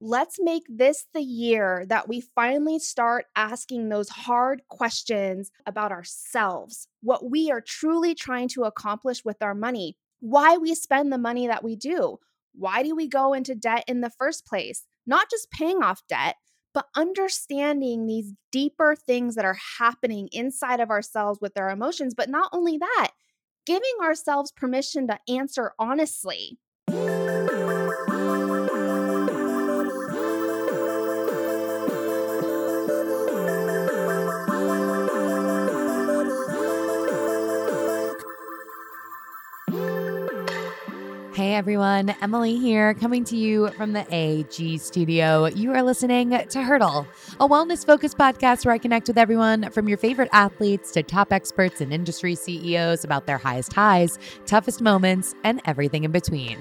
let's 0.00 0.38
make 0.40 0.64
this 0.68 1.06
the 1.14 1.22
year 1.22 1.84
that 1.88 2.08
we 2.08 2.20
finally 2.20 2.78
start 2.78 3.26
asking 3.34 3.88
those 3.88 4.08
hard 4.08 4.62
questions 4.68 5.50
about 5.66 5.92
ourselves, 5.92 6.88
what 7.02 7.30
we 7.30 7.50
are 7.50 7.60
truly 7.60 8.14
trying 8.14 8.48
to 8.48 8.64
accomplish 8.64 9.24
with 9.24 9.42
our 9.42 9.54
money, 9.54 9.96
why 10.20 10.56
we 10.56 10.74
spend 10.74 11.12
the 11.12 11.18
money 11.18 11.46
that 11.46 11.64
we 11.64 11.76
do. 11.76 12.18
Why 12.54 12.82
do 12.82 12.94
we 12.94 13.08
go 13.08 13.32
into 13.32 13.54
debt 13.54 13.84
in 13.86 14.00
the 14.00 14.10
first 14.10 14.46
place? 14.46 14.84
Not 15.06 15.30
just 15.30 15.50
paying 15.50 15.82
off 15.82 16.06
debt, 16.08 16.36
but 16.72 16.86
understanding 16.94 18.06
these 18.06 18.32
deeper 18.52 18.94
things 18.96 19.34
that 19.34 19.44
are 19.44 19.58
happening 19.78 20.28
inside 20.32 20.80
of 20.80 20.90
ourselves 20.90 21.38
with 21.40 21.56
our 21.56 21.70
emotions. 21.70 22.14
But 22.14 22.28
not 22.28 22.50
only 22.52 22.76
that, 22.78 23.12
giving 23.64 23.94
ourselves 24.02 24.52
permission 24.52 25.06
to 25.08 25.18
answer 25.28 25.72
honestly. 25.78 26.58
Everyone, 41.56 42.14
Emily 42.20 42.58
here, 42.58 42.92
coming 42.92 43.24
to 43.24 43.34
you 43.34 43.70
from 43.70 43.94
the 43.94 44.06
AG 44.14 44.76
studio. 44.76 45.46
You 45.46 45.72
are 45.72 45.82
listening 45.82 46.38
to 46.50 46.62
Hurdle, 46.62 47.06
a 47.40 47.48
wellness 47.48 47.84
focused 47.84 48.18
podcast 48.18 48.66
where 48.66 48.74
I 48.74 48.78
connect 48.78 49.08
with 49.08 49.16
everyone 49.16 49.70
from 49.70 49.88
your 49.88 49.96
favorite 49.96 50.28
athletes 50.32 50.92
to 50.92 51.02
top 51.02 51.32
experts 51.32 51.80
and 51.80 51.94
industry 51.94 52.34
CEOs 52.34 53.04
about 53.04 53.24
their 53.24 53.38
highest 53.38 53.72
highs, 53.72 54.18
toughest 54.44 54.82
moments, 54.82 55.34
and 55.44 55.62
everything 55.64 56.04
in 56.04 56.12
between. 56.12 56.58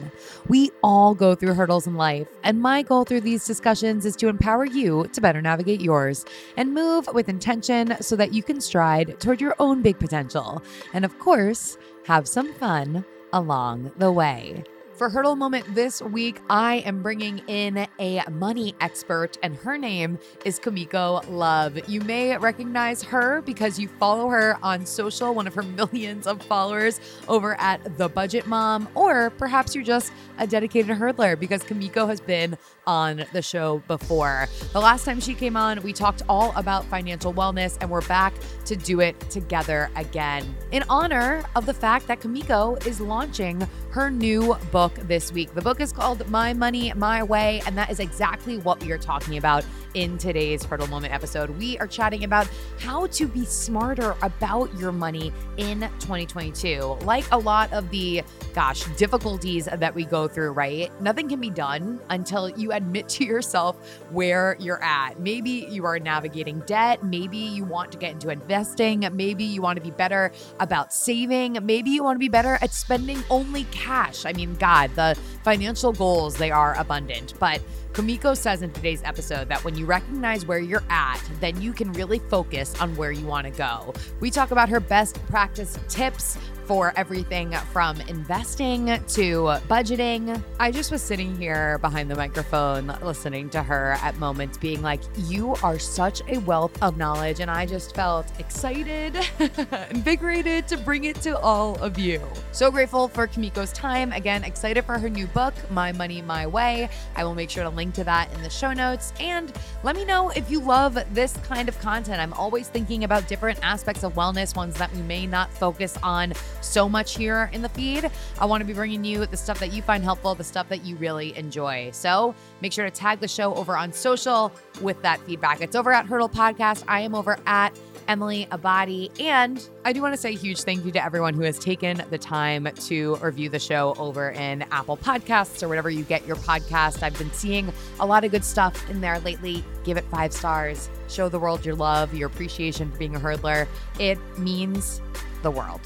We 0.48 0.71
all 0.81 1.13
go 1.13 1.35
through 1.35 1.55
hurdles 1.55 1.88
in 1.88 1.96
life, 1.96 2.30
and 2.46 2.62
my 2.62 2.82
goal 2.82 3.04
through 3.04 3.21
these 3.21 3.43
discussions 3.43 4.05
is 4.05 4.16
to 4.16 4.30
empower 4.30 4.63
you 4.63 5.09
to 5.12 5.20
better 5.20 5.41
navigate 5.41 5.82
yours 5.82 6.23
and 6.55 6.73
move 6.73 7.09
with 7.13 7.27
intention 7.27 7.98
so 7.99 8.15
that 8.15 8.34
you 8.34 8.41
can 8.41 8.62
stride 8.62 9.20
toward 9.20 9.41
your 9.41 9.55
own 9.59 9.82
big 9.82 9.99
potential. 9.99 10.63
And 10.93 11.04
of 11.04 11.20
course, 11.20 11.77
have 12.05 12.30
some 12.30 12.54
fun 12.54 13.04
along 13.34 13.91
the 13.98 14.09
way. 14.09 14.63
For 14.98 15.10
Hurdle 15.10 15.35
Moment 15.35 15.76
this 15.76 16.01
week, 16.01 16.40
I 16.49 16.76
am 16.85 17.01
bringing 17.01 17.40
in 17.48 17.85
a 17.99 18.24
money 18.32 18.76
expert, 18.79 19.37
and 19.43 19.54
her 19.57 19.77
name 19.77 20.18
is 20.46 20.57
Kumiko 20.57 21.21
Love. 21.29 21.77
You 21.90 21.99
may 21.99 22.37
recognize 22.37 23.04
her 23.04 23.41
because 23.41 23.77
you 23.77 23.90
follow 23.90 24.29
her 24.29 24.57
on 24.63 24.85
social, 24.85 25.35
one 25.35 25.48
of 25.48 25.54
her 25.54 25.63
millions 25.63 26.27
of 26.27 26.41
followers 26.43 27.02
over 27.27 27.60
at 27.60 27.98
The 27.98 28.07
Budget 28.07 28.48
Mom, 28.48 28.87
or 28.96 29.32
perhaps 29.32 29.76
you're 29.76 29.84
just 29.84 30.13
a 30.37 30.48
dedicated 30.48 30.96
hurdler 30.98 31.37
because 31.37 31.62
Kumiko 31.63 32.07
has 32.07 32.21
been 32.21 32.57
on 32.87 33.26
the 33.34 33.41
show 33.41 33.82
before. 33.90 34.48
The 34.71 34.80
last 34.80 35.04
time 35.04 35.20
she 35.20 35.34
came 35.34 35.57
on, 35.57 35.82
we 35.84 35.91
talked 35.91 36.21
all 36.30 36.54
about 36.55 36.85
financial 36.85 37.34
wellness, 37.34 37.77
and 37.82 37.90
we're 37.90 38.07
back 38.07 38.34
to 38.63 38.77
do 38.77 39.02
it 39.02 39.20
together 39.30 39.90
again 39.98 40.55
in 40.71 40.85
honor 40.87 41.43
of 41.57 41.65
the 41.65 41.74
fact 41.74 42.07
that 42.07 42.21
Kumiko 42.21 42.85
is 42.87 43.02
launching 43.02 43.68
her 43.96 44.12
new 44.12 44.57
book 44.74 44.93
this 45.04 45.32
week. 45.32 45.54
The 45.54 45.62
book 45.62 45.79
is 45.79 45.93
called 45.93 46.29
My 46.29 46.51
Money, 46.51 46.91
My 46.98 47.24
Way, 47.24 47.62
and 47.65 47.77
that 47.77 47.90
is 47.90 48.02
exactly 48.02 48.57
what 48.57 48.84
we 48.84 48.91
are 48.91 48.98
talking 48.98 49.37
about 49.37 49.63
in 49.96 50.18
today's 50.18 50.63
Hurdle 50.63 50.88
Moment 50.88 51.13
episode. 51.13 51.49
We 51.51 51.77
are 51.79 51.88
chatting 51.88 52.26
about 52.26 52.48
how 52.79 53.07
to 53.07 53.27
be 53.27 53.46
smarter 53.46 54.15
about 54.21 54.77
your 54.77 54.91
money 54.91 55.34
in 55.57 55.79
2022. 55.99 56.99
Like 57.02 57.26
a 57.32 57.37
lot 57.37 57.71
of 57.74 57.90
the, 57.90 58.21
gosh, 58.54 58.84
difficulties 58.98 59.65
that 59.65 59.96
we 59.96 60.05
go 60.05 60.27
through, 60.27 60.52
right? 60.52 60.91
Nothing 61.02 61.29
can 61.29 61.40
be 61.40 61.49
done 61.49 61.99
until 62.10 62.49
you 62.49 62.74
admit 62.74 63.07
to 63.10 63.26
yourself 63.26 63.77
where 64.12 64.57
you're 64.59 64.84
at. 64.84 65.19
Maybe 65.19 65.66
you 65.69 65.85
are 65.85 65.97
navigating 65.97 66.59
debt. 66.62 67.03
Maybe 67.03 67.38
you 67.38 67.63
want 67.63 67.94
to 67.94 67.97
get 67.97 68.12
into 68.12 68.30
investing. 68.30 69.07
Maybe 69.13 69.46
you 69.46 69.62
want 69.62 69.78
to 69.78 69.81
be 69.81 69.91
better 69.91 70.34
about 70.59 70.94
saving. 70.94 71.58
Maybe 71.66 71.90
you 71.90 72.03
want 72.03 72.16
to 72.16 72.19
be 72.19 72.30
better 72.30 72.59
at 72.62 72.74
spending 72.74 73.24
only 73.30 73.64
cash. 73.72 74.25
I 74.25 74.34
mean, 74.34 74.56
God, 74.56 74.94
the 74.96 75.18
financial 75.44 75.94
goals, 75.94 76.36
they 76.36 76.52
are 76.52 76.78
abundant. 76.78 77.34
But 77.40 77.62
Kumiko 77.95 78.35
says 78.35 78.61
in 78.61 78.73
today's 78.73 79.01
episode 79.06 79.47
that 79.47 79.63
when 79.63 79.78
you 79.78 79.85
recognize 79.85 80.45
where 80.45 80.59
you're 80.59 80.83
at, 80.89 81.17
then 81.39 81.61
you 81.61 81.72
can 81.72 81.94
really 81.94 82.19
focus 82.19 82.78
on 82.81 82.94
where 82.97 83.13
you 83.13 83.25
want 83.25 83.45
to 83.47 83.51
go. 83.51 83.94
We 84.19 84.29
talk 84.29 84.51
about 84.51 84.67
her 84.67 84.81
best 84.81 85.25
practice 85.28 85.79
tips 85.88 86.38
for 86.66 86.94
everything 86.96 87.52
from 87.72 88.02
investing 88.02 88.86
to 88.86 89.44
budgeting. 89.68 90.42
I 90.59 90.72
just 90.72 90.92
was 90.92 91.02
sitting 91.02 91.38
here 91.38 91.78
behind 91.80 92.09
the 92.09 92.16
microphone 92.16 92.88
listening 93.02 93.50
to 93.52 93.64
her 93.64 93.98
at 94.02 94.18
moments 94.18 94.58
being 94.58 94.81
like, 94.81 95.02
You 95.18 95.56
are 95.64 95.80
such 95.80 96.22
a 96.28 96.40
wealth 96.40 96.81
of 96.81 96.98
knowledge. 96.98 97.40
And 97.40 97.52
I 97.52 97.66
just 97.66 97.96
felt 97.96 98.28
excited, 98.40 99.16
invigorated 99.92 100.68
to 100.70 100.78
bring 100.78 101.06
it 101.06 101.22
to 101.22 101.38
all 101.40 101.75
of 101.84 101.98
you. 102.00 102.22
So 102.52 102.72
grateful 102.72 103.08
for 103.08 103.28
Kumiko's 103.28 103.72
time. 103.72 104.12
Again, 104.12 104.44
excited 104.44 104.86
for 104.86 104.98
her 104.98 105.09
new 105.09 105.28
book, 105.28 105.54
My 105.72 105.92
Money, 105.92 106.22
My 106.22 106.48
Way. 106.48 106.90
I 107.16 107.24
will 107.24 107.36
make 107.36 107.50
sure 107.50 107.64
to 107.64 107.70
link 107.70 107.94
to 107.96 108.04
that 108.06 108.34
in 108.34 108.42
the 108.42 108.50
show 108.50 108.74
notes. 108.74 109.14
And 109.20 109.54
let 109.84 109.96
me 109.96 110.06
know 110.06 110.30
if 110.30 110.50
you 110.50 110.59
love 110.59 110.98
this 111.14 111.38
kind 111.44 111.70
of 111.70 111.80
content. 111.80 112.20
I'm 112.22 112.34
always 112.34 112.68
thinking 112.68 113.04
about 113.04 113.28
different 113.28 113.59
aspects 113.62 114.04
of 114.04 114.14
wellness, 114.14 114.56
ones 114.56 114.75
that 114.75 114.94
we 114.94 115.02
may 115.02 115.28
not 115.28 115.52
focus 115.54 115.98
on 116.02 116.34
so 116.62 116.90
much 116.90 117.16
here 117.16 117.50
in 117.54 117.62
the 117.62 117.70
feed. 117.70 118.10
I 118.40 118.46
want 118.46 118.62
to 118.62 118.66
be 118.66 118.74
bringing 118.74 119.04
you 119.04 119.26
the 119.26 119.38
stuff 119.38 119.60
that 119.60 119.74
you 119.74 119.82
find 119.82 120.04
helpful, 120.04 120.36
the 120.36 120.44
stuff 120.44 120.70
that 120.70 120.86
you 120.86 120.96
really 120.98 121.36
enjoy. 121.38 121.90
So 121.92 122.36
make 122.62 122.74
sure 122.74 122.86
to 122.86 122.92
tag 122.92 123.20
the 123.20 123.28
show 123.28 123.54
over 123.56 123.78
on 123.78 123.92
social 123.94 124.52
with 124.82 125.02
that 125.02 125.20
feedback. 125.22 125.62
It's 125.62 125.76
over 125.76 125.92
at 125.92 126.06
Hurdle 126.06 126.30
Podcast. 126.30 126.84
I 126.88 127.02
am 127.02 127.16
over 127.16 127.38
at 127.46 127.78
Emily 128.08 128.48
Abbate. 128.52 129.20
And 129.20 129.68
I 129.84 129.94
do 129.94 130.02
want 130.02 130.14
to 130.14 130.18
say 130.18 130.30
a 130.30 130.38
huge 130.38 130.62
thank 130.62 130.86
you 130.86 130.92
to 130.92 131.04
everyone 131.04 131.34
who 131.34 131.42
has 131.42 131.60
taken 131.60 132.04
the 132.10 132.18
time 132.18 132.68
to 132.88 133.16
review 133.18 133.50
the 133.50 133.60
show 133.60 133.96
over 133.98 134.32
in 134.32 134.64
Apple 134.72 134.98
Podcasts 134.98 135.64
or 135.64 135.68
whatever 135.68 135.90
you 135.90 136.04
get 136.04 136.26
your 136.26 136.36
podcast. 136.38 137.04
I've 137.04 137.18
been 137.18 137.32
seeing 137.32 137.72
a 138.00 138.06
lot 138.06 138.24
of 138.24 138.32
good 138.32 138.44
stuff 138.44 138.90
in 138.90 139.02
there 139.02 139.20
lately. 139.20 139.64
Give 139.84 139.98
it 139.98 140.06
five 140.06 140.34
stars. 140.34 140.90
Show 141.08 141.30
the 141.30 141.40
world 141.40 141.66
your 141.66 141.76
love, 141.76 142.14
your 142.14 142.28
appreciation 142.28 142.92
for 142.92 142.98
being 142.98 143.16
a 143.16 143.20
hurdler. 143.20 143.68
It 144.00 144.20
means 144.38 145.02
the 145.42 145.52
world. 145.52 145.82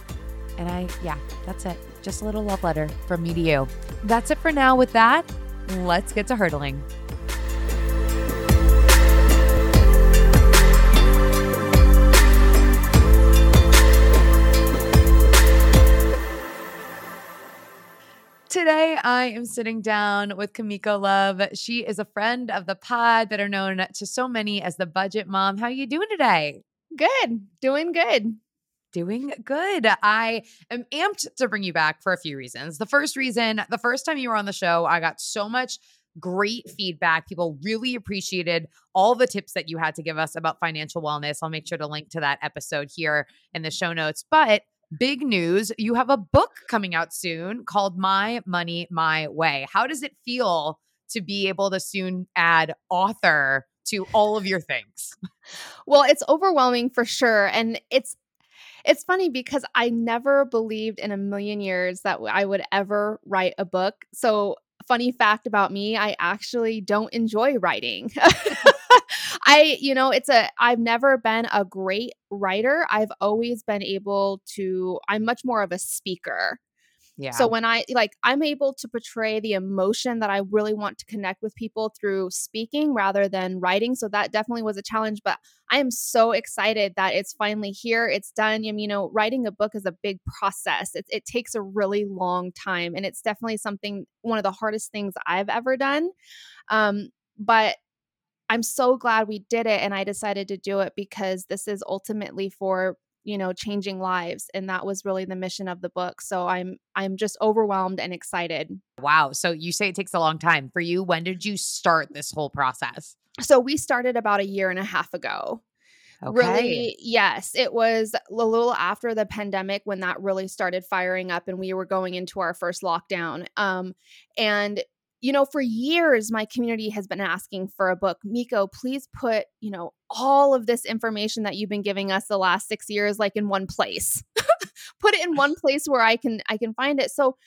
And 0.59 0.67
I, 0.69 0.89
yeah, 1.01 1.17
that's 1.45 1.65
it. 1.65 1.77
Just 2.01 2.21
a 2.21 2.25
little 2.25 2.43
love 2.43 2.61
letter 2.65 2.89
from 3.07 3.23
me 3.23 3.33
to 3.33 3.39
you. 3.39 3.67
That's 4.03 4.29
it 4.29 4.37
for 4.39 4.51
now. 4.51 4.75
With 4.75 4.91
that, 4.91 5.25
let's 5.77 6.11
get 6.11 6.27
to 6.27 6.35
hurdling. 6.35 6.83
Today, 18.49 18.97
I 19.01 19.31
am 19.35 19.45
sitting 19.45 19.81
down 19.81 20.35
with 20.35 20.51
Kumiko 20.51 20.99
Love. 20.99 21.41
She 21.53 21.85
is 21.85 21.99
a 21.99 22.05
friend 22.05 22.51
of 22.51 22.65
the 22.65 22.75
pod, 22.75 23.29
that 23.29 23.39
are 23.39 23.47
known 23.47 23.85
to 23.93 24.05
so 24.05 24.27
many 24.27 24.61
as 24.61 24.75
the 24.75 24.85
Budget 24.85 25.25
Mom. 25.25 25.57
How 25.57 25.67
are 25.67 25.71
you 25.71 25.87
doing 25.87 26.07
today? 26.11 26.63
Good, 26.97 27.47
doing 27.61 27.93
good. 27.93 28.35
Doing 28.91 29.33
good. 29.43 29.87
I 30.01 30.43
am 30.71 30.85
amped 30.91 31.27
to 31.37 31.47
bring 31.47 31.63
you 31.63 31.73
back 31.73 32.01
for 32.01 32.11
a 32.11 32.17
few 32.17 32.35
reasons. 32.35 32.79
The 32.79 32.87
first 32.87 33.15
reason, 33.15 33.61
the 33.69 33.77
first 33.77 34.03
time 34.05 34.17
you 34.17 34.29
were 34.29 34.35
on 34.35 34.45
the 34.45 34.53
show, 34.53 34.85
I 34.85 34.99
got 34.99 35.21
so 35.21 35.47
much 35.47 35.77
great 36.19 36.69
feedback. 36.71 37.27
People 37.27 37.59
really 37.61 37.93
appreciated 37.93 38.67
all 38.95 39.13
the 39.13 39.27
tips 39.27 39.53
that 39.53 39.69
you 39.69 39.77
had 39.77 39.95
to 39.95 40.03
give 40.03 40.17
us 40.17 40.35
about 40.35 40.59
financial 40.59 41.03
wellness. 41.03 41.37
I'll 41.43 41.49
make 41.49 41.67
sure 41.67 41.77
to 41.77 41.87
link 41.87 42.09
to 42.09 42.19
that 42.21 42.39
episode 42.41 42.89
here 42.93 43.27
in 43.53 43.61
the 43.61 43.71
show 43.71 43.93
notes. 43.93 44.25
But 44.29 44.63
big 44.99 45.21
news 45.21 45.71
you 45.77 45.93
have 45.93 46.09
a 46.09 46.17
book 46.17 46.51
coming 46.67 46.95
out 46.95 47.13
soon 47.13 47.65
called 47.65 47.97
My 47.97 48.41
Money, 48.47 48.87
My 48.89 49.27
Way. 49.27 49.67
How 49.71 49.85
does 49.85 50.01
it 50.01 50.15
feel 50.25 50.79
to 51.11 51.21
be 51.21 51.47
able 51.47 51.69
to 51.69 51.79
soon 51.79 52.27
add 52.35 52.73
author 52.89 53.67
to 53.85 54.07
all 54.13 54.35
of 54.35 54.47
your 54.47 54.59
things? 54.59 55.13
Well, 55.85 56.03
it's 56.03 56.23
overwhelming 56.27 56.89
for 56.89 57.05
sure. 57.05 57.47
And 57.47 57.79
it's 57.89 58.15
it's 58.85 59.03
funny 59.03 59.29
because 59.29 59.63
I 59.75 59.89
never 59.89 60.45
believed 60.45 60.99
in 60.99 61.11
a 61.11 61.17
million 61.17 61.61
years 61.61 62.01
that 62.01 62.19
I 62.29 62.45
would 62.45 62.63
ever 62.71 63.19
write 63.25 63.53
a 63.57 63.65
book. 63.65 64.05
So, 64.13 64.55
funny 64.87 65.11
fact 65.11 65.45
about 65.45 65.71
me, 65.71 65.97
I 65.97 66.15
actually 66.19 66.81
don't 66.81 67.13
enjoy 67.13 67.57
writing. 67.57 68.11
I, 69.45 69.77
you 69.79 69.93
know, 69.93 70.11
it's 70.11 70.29
a, 70.29 70.49
I've 70.59 70.79
never 70.79 71.17
been 71.17 71.47
a 71.51 71.65
great 71.65 72.13
writer. 72.31 72.87
I've 72.89 73.11
always 73.21 73.63
been 73.63 73.83
able 73.83 74.41
to, 74.55 74.99
I'm 75.07 75.25
much 75.25 75.41
more 75.45 75.61
of 75.61 75.71
a 75.71 75.79
speaker. 75.79 76.59
Yeah. 77.21 77.31
So 77.31 77.49
when 77.49 77.65
I 77.65 77.83
like 77.89 78.13
I'm 78.23 78.41
able 78.41 78.73
to 78.75 78.87
portray 78.87 79.41
the 79.41 79.51
emotion 79.51 80.19
that 80.19 80.29
I 80.29 80.41
really 80.51 80.73
want 80.73 80.97
to 80.99 81.05
connect 81.05 81.41
with 81.41 81.53
people 81.53 81.93
through 81.99 82.31
speaking 82.31 82.93
rather 82.93 83.27
than 83.27 83.59
writing. 83.59 83.93
So 83.95 84.07
that 84.07 84.31
definitely 84.31 84.63
was 84.63 84.77
a 84.77 84.81
challenge, 84.81 85.19
but 85.25 85.37
I 85.69 85.79
am 85.79 85.91
so 85.91 86.31
excited 86.31 86.93
that 86.95 87.13
it's 87.13 87.33
finally 87.33 87.71
here. 87.71 88.07
It's 88.07 88.31
done. 88.31 88.63
You 88.63 88.87
know, 88.87 89.09
writing 89.09 89.45
a 89.45 89.51
book 89.51 89.75
is 89.75 89.85
a 89.85 89.91
big 90.01 90.19
process. 90.39 90.95
It, 90.95 91.07
it 91.09 91.25
takes 91.25 91.55
a 91.55 91.61
really 91.61 92.05
long 92.05 92.53
time, 92.53 92.95
and 92.95 93.05
it's 93.05 93.21
definitely 93.21 93.57
something 93.57 94.05
one 94.21 94.37
of 94.37 94.45
the 94.45 94.53
hardest 94.53 94.93
things 94.93 95.13
I've 95.27 95.49
ever 95.49 95.75
done. 95.75 96.11
Um, 96.69 97.09
but 97.37 97.75
I'm 98.49 98.63
so 98.63 98.95
glad 98.95 99.27
we 99.27 99.39
did 99.49 99.67
it 99.67 99.81
and 99.81 99.93
I 99.93 100.03
decided 100.03 100.47
to 100.47 100.57
do 100.57 100.79
it 100.79 100.93
because 100.95 101.45
this 101.49 101.67
is 101.67 101.83
ultimately 101.87 102.49
for 102.49 102.97
you 103.29 103.37
know 103.37 103.53
changing 103.53 103.99
lives 103.99 104.49
and 104.55 104.67
that 104.67 104.85
was 104.85 105.05
really 105.05 105.23
the 105.23 105.35
mission 105.35 105.67
of 105.67 105.81
the 105.81 105.89
book 105.89 106.19
so 106.19 106.47
i'm 106.47 106.77
i'm 106.95 107.15
just 107.15 107.37
overwhelmed 107.41 107.99
and 107.99 108.11
excited 108.11 108.81
wow 108.99 109.31
so 109.31 109.51
you 109.51 109.71
say 109.71 109.89
it 109.89 109.95
takes 109.95 110.15
a 110.15 110.19
long 110.19 110.39
time 110.39 110.69
for 110.73 110.79
you 110.79 111.03
when 111.03 111.23
did 111.23 111.45
you 111.45 111.55
start 111.55 112.07
this 112.11 112.31
whole 112.31 112.49
process 112.49 113.15
so 113.39 113.59
we 113.59 113.77
started 113.77 114.17
about 114.17 114.39
a 114.39 114.47
year 114.47 114.71
and 114.71 114.79
a 114.79 114.83
half 114.83 115.13
ago 115.13 115.61
Okay. 116.21 116.37
Really, 116.37 116.97
yes. 116.99 117.51
It 117.55 117.71
was 117.71 118.13
a 118.13 118.33
little 118.33 118.73
after 118.73 119.15
the 119.15 119.25
pandemic 119.25 119.83
when 119.85 120.01
that 120.01 120.21
really 120.21 120.49
started 120.49 120.83
firing 120.83 121.31
up 121.31 121.47
and 121.47 121.57
we 121.57 121.73
were 121.73 121.85
going 121.85 122.13
into 122.13 122.41
our 122.41 122.53
first 122.53 122.81
lockdown. 122.81 123.47
Um, 123.55 123.93
and 124.37 124.83
you 125.21 125.31
know, 125.33 125.45
for 125.45 125.61
years, 125.61 126.29
my 126.29 126.45
community 126.45 126.89
has 126.89 127.07
been 127.07 127.21
asking 127.21 127.69
for 127.69 127.89
a 127.89 127.95
book. 127.95 128.17
Miko, 128.23 128.67
please 128.67 129.07
put, 129.13 129.45
you 129.59 129.71
know, 129.71 129.93
all 130.09 130.53
of 130.53 130.65
this 130.65 130.85
information 130.85 131.43
that 131.43 131.55
you've 131.55 131.69
been 131.69 131.81
giving 131.81 132.11
us 132.11 132.25
the 132.25 132.37
last 132.37 132.67
six 132.67 132.89
years, 132.89 133.19
like 133.19 133.35
in 133.35 133.47
one 133.47 133.67
place. 133.67 134.23
put 134.99 135.13
it 135.13 135.25
in 135.25 135.35
one 135.35 135.55
place 135.61 135.85
where 135.87 136.01
I 136.01 136.15
can 136.15 136.41
I 136.47 136.57
can 136.57 136.73
find 136.73 136.99
it. 136.99 137.11
So, 137.11 137.37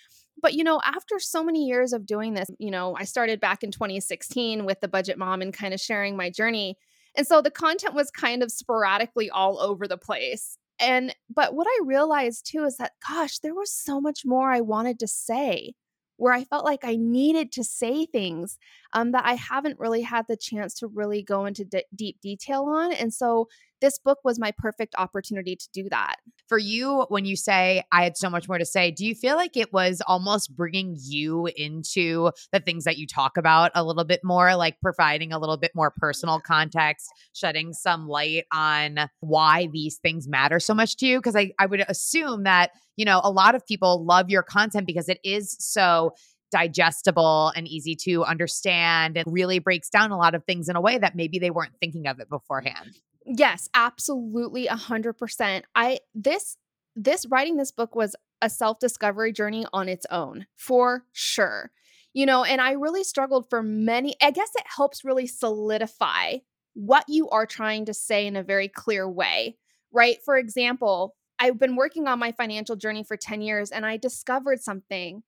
but 0.40 0.54
you 0.54 0.64
know, 0.64 0.80
after 0.84 1.18
so 1.18 1.42
many 1.42 1.66
years 1.66 1.92
of 1.92 2.06
doing 2.06 2.34
this, 2.34 2.50
you 2.58 2.70
know, 2.70 2.96
I 2.96 3.04
started 3.04 3.40
back 3.40 3.62
in 3.62 3.70
2016 3.70 4.64
with 4.64 4.80
the 4.80 4.88
budget 4.88 5.18
mom 5.18 5.42
and 5.42 5.52
kind 5.52 5.74
of 5.74 5.80
sharing 5.80 6.16
my 6.16 6.30
journey. 6.30 6.76
And 7.14 7.26
so 7.26 7.42
the 7.42 7.50
content 7.50 7.94
was 7.94 8.10
kind 8.10 8.42
of 8.42 8.50
sporadically 8.50 9.28
all 9.30 9.58
over 9.60 9.86
the 9.86 9.98
place. 9.98 10.56
And 10.80 11.14
but 11.32 11.54
what 11.54 11.66
I 11.68 11.80
realized 11.84 12.46
too 12.46 12.64
is 12.64 12.76
that 12.78 12.92
gosh, 13.08 13.38
there 13.38 13.54
was 13.54 13.72
so 13.72 14.00
much 14.00 14.22
more 14.24 14.50
I 14.50 14.60
wanted 14.60 14.98
to 15.00 15.06
say 15.06 15.74
where 16.22 16.32
I 16.32 16.44
felt 16.44 16.64
like 16.64 16.84
I 16.84 16.94
needed 16.94 17.50
to 17.52 17.64
say 17.64 18.06
things 18.06 18.56
um, 18.92 19.10
that 19.10 19.24
I 19.26 19.34
haven't 19.34 19.80
really 19.80 20.02
had 20.02 20.26
the 20.28 20.36
chance 20.36 20.72
to 20.74 20.86
really 20.86 21.20
go 21.20 21.46
into 21.46 21.66
deep 21.92 22.20
detail 22.20 22.62
on. 22.62 22.92
And 22.92 23.12
so 23.12 23.48
this 23.82 23.98
book 23.98 24.18
was 24.24 24.38
my 24.38 24.52
perfect 24.56 24.94
opportunity 24.96 25.56
to 25.56 25.68
do 25.74 25.88
that. 25.90 26.16
For 26.48 26.56
you, 26.56 27.04
when 27.08 27.26
you 27.26 27.36
say 27.36 27.82
I 27.92 28.04
had 28.04 28.16
so 28.16 28.30
much 28.30 28.48
more 28.48 28.56
to 28.56 28.64
say, 28.64 28.90
do 28.90 29.04
you 29.04 29.14
feel 29.14 29.36
like 29.36 29.56
it 29.56 29.72
was 29.72 30.00
almost 30.06 30.56
bringing 30.56 30.96
you 30.98 31.48
into 31.56 32.30
the 32.52 32.60
things 32.60 32.84
that 32.84 32.96
you 32.96 33.06
talk 33.06 33.36
about 33.36 33.72
a 33.74 33.84
little 33.84 34.04
bit 34.04 34.20
more, 34.22 34.56
like 34.56 34.80
providing 34.80 35.32
a 35.32 35.38
little 35.38 35.56
bit 35.56 35.72
more 35.74 35.92
personal 35.96 36.40
context, 36.40 37.10
shedding 37.34 37.72
some 37.72 38.08
light 38.08 38.44
on 38.52 39.10
why 39.20 39.68
these 39.72 39.98
things 39.98 40.28
matter 40.28 40.60
so 40.60 40.72
much 40.72 40.96
to 40.98 41.06
you? 41.06 41.18
Because 41.18 41.36
I, 41.36 41.52
I 41.58 41.66
would 41.66 41.84
assume 41.88 42.44
that, 42.44 42.70
you 42.96 43.04
know, 43.04 43.20
a 43.22 43.30
lot 43.30 43.54
of 43.54 43.66
people 43.66 44.04
love 44.04 44.30
your 44.30 44.42
content 44.42 44.86
because 44.86 45.08
it 45.08 45.18
is 45.24 45.56
so 45.58 46.12
digestible 46.52 47.50
and 47.56 47.66
easy 47.66 47.96
to 47.96 48.24
understand 48.24 49.16
and 49.16 49.24
really 49.26 49.58
breaks 49.58 49.88
down 49.88 50.12
a 50.12 50.18
lot 50.18 50.34
of 50.34 50.44
things 50.44 50.68
in 50.68 50.76
a 50.76 50.80
way 50.80 50.98
that 50.98 51.16
maybe 51.16 51.38
they 51.38 51.50
weren't 51.50 51.72
thinking 51.80 52.06
of 52.06 52.20
it 52.20 52.28
beforehand. 52.28 52.94
Yes, 53.26 53.68
absolutely 53.74 54.66
100%. 54.66 55.64
I 55.74 56.00
this 56.14 56.56
this 56.96 57.26
writing 57.26 57.56
this 57.56 57.72
book 57.72 57.94
was 57.94 58.16
a 58.42 58.50
self-discovery 58.50 59.32
journey 59.32 59.64
on 59.72 59.88
its 59.88 60.06
own, 60.10 60.46
for 60.56 61.04
sure. 61.12 61.70
You 62.14 62.26
know, 62.26 62.44
and 62.44 62.60
I 62.60 62.72
really 62.72 63.04
struggled 63.04 63.48
for 63.48 63.62
many 63.62 64.16
I 64.22 64.30
guess 64.30 64.50
it 64.56 64.64
helps 64.76 65.04
really 65.04 65.26
solidify 65.26 66.38
what 66.74 67.04
you 67.08 67.28
are 67.30 67.46
trying 67.46 67.84
to 67.86 67.94
say 67.94 68.26
in 68.26 68.36
a 68.36 68.42
very 68.42 68.68
clear 68.68 69.08
way, 69.08 69.56
right? 69.92 70.18
For 70.24 70.36
example, 70.36 71.14
I've 71.38 71.58
been 71.58 71.76
working 71.76 72.08
on 72.08 72.18
my 72.18 72.32
financial 72.32 72.76
journey 72.76 73.04
for 73.04 73.16
10 73.16 73.40
years 73.42 73.70
and 73.70 73.84
I 73.86 73.96
discovered 73.96 74.60
something 74.62 75.22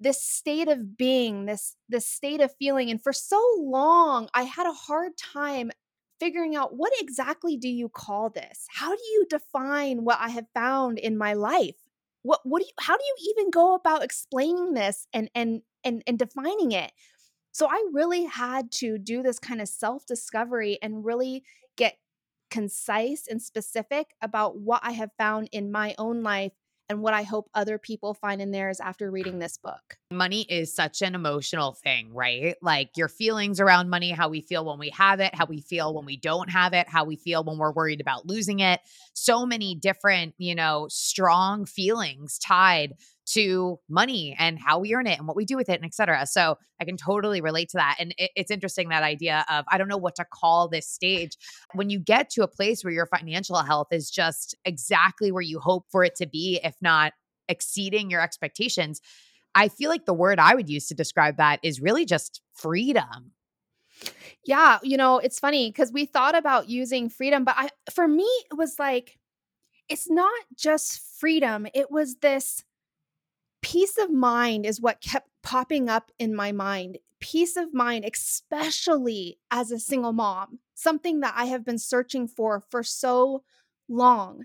this 0.00 0.22
state 0.22 0.68
of 0.68 0.96
being 0.96 1.46
this 1.46 1.76
this 1.88 2.06
state 2.06 2.40
of 2.40 2.54
feeling 2.58 2.90
and 2.90 3.02
for 3.02 3.12
so 3.12 3.40
long 3.58 4.28
i 4.34 4.42
had 4.42 4.66
a 4.66 4.72
hard 4.72 5.12
time 5.16 5.70
figuring 6.22 6.54
out 6.54 6.76
what 6.76 6.92
exactly 7.00 7.56
do 7.56 7.68
you 7.68 7.88
call 7.88 8.30
this? 8.30 8.66
How 8.70 8.90
do 8.90 9.02
you 9.12 9.26
define 9.28 10.04
what 10.04 10.18
I 10.20 10.28
have 10.28 10.46
found 10.54 11.00
in 11.00 11.18
my 11.18 11.32
life? 11.32 11.74
What 12.22 12.40
what 12.44 12.60
do 12.60 12.66
you 12.66 12.72
how 12.78 12.96
do 12.96 13.02
you 13.02 13.34
even 13.36 13.50
go 13.50 13.74
about 13.74 14.04
explaining 14.04 14.74
this 14.74 15.08
and 15.12 15.28
and 15.34 15.62
and 15.82 16.00
and 16.06 16.16
defining 16.16 16.70
it? 16.70 16.92
So 17.50 17.66
I 17.66 17.84
really 17.92 18.24
had 18.24 18.70
to 18.72 18.98
do 18.98 19.20
this 19.20 19.40
kind 19.40 19.60
of 19.60 19.66
self-discovery 19.66 20.78
and 20.80 21.04
really 21.04 21.42
get 21.76 21.96
concise 22.52 23.26
and 23.28 23.42
specific 23.42 24.14
about 24.22 24.56
what 24.58 24.80
I 24.84 24.92
have 24.92 25.10
found 25.18 25.48
in 25.50 25.72
my 25.72 25.96
own 25.98 26.22
life 26.22 26.52
and 26.92 27.00
what 27.00 27.14
I 27.14 27.22
hope 27.22 27.48
other 27.54 27.78
people 27.78 28.12
find 28.12 28.40
in 28.40 28.50
theirs 28.50 28.78
after 28.78 29.10
reading 29.10 29.38
this 29.38 29.56
book. 29.56 29.96
Money 30.12 30.42
is 30.42 30.74
such 30.74 31.00
an 31.00 31.14
emotional 31.14 31.72
thing, 31.72 32.12
right? 32.12 32.54
Like 32.60 32.90
your 32.96 33.08
feelings 33.08 33.60
around 33.60 33.88
money, 33.88 34.10
how 34.10 34.28
we 34.28 34.42
feel 34.42 34.64
when 34.64 34.78
we 34.78 34.90
have 34.90 35.18
it, 35.18 35.34
how 35.34 35.46
we 35.46 35.62
feel 35.62 35.94
when 35.94 36.04
we 36.04 36.18
don't 36.18 36.50
have 36.50 36.74
it, 36.74 36.88
how 36.88 37.04
we 37.04 37.16
feel 37.16 37.44
when 37.44 37.56
we're 37.56 37.72
worried 37.72 38.02
about 38.02 38.26
losing 38.26 38.60
it. 38.60 38.80
So 39.14 39.46
many 39.46 39.74
different, 39.74 40.34
you 40.36 40.54
know, 40.54 40.86
strong 40.90 41.64
feelings 41.64 42.38
tied 42.38 42.94
to 43.24 43.78
money 43.88 44.34
and 44.38 44.58
how 44.58 44.78
we 44.78 44.94
earn 44.94 45.06
it 45.06 45.18
and 45.18 45.28
what 45.28 45.36
we 45.36 45.44
do 45.44 45.56
with 45.56 45.68
it 45.68 45.76
and 45.76 45.84
et 45.84 45.94
cetera. 45.94 46.26
So 46.26 46.56
I 46.80 46.84
can 46.84 46.96
totally 46.96 47.40
relate 47.40 47.68
to 47.70 47.76
that. 47.76 47.96
And 47.98 48.14
it, 48.18 48.30
it's 48.34 48.50
interesting 48.50 48.88
that 48.88 49.02
idea 49.02 49.44
of, 49.48 49.64
I 49.70 49.78
don't 49.78 49.88
know 49.88 49.96
what 49.96 50.16
to 50.16 50.24
call 50.24 50.68
this 50.68 50.88
stage. 50.88 51.36
When 51.74 51.88
you 51.88 52.00
get 52.00 52.30
to 52.30 52.42
a 52.42 52.48
place 52.48 52.82
where 52.82 52.92
your 52.92 53.06
financial 53.06 53.56
health 53.56 53.88
is 53.92 54.10
just 54.10 54.56
exactly 54.64 55.30
where 55.30 55.42
you 55.42 55.60
hope 55.60 55.86
for 55.90 56.02
it 56.02 56.16
to 56.16 56.26
be, 56.26 56.60
if 56.64 56.74
not 56.80 57.12
exceeding 57.48 58.10
your 58.10 58.20
expectations, 58.20 59.00
I 59.54 59.68
feel 59.68 59.90
like 59.90 60.06
the 60.06 60.14
word 60.14 60.38
I 60.38 60.54
would 60.54 60.68
use 60.68 60.88
to 60.88 60.94
describe 60.94 61.36
that 61.36 61.60
is 61.62 61.80
really 61.80 62.04
just 62.04 62.40
freedom. 62.54 63.32
Yeah, 64.44 64.78
you 64.82 64.96
know, 64.96 65.18
it's 65.18 65.38
funny 65.38 65.70
because 65.70 65.92
we 65.92 66.06
thought 66.06 66.34
about 66.34 66.68
using 66.68 67.08
freedom, 67.08 67.44
but 67.44 67.54
I 67.56 67.68
for 67.92 68.08
me 68.08 68.24
it 68.50 68.56
was 68.56 68.76
like 68.78 69.18
it's 69.88 70.10
not 70.10 70.32
just 70.56 71.00
freedom. 71.20 71.66
It 71.74 71.90
was 71.90 72.16
this 72.16 72.64
peace 73.62 73.96
of 73.98 74.10
mind 74.10 74.66
is 74.66 74.80
what 74.80 75.00
kept 75.00 75.28
popping 75.42 75.88
up 75.88 76.10
in 76.18 76.34
my 76.34 76.52
mind. 76.52 76.98
Peace 77.20 77.56
of 77.56 77.72
mind, 77.72 78.04
especially 78.04 79.38
as 79.50 79.70
a 79.70 79.78
single 79.78 80.12
mom, 80.12 80.58
something 80.74 81.20
that 81.20 81.34
I 81.36 81.46
have 81.46 81.64
been 81.64 81.78
searching 81.78 82.26
for 82.26 82.62
for 82.70 82.82
so 82.82 83.44
long. 83.88 84.44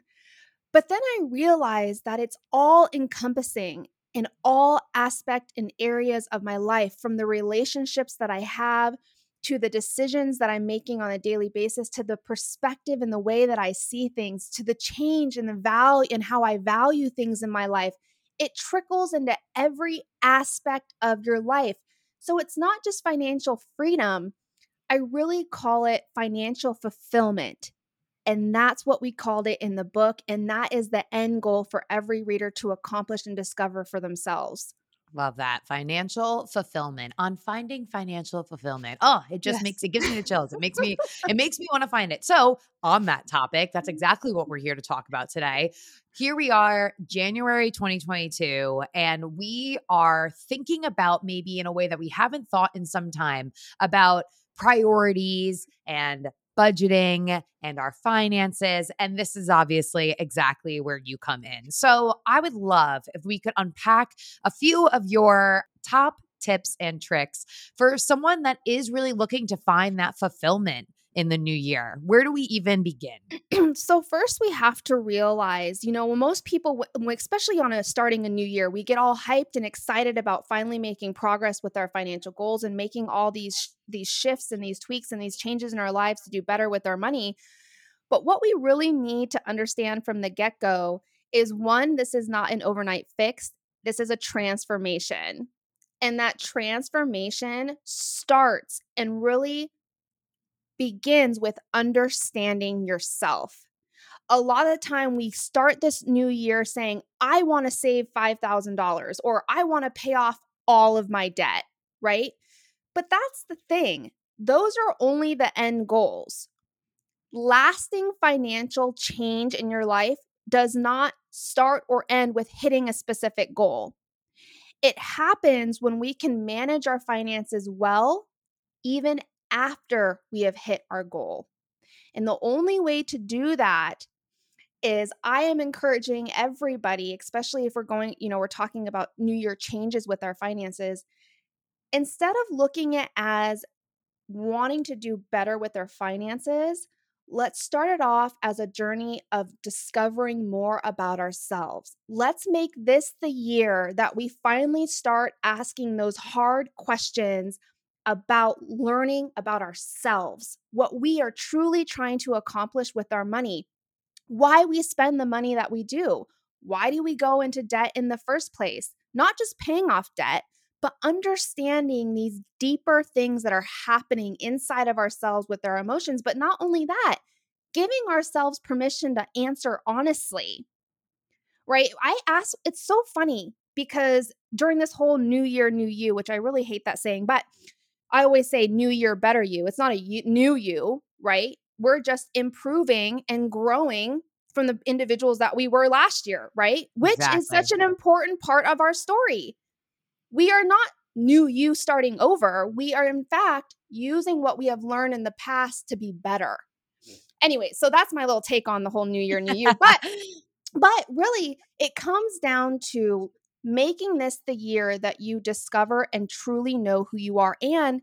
But 0.72 0.90
then 0.90 1.00
I 1.02 1.22
realized 1.30 2.06
that 2.06 2.20
it's 2.20 2.38
all 2.54 2.88
encompassing 2.94 3.88
in 4.14 4.28
all 4.44 4.82
aspect 4.94 5.54
and 5.58 5.74
areas 5.80 6.28
of 6.32 6.44
my 6.44 6.58
life 6.58 6.96
from 7.00 7.18
the 7.18 7.26
relationships 7.26 8.16
that 8.20 8.30
I 8.30 8.42
have 8.42 8.96
to 9.44 9.58
the 9.58 9.70
decisions 9.70 10.40
that 10.40 10.50
I'm 10.50 10.66
making 10.66 11.02
on 11.02 11.12
a 11.12 11.20
daily 11.20 11.50
basis 11.50 11.90
to 11.90 12.04
the 12.04 12.18
perspective 12.18 13.02
and 13.02 13.14
the 13.14 13.20
way 13.20 13.46
that 13.46 13.60
I 13.60 13.72
see 13.72 14.10
things 14.10 14.50
to 14.50 14.64
the 14.64 14.76
change 14.76 15.38
and 15.38 15.48
the 15.48 15.54
value 15.54 16.10
and 16.12 16.24
how 16.24 16.44
I 16.44 16.58
value 16.58 17.10
things 17.10 17.44
in 17.44 17.50
my 17.50 17.66
life 17.66 17.94
it 18.40 18.56
trickles 18.56 19.14
into 19.14 19.38
every 19.56 20.04
aspect 20.22 20.94
of 21.02 21.26
your 21.26 21.40
life. 21.42 21.78
So 22.20 22.38
it's 22.40 22.58
not 22.58 22.84
just 22.84 23.04
financial 23.04 23.62
freedom. 23.76 24.34
I 24.90 24.96
really 25.12 25.46
call 25.46 25.86
it 25.86 26.04
financial 26.16 26.74
fulfillment. 26.74 27.72
And 28.26 28.54
that's 28.54 28.86
what 28.86 29.02
we 29.02 29.12
called 29.12 29.48
it 29.48 29.62
in 29.62 29.76
the 29.76 29.86
book. 29.86 30.22
And 30.28 30.50
that 30.50 30.74
is 30.74 30.90
the 30.90 31.06
end 31.14 31.42
goal 31.42 31.64
for 31.64 31.86
every 31.90 32.22
reader 32.24 32.52
to 32.52 32.72
accomplish 32.72 33.26
and 33.26 33.36
discover 33.36 33.86
for 33.86 34.00
themselves. 34.00 34.74
Love 35.18 35.38
that. 35.38 35.62
Financial 35.66 36.46
fulfillment 36.46 37.12
on 37.18 37.38
finding 37.38 37.88
financial 37.88 38.44
fulfillment. 38.44 39.00
Oh, 39.02 39.24
it 39.32 39.42
just 39.42 39.58
yes. 39.58 39.64
makes 39.64 39.84
it 39.84 39.88
gives 39.88 40.08
me 40.08 40.16
the 40.16 40.22
chills. 40.22 40.54
It 40.54 40.60
makes 40.60 40.78
me 40.78 40.96
it 41.28 41.36
makes 41.36 41.58
me 41.58 41.66
want 41.72 41.82
to 41.82 41.88
find 41.88 42.14
it. 42.14 42.24
So, 42.24 42.60
on 42.84 43.06
that 43.06 43.28
topic, 43.28 43.72
that's 43.74 43.88
exactly 43.88 44.32
what 44.32 44.48
we're 44.48 44.60
here 44.60 44.76
to 44.76 44.82
talk 44.82 45.08
about 45.08 45.30
today. 45.30 45.74
Here 46.16 46.36
we 46.36 46.52
are, 46.52 46.94
January 47.08 47.72
2022, 47.72 48.84
and 48.94 49.36
we 49.36 49.80
are 49.90 50.30
thinking 50.48 50.86
about 50.86 51.24
maybe 51.24 51.58
in 51.58 51.66
a 51.66 51.72
way 51.72 51.88
that 51.88 51.98
we 51.98 52.10
haven't 52.10 52.48
thought 52.50 52.70
in 52.76 52.86
some 52.86 53.10
time 53.10 53.54
about 53.80 54.26
priorities 54.56 55.66
and 55.88 56.28
budgeting 56.58 57.44
and 57.62 57.80
our 57.80 57.92
finances. 57.92 58.92
And 59.00 59.18
this 59.18 59.36
is 59.36 59.50
obviously 59.50 60.16
exactly 60.18 60.80
where 60.80 61.02
you 61.04 61.18
come 61.18 61.44
in. 61.44 61.72
So 61.72 62.16
I 62.26 62.40
would 62.40 62.54
love 62.54 63.04
if 63.14 63.26
we 63.26 63.40
could 63.40 63.54
unpack 63.58 64.12
a 64.44 64.52
few 64.52 64.88
of 64.88 65.04
your 65.06 65.66
top 65.88 66.16
tips 66.40 66.76
and 66.80 67.02
tricks 67.02 67.46
for 67.78 67.98
someone 67.98 68.44
that 68.44 68.60
is 68.66 68.92
really 68.92 69.14
looking 69.14 69.48
to 69.48 69.58
find 69.58 70.00
that 70.00 70.18
fulfillment 70.18 70.88
in 71.18 71.30
the 71.30 71.38
new 71.38 71.54
year? 71.54 72.00
Where 72.06 72.24
do 72.24 72.32
we 72.32 72.44
even 72.44 72.84
begin? 72.84 73.18
so, 73.76 74.04
first, 74.04 74.38
we 74.40 74.52
have 74.52 74.84
to 74.84 74.96
realize, 74.96 75.84
you 75.84 75.92
know, 75.92 76.06
when 76.06 76.20
most 76.20 76.46
people, 76.46 76.86
especially 77.10 77.60
on 77.60 77.74
a 77.74 77.84
starting 77.84 78.26
a 78.26 78.30
new 78.30 78.46
year, 78.46 78.70
we 78.70 78.84
get 78.84 79.00
all 79.00 79.18
hyped 79.18 79.56
and 79.56 79.66
excited 79.66 80.20
about 80.20 80.48
finally 80.48 80.78
making 80.78 81.16
progress 81.16 81.64
with 81.64 81.76
our 81.76 81.88
financial 81.88 82.32
goals 82.32 82.64
and 82.64 82.78
making 82.78 83.10
all 83.10 83.32
these 83.32 83.76
these 83.90 84.08
shifts 84.08 84.52
and 84.52 84.64
these 84.64 84.80
tweaks 84.80 85.12
and 85.12 85.22
these 85.22 85.38
changes 85.38 85.74
in 85.74 85.80
our 85.80 85.92
lives 85.92 86.22
to 86.22 86.30
do 86.30 86.42
better 86.42 86.70
with 86.70 86.86
our 86.86 86.98
money. 86.98 87.36
But 88.10 88.24
what 88.24 88.42
we 88.42 88.54
really 88.58 88.92
need 88.92 89.32
to 89.32 89.42
understand 89.50 90.06
from 90.06 90.22
the 90.22 90.30
get 90.30 90.60
go 90.62 91.02
is 91.34 91.54
one, 91.54 91.96
this 91.96 92.14
is 92.14 92.30
not 92.30 92.52
an 92.52 92.62
overnight 92.62 93.08
fix. 93.18 93.52
This 93.84 94.00
is 94.00 94.12
a 94.12 94.18
transformation. 94.18 95.48
And 96.00 96.20
that 96.20 96.40
transformation 96.40 97.78
starts 97.86 98.82
and 98.96 99.24
really 99.24 99.72
begins 100.78 101.40
with 101.40 101.58
understanding 101.74 102.86
yourself. 102.86 103.64
A 104.30 104.40
lot 104.40 104.68
of 104.68 104.74
the 104.74 104.88
time, 104.88 105.16
we 105.16 105.32
start 105.32 105.80
this 105.80 106.06
new 106.06 106.28
year 106.28 106.66
saying, 106.66 107.02
I 107.22 107.44
want 107.44 107.66
to 107.66 107.72
save 107.72 108.08
$5,000 108.16 109.18
or 109.24 109.44
I 109.48 109.64
want 109.64 109.86
to 109.86 109.92
pay 109.92 110.14
off 110.14 110.38
all 110.68 110.98
of 110.98 111.10
my 111.10 111.30
debt, 111.30 111.64
right? 112.02 112.32
But 112.94 113.10
that's 113.10 113.46
the 113.48 113.58
thing, 113.70 114.12
those 114.38 114.76
are 114.88 114.96
only 115.00 115.34
the 115.34 115.58
end 115.58 115.88
goals. 115.88 116.50
Lasting 117.32 118.12
financial 118.22 118.94
change 118.94 119.54
in 119.54 119.70
your 119.72 119.86
life 119.86 120.18
does 120.50 120.76
not 120.76 121.14
start 121.30 121.84
or 121.88 122.06
end 122.10 122.36
with 122.36 122.50
hitting 122.50 122.90
a 122.90 122.94
specific 122.94 123.54
goal. 123.54 123.94
It 124.82 124.98
happens 124.98 125.82
when 125.82 126.00
we 126.00 126.14
can 126.14 126.46
manage 126.46 126.88
our 126.88 127.00
finances 127.00 127.70
well, 127.72 128.28
even 128.84 129.20
after 129.52 130.22
we 130.32 130.42
have 130.42 130.56
hit 130.56 130.84
our 130.90 131.04
goal. 131.04 131.48
And 132.14 132.28
the 132.28 132.38
only 132.42 132.80
way 132.80 133.04
to 133.04 133.18
do 133.18 133.56
that 133.56 134.08
is 134.84 135.12
I 135.24 135.44
am 135.44 135.60
encouraging 135.60 136.32
everybody, 136.34 137.18
especially 137.20 137.66
if 137.66 137.76
we're 137.76 137.84
going, 137.84 138.16
you 138.20 138.30
know, 138.30 138.40
we're 138.40 138.48
talking 138.48 138.88
about 138.88 139.10
New 139.18 139.34
Year 139.34 139.56
changes 139.56 140.08
with 140.08 140.24
our 140.24 140.36
finances, 140.36 141.04
instead 141.92 142.36
of 142.36 142.58
looking 142.58 142.96
at 142.96 143.10
as 143.16 143.66
wanting 144.28 144.84
to 144.84 144.96
do 144.96 145.22
better 145.32 145.58
with 145.58 145.74
their 145.74 145.88
finances, 145.88 146.88
let's 147.30 147.62
start 147.62 147.90
it 147.90 148.02
off 148.02 148.34
as 148.42 148.60
a 148.60 148.68
journey 148.68 149.22
of 149.32 149.52
discovering 149.62 150.50
more 150.50 150.82
about 150.84 151.20
ourselves. 151.20 151.96
Let's 152.08 152.46
make 152.48 152.72
this 152.78 153.14
the 153.22 153.30
year 153.30 153.94
that 153.96 154.16
we 154.16 154.30
finally 154.30 154.88
start 154.88 155.34
asking 155.44 155.98
those 155.98 156.18
hard 156.18 156.70
questions 156.76 157.60
about 158.08 158.58
learning 158.62 159.30
about 159.36 159.62
ourselves, 159.62 160.58
what 160.72 161.00
we 161.00 161.22
are 161.22 161.30
truly 161.30 161.86
trying 161.86 162.18
to 162.20 162.34
accomplish 162.34 162.96
with 162.96 163.12
our 163.12 163.26
money, 163.26 163.68
why 164.28 164.66
we 164.66 164.82
spend 164.82 165.20
the 165.20 165.26
money 165.26 165.54
that 165.54 165.72
we 165.72 165.84
do. 165.84 166.26
Why 166.62 166.90
do 166.90 167.04
we 167.04 167.16
go 167.16 167.42
into 167.42 167.62
debt 167.62 167.92
in 167.96 168.08
the 168.08 168.18
first 168.18 168.54
place? 168.54 168.94
Not 169.14 169.38
just 169.38 169.60
paying 169.60 169.92
off 169.92 170.10
debt, 170.16 170.44
but 170.82 170.96
understanding 171.04 172.14
these 172.14 172.42
deeper 172.60 173.04
things 173.04 173.44
that 173.44 173.54
are 173.54 173.66
happening 173.86 174.38
inside 174.40 174.88
of 174.88 174.98
ourselves 174.98 175.48
with 175.50 175.66
our 175.66 175.78
emotions. 175.78 176.22
But 176.22 176.38
not 176.38 176.58
only 176.60 176.86
that, 176.86 177.18
giving 177.74 177.90
ourselves 178.10 178.60
permission 178.60 179.16
to 179.16 179.28
answer 179.36 179.82
honestly, 179.86 180.66
right? 181.68 181.90
I 182.02 182.18
ask, 182.28 182.56
it's 182.64 182.86
so 182.86 183.02
funny 183.14 183.54
because 183.76 184.32
during 184.56 184.80
this 184.80 184.94
whole 184.94 185.18
new 185.18 185.44
year, 185.44 185.70
new 185.70 185.88
you, 185.88 186.16
which 186.16 186.30
I 186.30 186.36
really 186.36 186.64
hate 186.64 186.86
that 186.86 187.00
saying, 187.00 187.26
but 187.26 187.44
I 188.12 188.24
always 188.24 188.50
say 188.50 188.68
new 188.68 188.90
year, 188.90 189.16
better 189.16 189.44
you. 189.44 189.68
It's 189.68 189.78
not 189.78 189.94
a 189.94 190.22
new 190.26 190.56
you, 190.56 191.02
right? 191.22 191.58
We're 191.80 192.02
just 192.02 192.30
improving 192.34 193.24
and 193.30 193.52
growing 193.52 194.22
from 194.54 194.68
the 194.68 194.80
individuals 194.86 195.40
that 195.40 195.56
we 195.56 195.68
were 195.68 195.88
last 195.88 196.26
year, 196.26 196.52
right? 196.56 196.88
Which 196.96 197.14
exactly. 197.14 197.40
is 197.40 197.48
such 197.48 197.72
an 197.72 197.82
important 197.82 198.40
part 198.40 198.66
of 198.66 198.80
our 198.82 198.94
story 198.94 199.56
we 200.32 200.52
are 200.52 200.64
not 200.64 200.92
new 201.16 201.48
you 201.48 201.74
starting 201.76 202.20
over. 202.20 202.68
We 202.68 202.94
are, 202.94 203.08
in 203.08 203.26
fact, 203.26 203.76
using 203.90 204.42
what 204.42 204.58
we 204.58 204.68
have 204.68 204.84
learned 204.84 205.14
in 205.14 205.24
the 205.24 205.34
past 205.40 205.88
to 205.90 205.96
be 205.96 206.12
better. 206.12 206.58
Anyway, 207.42 207.72
so 207.74 207.90
that's 207.90 208.14
my 208.14 208.26
little 208.26 208.42
take 208.42 208.68
on 208.68 208.84
the 208.84 208.90
whole 208.90 209.06
new 209.06 209.22
year, 209.22 209.40
new 209.40 209.56
you. 209.56 209.72
But, 209.80 210.00
but 210.74 211.06
really, 211.10 211.58
it 211.80 211.96
comes 211.96 212.40
down 212.42 212.80
to 212.92 213.32
making 213.64 214.18
this 214.18 214.42
the 214.48 214.56
year 214.56 214.98
that 214.98 215.20
you 215.20 215.40
discover 215.40 216.08
and 216.14 216.30
truly 216.30 216.78
know 216.78 217.06
who 217.06 217.18
you 217.18 217.40
are 217.40 217.58
and 217.62 218.02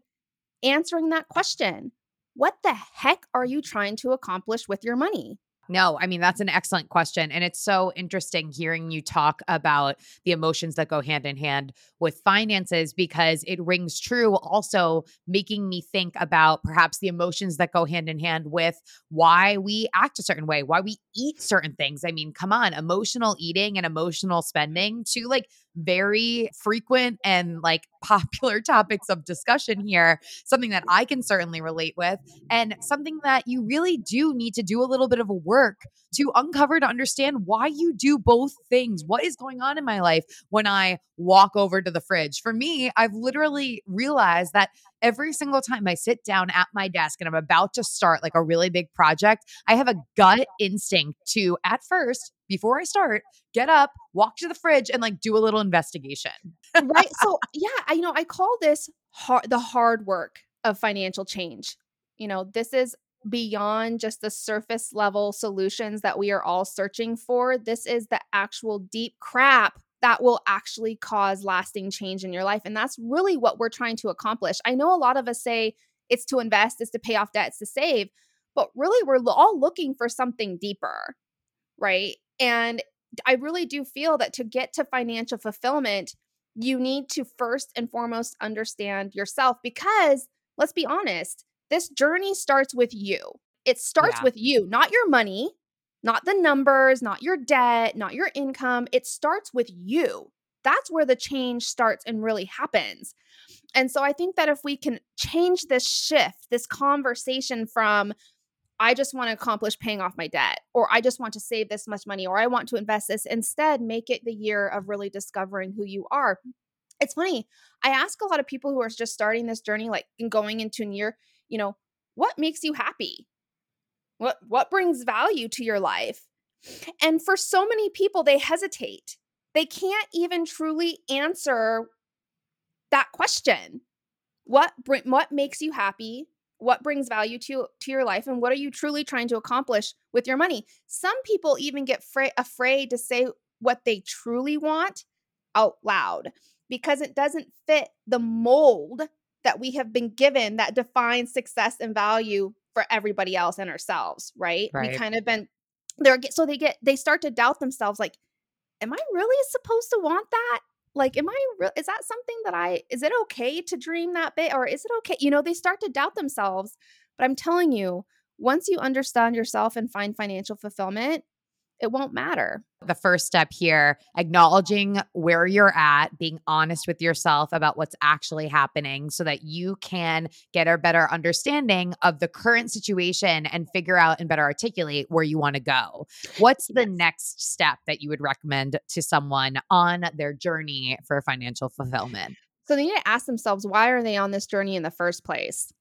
answering 0.62 1.10
that 1.10 1.28
question 1.28 1.92
What 2.34 2.56
the 2.64 2.74
heck 2.74 3.26
are 3.34 3.44
you 3.44 3.62
trying 3.62 3.96
to 3.96 4.12
accomplish 4.12 4.68
with 4.68 4.84
your 4.84 4.96
money? 4.96 5.38
No, 5.68 5.98
I 6.00 6.06
mean, 6.06 6.20
that's 6.20 6.40
an 6.40 6.48
excellent 6.48 6.88
question. 6.88 7.32
And 7.32 7.42
it's 7.42 7.58
so 7.58 7.92
interesting 7.96 8.50
hearing 8.50 8.90
you 8.90 9.00
talk 9.00 9.40
about 9.48 9.96
the 10.24 10.32
emotions 10.32 10.74
that 10.74 10.88
go 10.88 11.00
hand 11.00 11.26
in 11.26 11.36
hand 11.36 11.72
with 12.00 12.20
finances 12.24 12.92
because 12.92 13.44
it 13.46 13.64
rings 13.64 13.98
true, 13.98 14.34
also 14.36 15.04
making 15.26 15.68
me 15.68 15.80
think 15.80 16.14
about 16.20 16.62
perhaps 16.62 16.98
the 16.98 17.08
emotions 17.08 17.56
that 17.56 17.72
go 17.72 17.84
hand 17.84 18.08
in 18.08 18.18
hand 18.18 18.46
with 18.46 18.80
why 19.08 19.56
we 19.56 19.88
act 19.94 20.18
a 20.18 20.22
certain 20.22 20.46
way, 20.46 20.62
why 20.62 20.80
we 20.80 20.98
eat 21.16 21.40
certain 21.40 21.74
things. 21.74 22.02
I 22.06 22.12
mean, 22.12 22.32
come 22.32 22.52
on, 22.52 22.74
emotional 22.74 23.36
eating 23.38 23.76
and 23.78 23.86
emotional 23.86 24.42
spending, 24.42 25.04
two 25.08 25.26
like 25.28 25.48
very 25.76 26.50
frequent 26.62 27.18
and 27.24 27.60
like 27.62 27.84
popular 28.04 28.60
topics 28.60 29.08
of 29.08 29.24
discussion 29.24 29.80
here, 29.80 30.20
something 30.44 30.70
that 30.70 30.84
I 30.88 31.04
can 31.04 31.22
certainly 31.22 31.60
relate 31.60 31.94
with, 31.96 32.18
and 32.50 32.76
something 32.80 33.18
that 33.24 33.44
you 33.46 33.64
really 33.64 33.96
do 33.96 34.34
need 34.34 34.54
to 34.54 34.62
do 34.62 34.82
a 34.82 34.84
little 34.84 35.08
bit 35.08 35.20
of 35.20 35.28
work 35.28 35.80
to 36.16 36.30
uncover 36.34 36.78
to 36.80 36.86
understand 36.86 37.46
why 37.46 37.66
you 37.66 37.92
do 37.96 38.18
both 38.18 38.52
things. 38.68 39.02
What 39.06 39.24
is 39.24 39.36
going 39.36 39.60
on 39.60 39.78
in 39.78 39.84
my 39.84 40.00
life 40.00 40.24
when 40.50 40.66
I 40.66 40.98
walk 41.16 41.52
over 41.56 41.82
to 41.82 41.90
the 41.90 42.00
fridge? 42.00 42.40
For 42.42 42.52
me, 42.52 42.90
I've 42.96 43.14
literally 43.14 43.82
realized 43.86 44.52
that 44.52 44.70
every 45.02 45.32
single 45.32 45.60
time 45.60 45.86
I 45.86 45.94
sit 45.94 46.24
down 46.24 46.50
at 46.50 46.68
my 46.74 46.88
desk 46.88 47.20
and 47.20 47.28
I'm 47.28 47.34
about 47.34 47.74
to 47.74 47.84
start 47.84 48.22
like 48.22 48.34
a 48.34 48.42
really 48.42 48.70
big 48.70 48.92
project, 48.94 49.44
I 49.66 49.76
have 49.76 49.88
a 49.88 49.96
gut 50.16 50.46
instinct 50.58 51.18
to, 51.32 51.58
at 51.64 51.80
first, 51.88 52.32
before 52.48 52.80
I 52.80 52.84
start, 52.84 53.22
get 53.52 53.68
up, 53.68 53.92
walk 54.12 54.36
to 54.38 54.48
the 54.48 54.54
fridge, 54.54 54.90
and 54.90 55.00
like 55.02 55.20
do 55.20 55.36
a 55.36 55.38
little 55.38 55.60
investigation. 55.60 56.32
right. 56.74 57.08
So, 57.22 57.38
yeah, 57.52 57.68
I 57.86 57.94
you 57.94 58.00
know 58.00 58.12
I 58.14 58.24
call 58.24 58.56
this 58.60 58.90
hard, 59.10 59.48
the 59.48 59.58
hard 59.58 60.06
work 60.06 60.40
of 60.64 60.78
financial 60.78 61.24
change. 61.24 61.76
You 62.18 62.28
know, 62.28 62.44
this 62.44 62.72
is 62.72 62.94
beyond 63.28 64.00
just 64.00 64.20
the 64.20 64.30
surface 64.30 64.92
level 64.92 65.32
solutions 65.32 66.02
that 66.02 66.18
we 66.18 66.30
are 66.30 66.42
all 66.42 66.64
searching 66.64 67.16
for. 67.16 67.56
This 67.56 67.86
is 67.86 68.08
the 68.08 68.20
actual 68.32 68.78
deep 68.78 69.14
crap 69.20 69.80
that 70.02 70.22
will 70.22 70.40
actually 70.46 70.96
cause 70.96 71.44
lasting 71.44 71.90
change 71.90 72.24
in 72.24 72.32
your 72.32 72.44
life. 72.44 72.62
And 72.64 72.76
that's 72.76 72.98
really 72.98 73.38
what 73.38 73.58
we're 73.58 73.70
trying 73.70 73.96
to 73.96 74.10
accomplish. 74.10 74.58
I 74.66 74.74
know 74.74 74.94
a 74.94 74.98
lot 74.98 75.16
of 75.16 75.28
us 75.28 75.42
say 75.42 75.74
it's 76.10 76.26
to 76.26 76.40
invest, 76.40 76.80
it's 76.80 76.90
to 76.90 76.98
pay 76.98 77.16
off 77.16 77.32
debts, 77.32 77.58
to 77.58 77.66
save, 77.66 78.08
but 78.54 78.68
really 78.74 79.02
we're 79.06 79.18
all 79.26 79.58
looking 79.58 79.94
for 79.94 80.08
something 80.08 80.58
deeper, 80.58 81.16
right? 81.78 82.16
And 82.40 82.82
I 83.26 83.34
really 83.34 83.66
do 83.66 83.84
feel 83.84 84.18
that 84.18 84.32
to 84.34 84.44
get 84.44 84.72
to 84.74 84.84
financial 84.84 85.38
fulfillment, 85.38 86.14
you 86.54 86.78
need 86.78 87.08
to 87.10 87.24
first 87.38 87.70
and 87.76 87.90
foremost 87.90 88.36
understand 88.40 89.14
yourself 89.14 89.58
because 89.62 90.28
let's 90.56 90.72
be 90.72 90.86
honest, 90.86 91.44
this 91.70 91.88
journey 91.88 92.34
starts 92.34 92.74
with 92.74 92.90
you. 92.92 93.20
It 93.64 93.78
starts 93.78 94.16
yeah. 94.18 94.24
with 94.24 94.34
you, 94.36 94.66
not 94.68 94.92
your 94.92 95.08
money, 95.08 95.50
not 96.02 96.24
the 96.24 96.34
numbers, 96.34 97.02
not 97.02 97.22
your 97.22 97.36
debt, 97.36 97.96
not 97.96 98.14
your 98.14 98.30
income. 98.34 98.86
It 98.92 99.06
starts 99.06 99.52
with 99.54 99.70
you. 99.74 100.30
That's 100.62 100.90
where 100.90 101.06
the 101.06 101.16
change 101.16 101.64
starts 101.64 102.04
and 102.06 102.22
really 102.22 102.44
happens. 102.44 103.14
And 103.74 103.90
so 103.90 104.02
I 104.02 104.12
think 104.12 104.36
that 104.36 104.48
if 104.48 104.60
we 104.62 104.76
can 104.76 105.00
change 105.16 105.64
this 105.64 105.88
shift, 105.88 106.46
this 106.50 106.66
conversation 106.66 107.66
from, 107.66 108.12
I 108.80 108.94
just 108.94 109.14
want 109.14 109.28
to 109.28 109.34
accomplish 109.34 109.78
paying 109.78 110.00
off 110.00 110.16
my 110.16 110.26
debt, 110.26 110.60
or 110.72 110.88
I 110.90 111.00
just 111.00 111.20
want 111.20 111.32
to 111.34 111.40
save 111.40 111.68
this 111.68 111.86
much 111.86 112.06
money, 112.06 112.26
or 112.26 112.38
I 112.38 112.46
want 112.46 112.68
to 112.70 112.76
invest 112.76 113.08
this. 113.08 113.26
Instead, 113.26 113.80
make 113.80 114.10
it 114.10 114.24
the 114.24 114.32
year 114.32 114.68
of 114.68 114.88
really 114.88 115.08
discovering 115.08 115.72
who 115.72 115.84
you 115.84 116.06
are. 116.10 116.40
It's 117.00 117.14
funny. 117.14 117.46
I 117.82 117.90
ask 117.90 118.20
a 118.20 118.26
lot 118.26 118.40
of 118.40 118.46
people 118.46 118.72
who 118.72 118.80
are 118.82 118.88
just 118.88 119.14
starting 119.14 119.46
this 119.46 119.60
journey, 119.60 119.88
like 119.88 120.06
going 120.28 120.60
into 120.60 120.82
a 120.82 120.86
year, 120.86 121.16
you 121.48 121.58
know, 121.58 121.76
what 122.14 122.38
makes 122.38 122.62
you 122.62 122.72
happy? 122.72 123.26
What 124.18 124.38
what 124.46 124.70
brings 124.70 125.02
value 125.02 125.48
to 125.48 125.64
your 125.64 125.80
life? 125.80 126.22
And 127.02 127.22
for 127.22 127.36
so 127.36 127.66
many 127.66 127.90
people, 127.90 128.22
they 128.22 128.38
hesitate. 128.38 129.16
They 129.54 129.66
can't 129.66 130.08
even 130.12 130.44
truly 130.44 130.98
answer 131.10 131.88
that 132.90 133.12
question. 133.12 133.82
What 134.44 134.72
what 135.04 135.32
makes 135.32 135.60
you 135.60 135.72
happy? 135.72 136.26
What 136.58 136.82
brings 136.82 137.08
value 137.08 137.38
to 137.38 137.66
to 137.80 137.90
your 137.90 138.04
life 138.04 138.26
and 138.26 138.40
what 138.40 138.52
are 138.52 138.56
you 138.56 138.70
truly 138.70 139.04
trying 139.04 139.28
to 139.28 139.36
accomplish 139.36 139.94
with 140.12 140.26
your 140.26 140.36
money. 140.36 140.66
Some 140.86 141.20
people 141.24 141.56
even 141.58 141.84
get 141.84 142.02
fra- 142.02 142.32
afraid 142.36 142.90
to 142.90 142.98
say 142.98 143.26
what 143.60 143.80
they 143.84 144.00
truly 144.00 144.56
want 144.56 145.04
out 145.54 145.74
loud 145.82 146.32
because 146.68 147.00
it 147.00 147.14
doesn't 147.14 147.52
fit 147.66 147.88
the 148.06 148.18
mold 148.18 149.02
that 149.44 149.60
we 149.60 149.72
have 149.72 149.92
been 149.92 150.08
given 150.08 150.56
that 150.56 150.74
defines 150.74 151.32
success 151.32 151.76
and 151.80 151.94
value 151.94 152.52
for 152.72 152.84
everybody 152.90 153.36
else 153.36 153.58
and 153.58 153.70
ourselves 153.70 154.32
right, 154.36 154.70
right. 154.72 154.90
we 154.90 154.96
kind 154.96 155.14
of 155.14 155.24
been 155.24 155.46
they're 155.98 156.18
so 156.30 156.44
they 156.44 156.56
get 156.56 156.76
they 156.82 156.96
start 156.96 157.22
to 157.22 157.30
doubt 157.30 157.60
themselves 157.60 158.00
like 158.00 158.18
am 158.80 158.92
i 158.92 158.98
really 159.12 159.44
supposed 159.50 159.88
to 159.90 160.00
want 160.02 160.28
that 160.30 160.60
like 160.94 161.16
am 161.16 161.28
i 161.28 161.46
re- 161.58 161.70
is 161.76 161.86
that 161.86 162.04
something 162.04 162.36
that 162.44 162.54
i 162.54 162.82
is 162.90 163.02
it 163.02 163.12
okay 163.22 163.60
to 163.60 163.76
dream 163.76 164.14
that 164.14 164.36
big 164.36 164.52
or 164.54 164.66
is 164.66 164.84
it 164.84 164.90
okay 164.98 165.16
you 165.20 165.30
know 165.30 165.42
they 165.42 165.54
start 165.54 165.80
to 165.80 165.88
doubt 165.88 166.14
themselves 166.14 166.76
but 167.18 167.24
i'm 167.24 167.36
telling 167.36 167.72
you 167.72 168.04
once 168.38 168.68
you 168.68 168.78
understand 168.78 169.36
yourself 169.36 169.76
and 169.76 169.90
find 169.90 170.16
financial 170.16 170.56
fulfillment 170.56 171.24
it 171.80 171.90
won't 171.90 172.12
matter. 172.12 172.64
The 172.86 172.94
first 172.94 173.26
step 173.26 173.48
here, 173.50 173.98
acknowledging 174.16 175.00
where 175.12 175.46
you're 175.46 175.76
at, 175.76 176.16
being 176.18 176.38
honest 176.46 176.86
with 176.86 177.00
yourself 177.00 177.50
about 177.52 177.76
what's 177.76 177.94
actually 178.02 178.48
happening 178.48 179.10
so 179.10 179.24
that 179.24 179.42
you 179.42 179.76
can 179.80 180.28
get 180.52 180.68
a 180.68 180.78
better 180.78 181.10
understanding 181.10 181.94
of 182.02 182.20
the 182.20 182.28
current 182.28 182.70
situation 182.70 183.46
and 183.46 183.68
figure 183.70 183.96
out 183.96 184.20
and 184.20 184.28
better 184.28 184.42
articulate 184.42 185.06
where 185.08 185.24
you 185.24 185.38
want 185.38 185.56
to 185.56 185.60
go. 185.60 186.06
What's 186.38 186.68
the 186.68 186.86
next 186.86 187.42
step 187.42 187.78
that 187.86 188.00
you 188.00 188.08
would 188.10 188.20
recommend 188.20 188.78
to 188.88 189.02
someone 189.02 189.60
on 189.70 190.04
their 190.14 190.32
journey 190.32 190.98
for 191.06 191.20
financial 191.22 191.68
fulfillment? 191.68 192.36
So 192.66 192.76
they 192.76 192.84
need 192.84 192.96
to 192.96 193.08
ask 193.08 193.26
themselves 193.26 193.66
why 193.66 193.88
are 193.88 194.02
they 194.02 194.16
on 194.16 194.30
this 194.30 194.46
journey 194.46 194.76
in 194.76 194.82
the 194.82 194.90
first 194.90 195.24
place? 195.24 195.72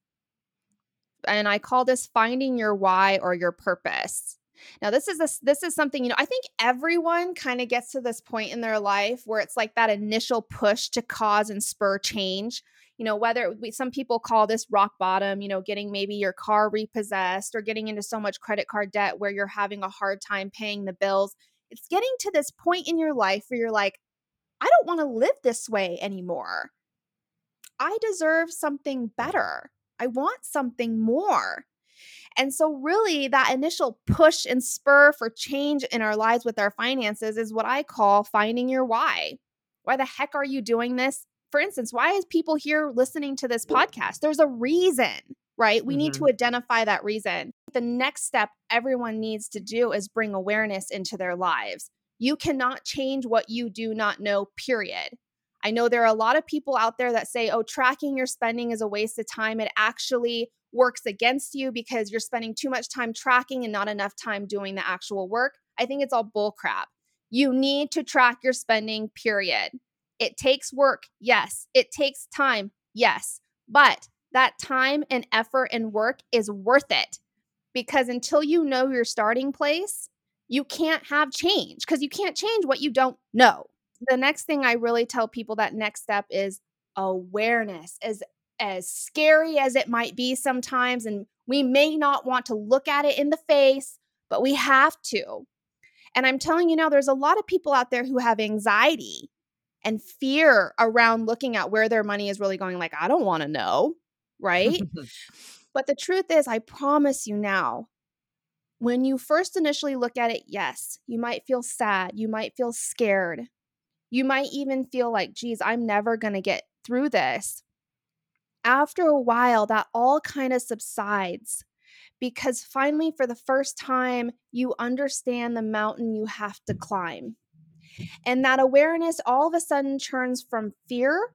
And 1.26 1.48
I 1.48 1.58
call 1.58 1.84
this 1.84 2.06
finding 2.06 2.58
your 2.58 2.74
why 2.74 3.18
or 3.22 3.34
your 3.34 3.52
purpose. 3.52 4.38
Now 4.82 4.90
this 4.90 5.08
is 5.08 5.18
this 5.18 5.38
this 5.38 5.62
is 5.62 5.74
something 5.74 6.02
you 6.02 6.08
know 6.08 6.16
I 6.18 6.24
think 6.24 6.44
everyone 6.60 7.34
kind 7.34 7.60
of 7.60 7.68
gets 7.68 7.92
to 7.92 8.00
this 8.00 8.20
point 8.20 8.52
in 8.52 8.60
their 8.60 8.78
life 8.78 9.22
where 9.26 9.40
it's 9.40 9.56
like 9.56 9.74
that 9.74 9.90
initial 9.90 10.42
push 10.42 10.88
to 10.90 11.02
cause 11.02 11.50
and 11.50 11.62
spur 11.62 11.98
change. 11.98 12.62
You 12.98 13.04
know 13.04 13.16
whether 13.16 13.54
we, 13.60 13.70
some 13.70 13.90
people 13.90 14.18
call 14.18 14.46
this 14.46 14.66
rock 14.70 14.92
bottom, 14.98 15.40
you 15.40 15.48
know, 15.48 15.60
getting 15.60 15.90
maybe 15.90 16.14
your 16.14 16.32
car 16.32 16.70
repossessed 16.70 17.54
or 17.54 17.60
getting 17.60 17.88
into 17.88 18.02
so 18.02 18.20
much 18.20 18.40
credit 18.40 18.68
card 18.68 18.92
debt 18.92 19.18
where 19.18 19.30
you're 19.30 19.46
having 19.46 19.82
a 19.82 19.88
hard 19.88 20.20
time 20.20 20.50
paying 20.50 20.84
the 20.84 20.92
bills. 20.92 21.34
It's 21.70 21.88
getting 21.88 22.14
to 22.20 22.30
this 22.32 22.50
point 22.50 22.88
in 22.88 22.98
your 22.98 23.14
life 23.14 23.44
where 23.48 23.58
you're 23.58 23.70
like 23.70 23.98
I 24.60 24.68
don't 24.70 24.86
want 24.86 25.00
to 25.00 25.06
live 25.06 25.36
this 25.42 25.68
way 25.68 25.98
anymore. 26.00 26.70
I 27.78 27.98
deserve 28.00 28.50
something 28.50 29.10
better. 29.16 29.70
I 29.98 30.06
want 30.06 30.44
something 30.44 31.00
more. 31.00 31.66
And 32.36 32.52
so, 32.52 32.72
really, 32.72 33.28
that 33.28 33.52
initial 33.52 33.98
push 34.06 34.44
and 34.44 34.62
spur 34.62 35.12
for 35.12 35.30
change 35.30 35.84
in 35.84 36.02
our 36.02 36.16
lives 36.16 36.44
with 36.44 36.58
our 36.58 36.70
finances 36.70 37.36
is 37.36 37.52
what 37.52 37.66
I 37.66 37.82
call 37.82 38.24
finding 38.24 38.68
your 38.68 38.84
why. 38.84 39.38
Why 39.84 39.96
the 39.96 40.04
heck 40.04 40.34
are 40.34 40.44
you 40.44 40.60
doing 40.60 40.96
this? 40.96 41.26
For 41.50 41.60
instance, 41.60 41.92
why 41.92 42.12
is 42.12 42.24
people 42.24 42.56
here 42.56 42.90
listening 42.92 43.36
to 43.36 43.48
this 43.48 43.64
podcast? 43.64 44.20
There's 44.20 44.40
a 44.40 44.46
reason, 44.46 45.36
right? 45.56 45.84
We 45.84 45.94
mm-hmm. 45.94 45.98
need 45.98 46.12
to 46.14 46.20
mm-hmm. 46.20 46.30
identify 46.30 46.84
that 46.84 47.04
reason. 47.04 47.52
The 47.72 47.80
next 47.80 48.24
step 48.24 48.50
everyone 48.70 49.20
needs 49.20 49.48
to 49.50 49.60
do 49.60 49.92
is 49.92 50.08
bring 50.08 50.34
awareness 50.34 50.90
into 50.90 51.16
their 51.16 51.36
lives. 51.36 51.90
You 52.18 52.34
cannot 52.34 52.84
change 52.84 53.26
what 53.26 53.48
you 53.48 53.70
do 53.70 53.94
not 53.94 54.18
know, 54.18 54.48
period. 54.56 55.10
I 55.64 55.70
know 55.70 55.88
there 55.88 56.02
are 56.02 56.06
a 56.06 56.12
lot 56.12 56.36
of 56.36 56.46
people 56.46 56.76
out 56.76 56.98
there 56.98 57.12
that 57.12 57.28
say, 57.28 57.50
oh, 57.50 57.62
tracking 57.62 58.16
your 58.16 58.26
spending 58.26 58.70
is 58.70 58.80
a 58.80 58.88
waste 58.88 59.18
of 59.18 59.26
time. 59.26 59.60
It 59.60 59.72
actually 59.76 60.50
works 60.74 61.06
against 61.06 61.54
you 61.54 61.72
because 61.72 62.10
you're 62.10 62.20
spending 62.20 62.54
too 62.54 62.68
much 62.68 62.88
time 62.88 63.12
tracking 63.12 63.64
and 63.64 63.72
not 63.72 63.88
enough 63.88 64.14
time 64.16 64.46
doing 64.46 64.74
the 64.74 64.86
actual 64.86 65.28
work. 65.28 65.54
I 65.78 65.86
think 65.86 66.02
it's 66.02 66.12
all 66.12 66.24
bullcrap. 66.24 66.86
You 67.30 67.52
need 67.52 67.90
to 67.92 68.02
track 68.02 68.38
your 68.42 68.52
spending, 68.52 69.10
period. 69.10 69.70
It 70.18 70.36
takes 70.36 70.72
work, 70.72 71.04
yes. 71.20 71.66
It 71.74 71.90
takes 71.90 72.26
time, 72.34 72.70
yes. 72.94 73.40
But 73.68 74.08
that 74.32 74.54
time 74.60 75.04
and 75.10 75.26
effort 75.32 75.70
and 75.72 75.92
work 75.92 76.20
is 76.32 76.50
worth 76.50 76.90
it 76.90 77.18
because 77.72 78.08
until 78.08 78.42
you 78.42 78.64
know 78.64 78.88
your 78.88 79.04
starting 79.04 79.52
place, 79.52 80.08
you 80.48 80.64
can't 80.64 81.06
have 81.08 81.30
change 81.30 81.78
because 81.80 82.02
you 82.02 82.08
can't 82.08 82.36
change 82.36 82.64
what 82.66 82.80
you 82.80 82.90
don't 82.90 83.16
know. 83.32 83.64
The 84.08 84.16
next 84.16 84.44
thing 84.44 84.64
I 84.64 84.72
really 84.72 85.06
tell 85.06 85.28
people 85.28 85.56
that 85.56 85.74
next 85.74 86.02
step 86.02 86.26
is 86.30 86.60
awareness. 86.96 87.96
As 88.02 88.22
as 88.64 88.88
scary 88.88 89.58
as 89.58 89.76
it 89.76 89.88
might 89.88 90.16
be 90.16 90.34
sometimes 90.34 91.04
and 91.04 91.26
we 91.46 91.62
may 91.62 91.96
not 91.96 92.24
want 92.24 92.46
to 92.46 92.54
look 92.54 92.88
at 92.88 93.04
it 93.04 93.18
in 93.18 93.28
the 93.28 93.36
face, 93.36 93.98
but 94.30 94.40
we 94.40 94.54
have 94.54 94.96
to. 95.02 95.46
And 96.16 96.26
I'm 96.26 96.38
telling 96.38 96.70
you 96.70 96.76
now 96.76 96.88
there's 96.88 97.08
a 97.08 97.12
lot 97.12 97.38
of 97.38 97.46
people 97.46 97.74
out 97.74 97.90
there 97.90 98.04
who 98.04 98.18
have 98.18 98.40
anxiety 98.40 99.30
and 99.84 100.02
fear 100.02 100.72
around 100.80 101.26
looking 101.26 101.56
at 101.56 101.70
where 101.70 101.90
their 101.90 102.02
money 102.02 102.30
is 102.30 102.40
really 102.40 102.56
going 102.56 102.78
like 102.78 102.94
I 102.98 103.06
don't 103.06 103.26
want 103.26 103.42
to 103.42 103.48
know, 103.48 103.94
right? 104.40 104.80
but 105.74 105.86
the 105.86 105.94
truth 105.94 106.30
is 106.30 106.48
I 106.48 106.58
promise 106.60 107.26
you 107.26 107.36
now 107.36 107.88
when 108.78 109.04
you 109.04 109.18
first 109.18 109.56
initially 109.56 109.96
look 109.96 110.16
at 110.16 110.30
it, 110.30 110.44
yes, 110.46 110.98
you 111.06 111.18
might 111.18 111.44
feel 111.46 111.62
sad, 111.62 112.12
you 112.14 112.28
might 112.28 112.56
feel 112.56 112.72
scared. 112.72 113.42
You 114.10 114.24
might 114.24 114.48
even 114.52 114.84
feel 114.84 115.12
like, 115.12 115.32
geez, 115.32 115.60
I'm 115.60 115.86
never 115.86 116.16
going 116.16 116.34
to 116.34 116.40
get 116.40 116.62
through 116.84 117.08
this. 117.08 117.63
After 118.64 119.02
a 119.02 119.20
while, 119.20 119.66
that 119.66 119.86
all 119.92 120.20
kind 120.20 120.52
of 120.52 120.62
subsides 120.62 121.64
because 122.20 122.62
finally, 122.62 123.12
for 123.16 123.26
the 123.26 123.34
first 123.34 123.76
time, 123.76 124.30
you 124.50 124.74
understand 124.78 125.56
the 125.56 125.62
mountain 125.62 126.14
you 126.14 126.26
have 126.26 126.58
to 126.66 126.74
climb. 126.74 127.36
And 128.24 128.44
that 128.44 128.60
awareness 128.60 129.20
all 129.26 129.46
of 129.46 129.54
a 129.54 129.60
sudden 129.60 129.98
turns 129.98 130.42
from 130.48 130.72
fear 130.88 131.34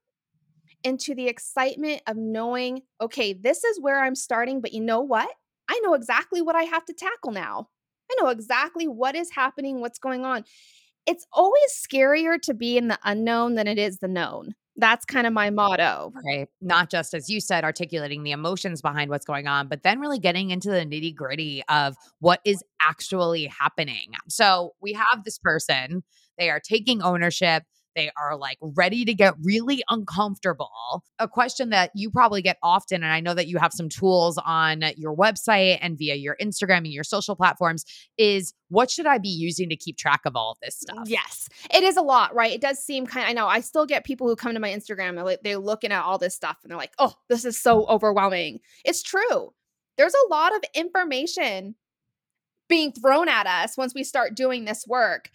into 0.83 1.13
the 1.13 1.27
excitement 1.27 2.01
of 2.07 2.17
knowing, 2.17 2.81
okay, 3.01 3.33
this 3.33 3.63
is 3.63 3.79
where 3.79 4.03
I'm 4.03 4.15
starting, 4.15 4.61
but 4.61 4.73
you 4.73 4.81
know 4.81 5.01
what? 5.01 5.29
I 5.69 5.79
know 5.83 5.93
exactly 5.93 6.41
what 6.41 6.55
I 6.55 6.63
have 6.63 6.85
to 6.85 6.93
tackle 6.93 7.31
now. 7.31 7.69
I 8.11 8.15
know 8.21 8.29
exactly 8.29 8.87
what 8.87 9.15
is 9.15 9.29
happening, 9.31 9.81
what's 9.81 9.99
going 9.99 10.25
on. 10.25 10.45
It's 11.05 11.25
always 11.31 11.71
scarier 11.71 12.41
to 12.41 12.53
be 12.53 12.77
in 12.77 12.87
the 12.87 12.99
unknown 13.03 13.55
than 13.55 13.67
it 13.67 13.77
is 13.77 13.99
the 13.99 14.07
known. 14.07 14.55
That's 14.79 15.05
kind 15.05 15.27
of 15.27 15.33
my 15.33 15.49
motto. 15.49 16.13
Right. 16.25 16.47
Not 16.61 16.89
just, 16.89 17.13
as 17.13 17.29
you 17.29 17.41
said, 17.41 17.63
articulating 17.63 18.23
the 18.23 18.31
emotions 18.31 18.81
behind 18.81 19.09
what's 19.09 19.25
going 19.25 19.47
on, 19.47 19.67
but 19.67 19.83
then 19.83 19.99
really 19.99 20.19
getting 20.19 20.51
into 20.51 20.69
the 20.69 20.85
nitty 20.85 21.13
gritty 21.13 21.63
of 21.69 21.95
what 22.19 22.39
is 22.45 22.63
actually 22.81 23.45
happening. 23.47 24.11
So 24.29 24.73
we 24.81 24.93
have 24.93 25.23
this 25.25 25.37
person, 25.37 26.03
they 26.37 26.49
are 26.49 26.61
taking 26.61 27.01
ownership 27.01 27.63
they 27.95 28.11
are 28.17 28.37
like 28.37 28.57
ready 28.61 29.05
to 29.05 29.13
get 29.13 29.33
really 29.43 29.83
uncomfortable. 29.89 31.03
A 31.19 31.27
question 31.27 31.69
that 31.69 31.91
you 31.95 32.09
probably 32.09 32.41
get 32.41 32.57
often, 32.63 33.03
and 33.03 33.11
I 33.11 33.19
know 33.19 33.33
that 33.33 33.47
you 33.47 33.57
have 33.57 33.73
some 33.73 33.89
tools 33.89 34.39
on 34.43 34.83
your 34.97 35.15
website 35.15 35.79
and 35.81 35.97
via 35.97 36.15
your 36.15 36.35
Instagram 36.41 36.79
and 36.79 36.87
your 36.87 37.03
social 37.03 37.35
platforms, 37.35 37.85
is 38.17 38.53
what 38.69 38.91
should 38.91 39.05
I 39.05 39.17
be 39.17 39.29
using 39.29 39.69
to 39.69 39.75
keep 39.75 39.97
track 39.97 40.21
of 40.25 40.35
all 40.35 40.51
of 40.51 40.57
this 40.61 40.79
stuff? 40.79 41.07
Yes, 41.07 41.49
it 41.73 41.83
is 41.83 41.97
a 41.97 42.01
lot, 42.01 42.33
right? 42.35 42.53
It 42.53 42.61
does 42.61 42.79
seem 42.79 43.05
kind 43.05 43.25
of, 43.25 43.29
I 43.29 43.33
know 43.33 43.47
I 43.47 43.61
still 43.61 43.85
get 43.85 44.05
people 44.05 44.27
who 44.27 44.35
come 44.35 44.53
to 44.53 44.59
my 44.59 44.69
Instagram 44.69 45.37
they're 45.43 45.57
looking 45.57 45.91
at 45.91 46.03
all 46.03 46.17
this 46.17 46.35
stuff 46.35 46.57
and 46.63 46.71
they're 46.71 46.77
like, 46.77 46.93
oh, 46.99 47.13
this 47.29 47.45
is 47.45 47.61
so 47.61 47.85
overwhelming. 47.87 48.59
It's 48.85 49.03
true. 49.03 49.53
There's 49.97 50.13
a 50.13 50.29
lot 50.29 50.55
of 50.55 50.61
information 50.73 51.75
being 52.67 52.91
thrown 52.91 53.27
at 53.27 53.47
us 53.47 53.75
once 53.77 53.93
we 53.93 54.03
start 54.03 54.35
doing 54.35 54.65
this 54.65 54.85
work. 54.87 55.29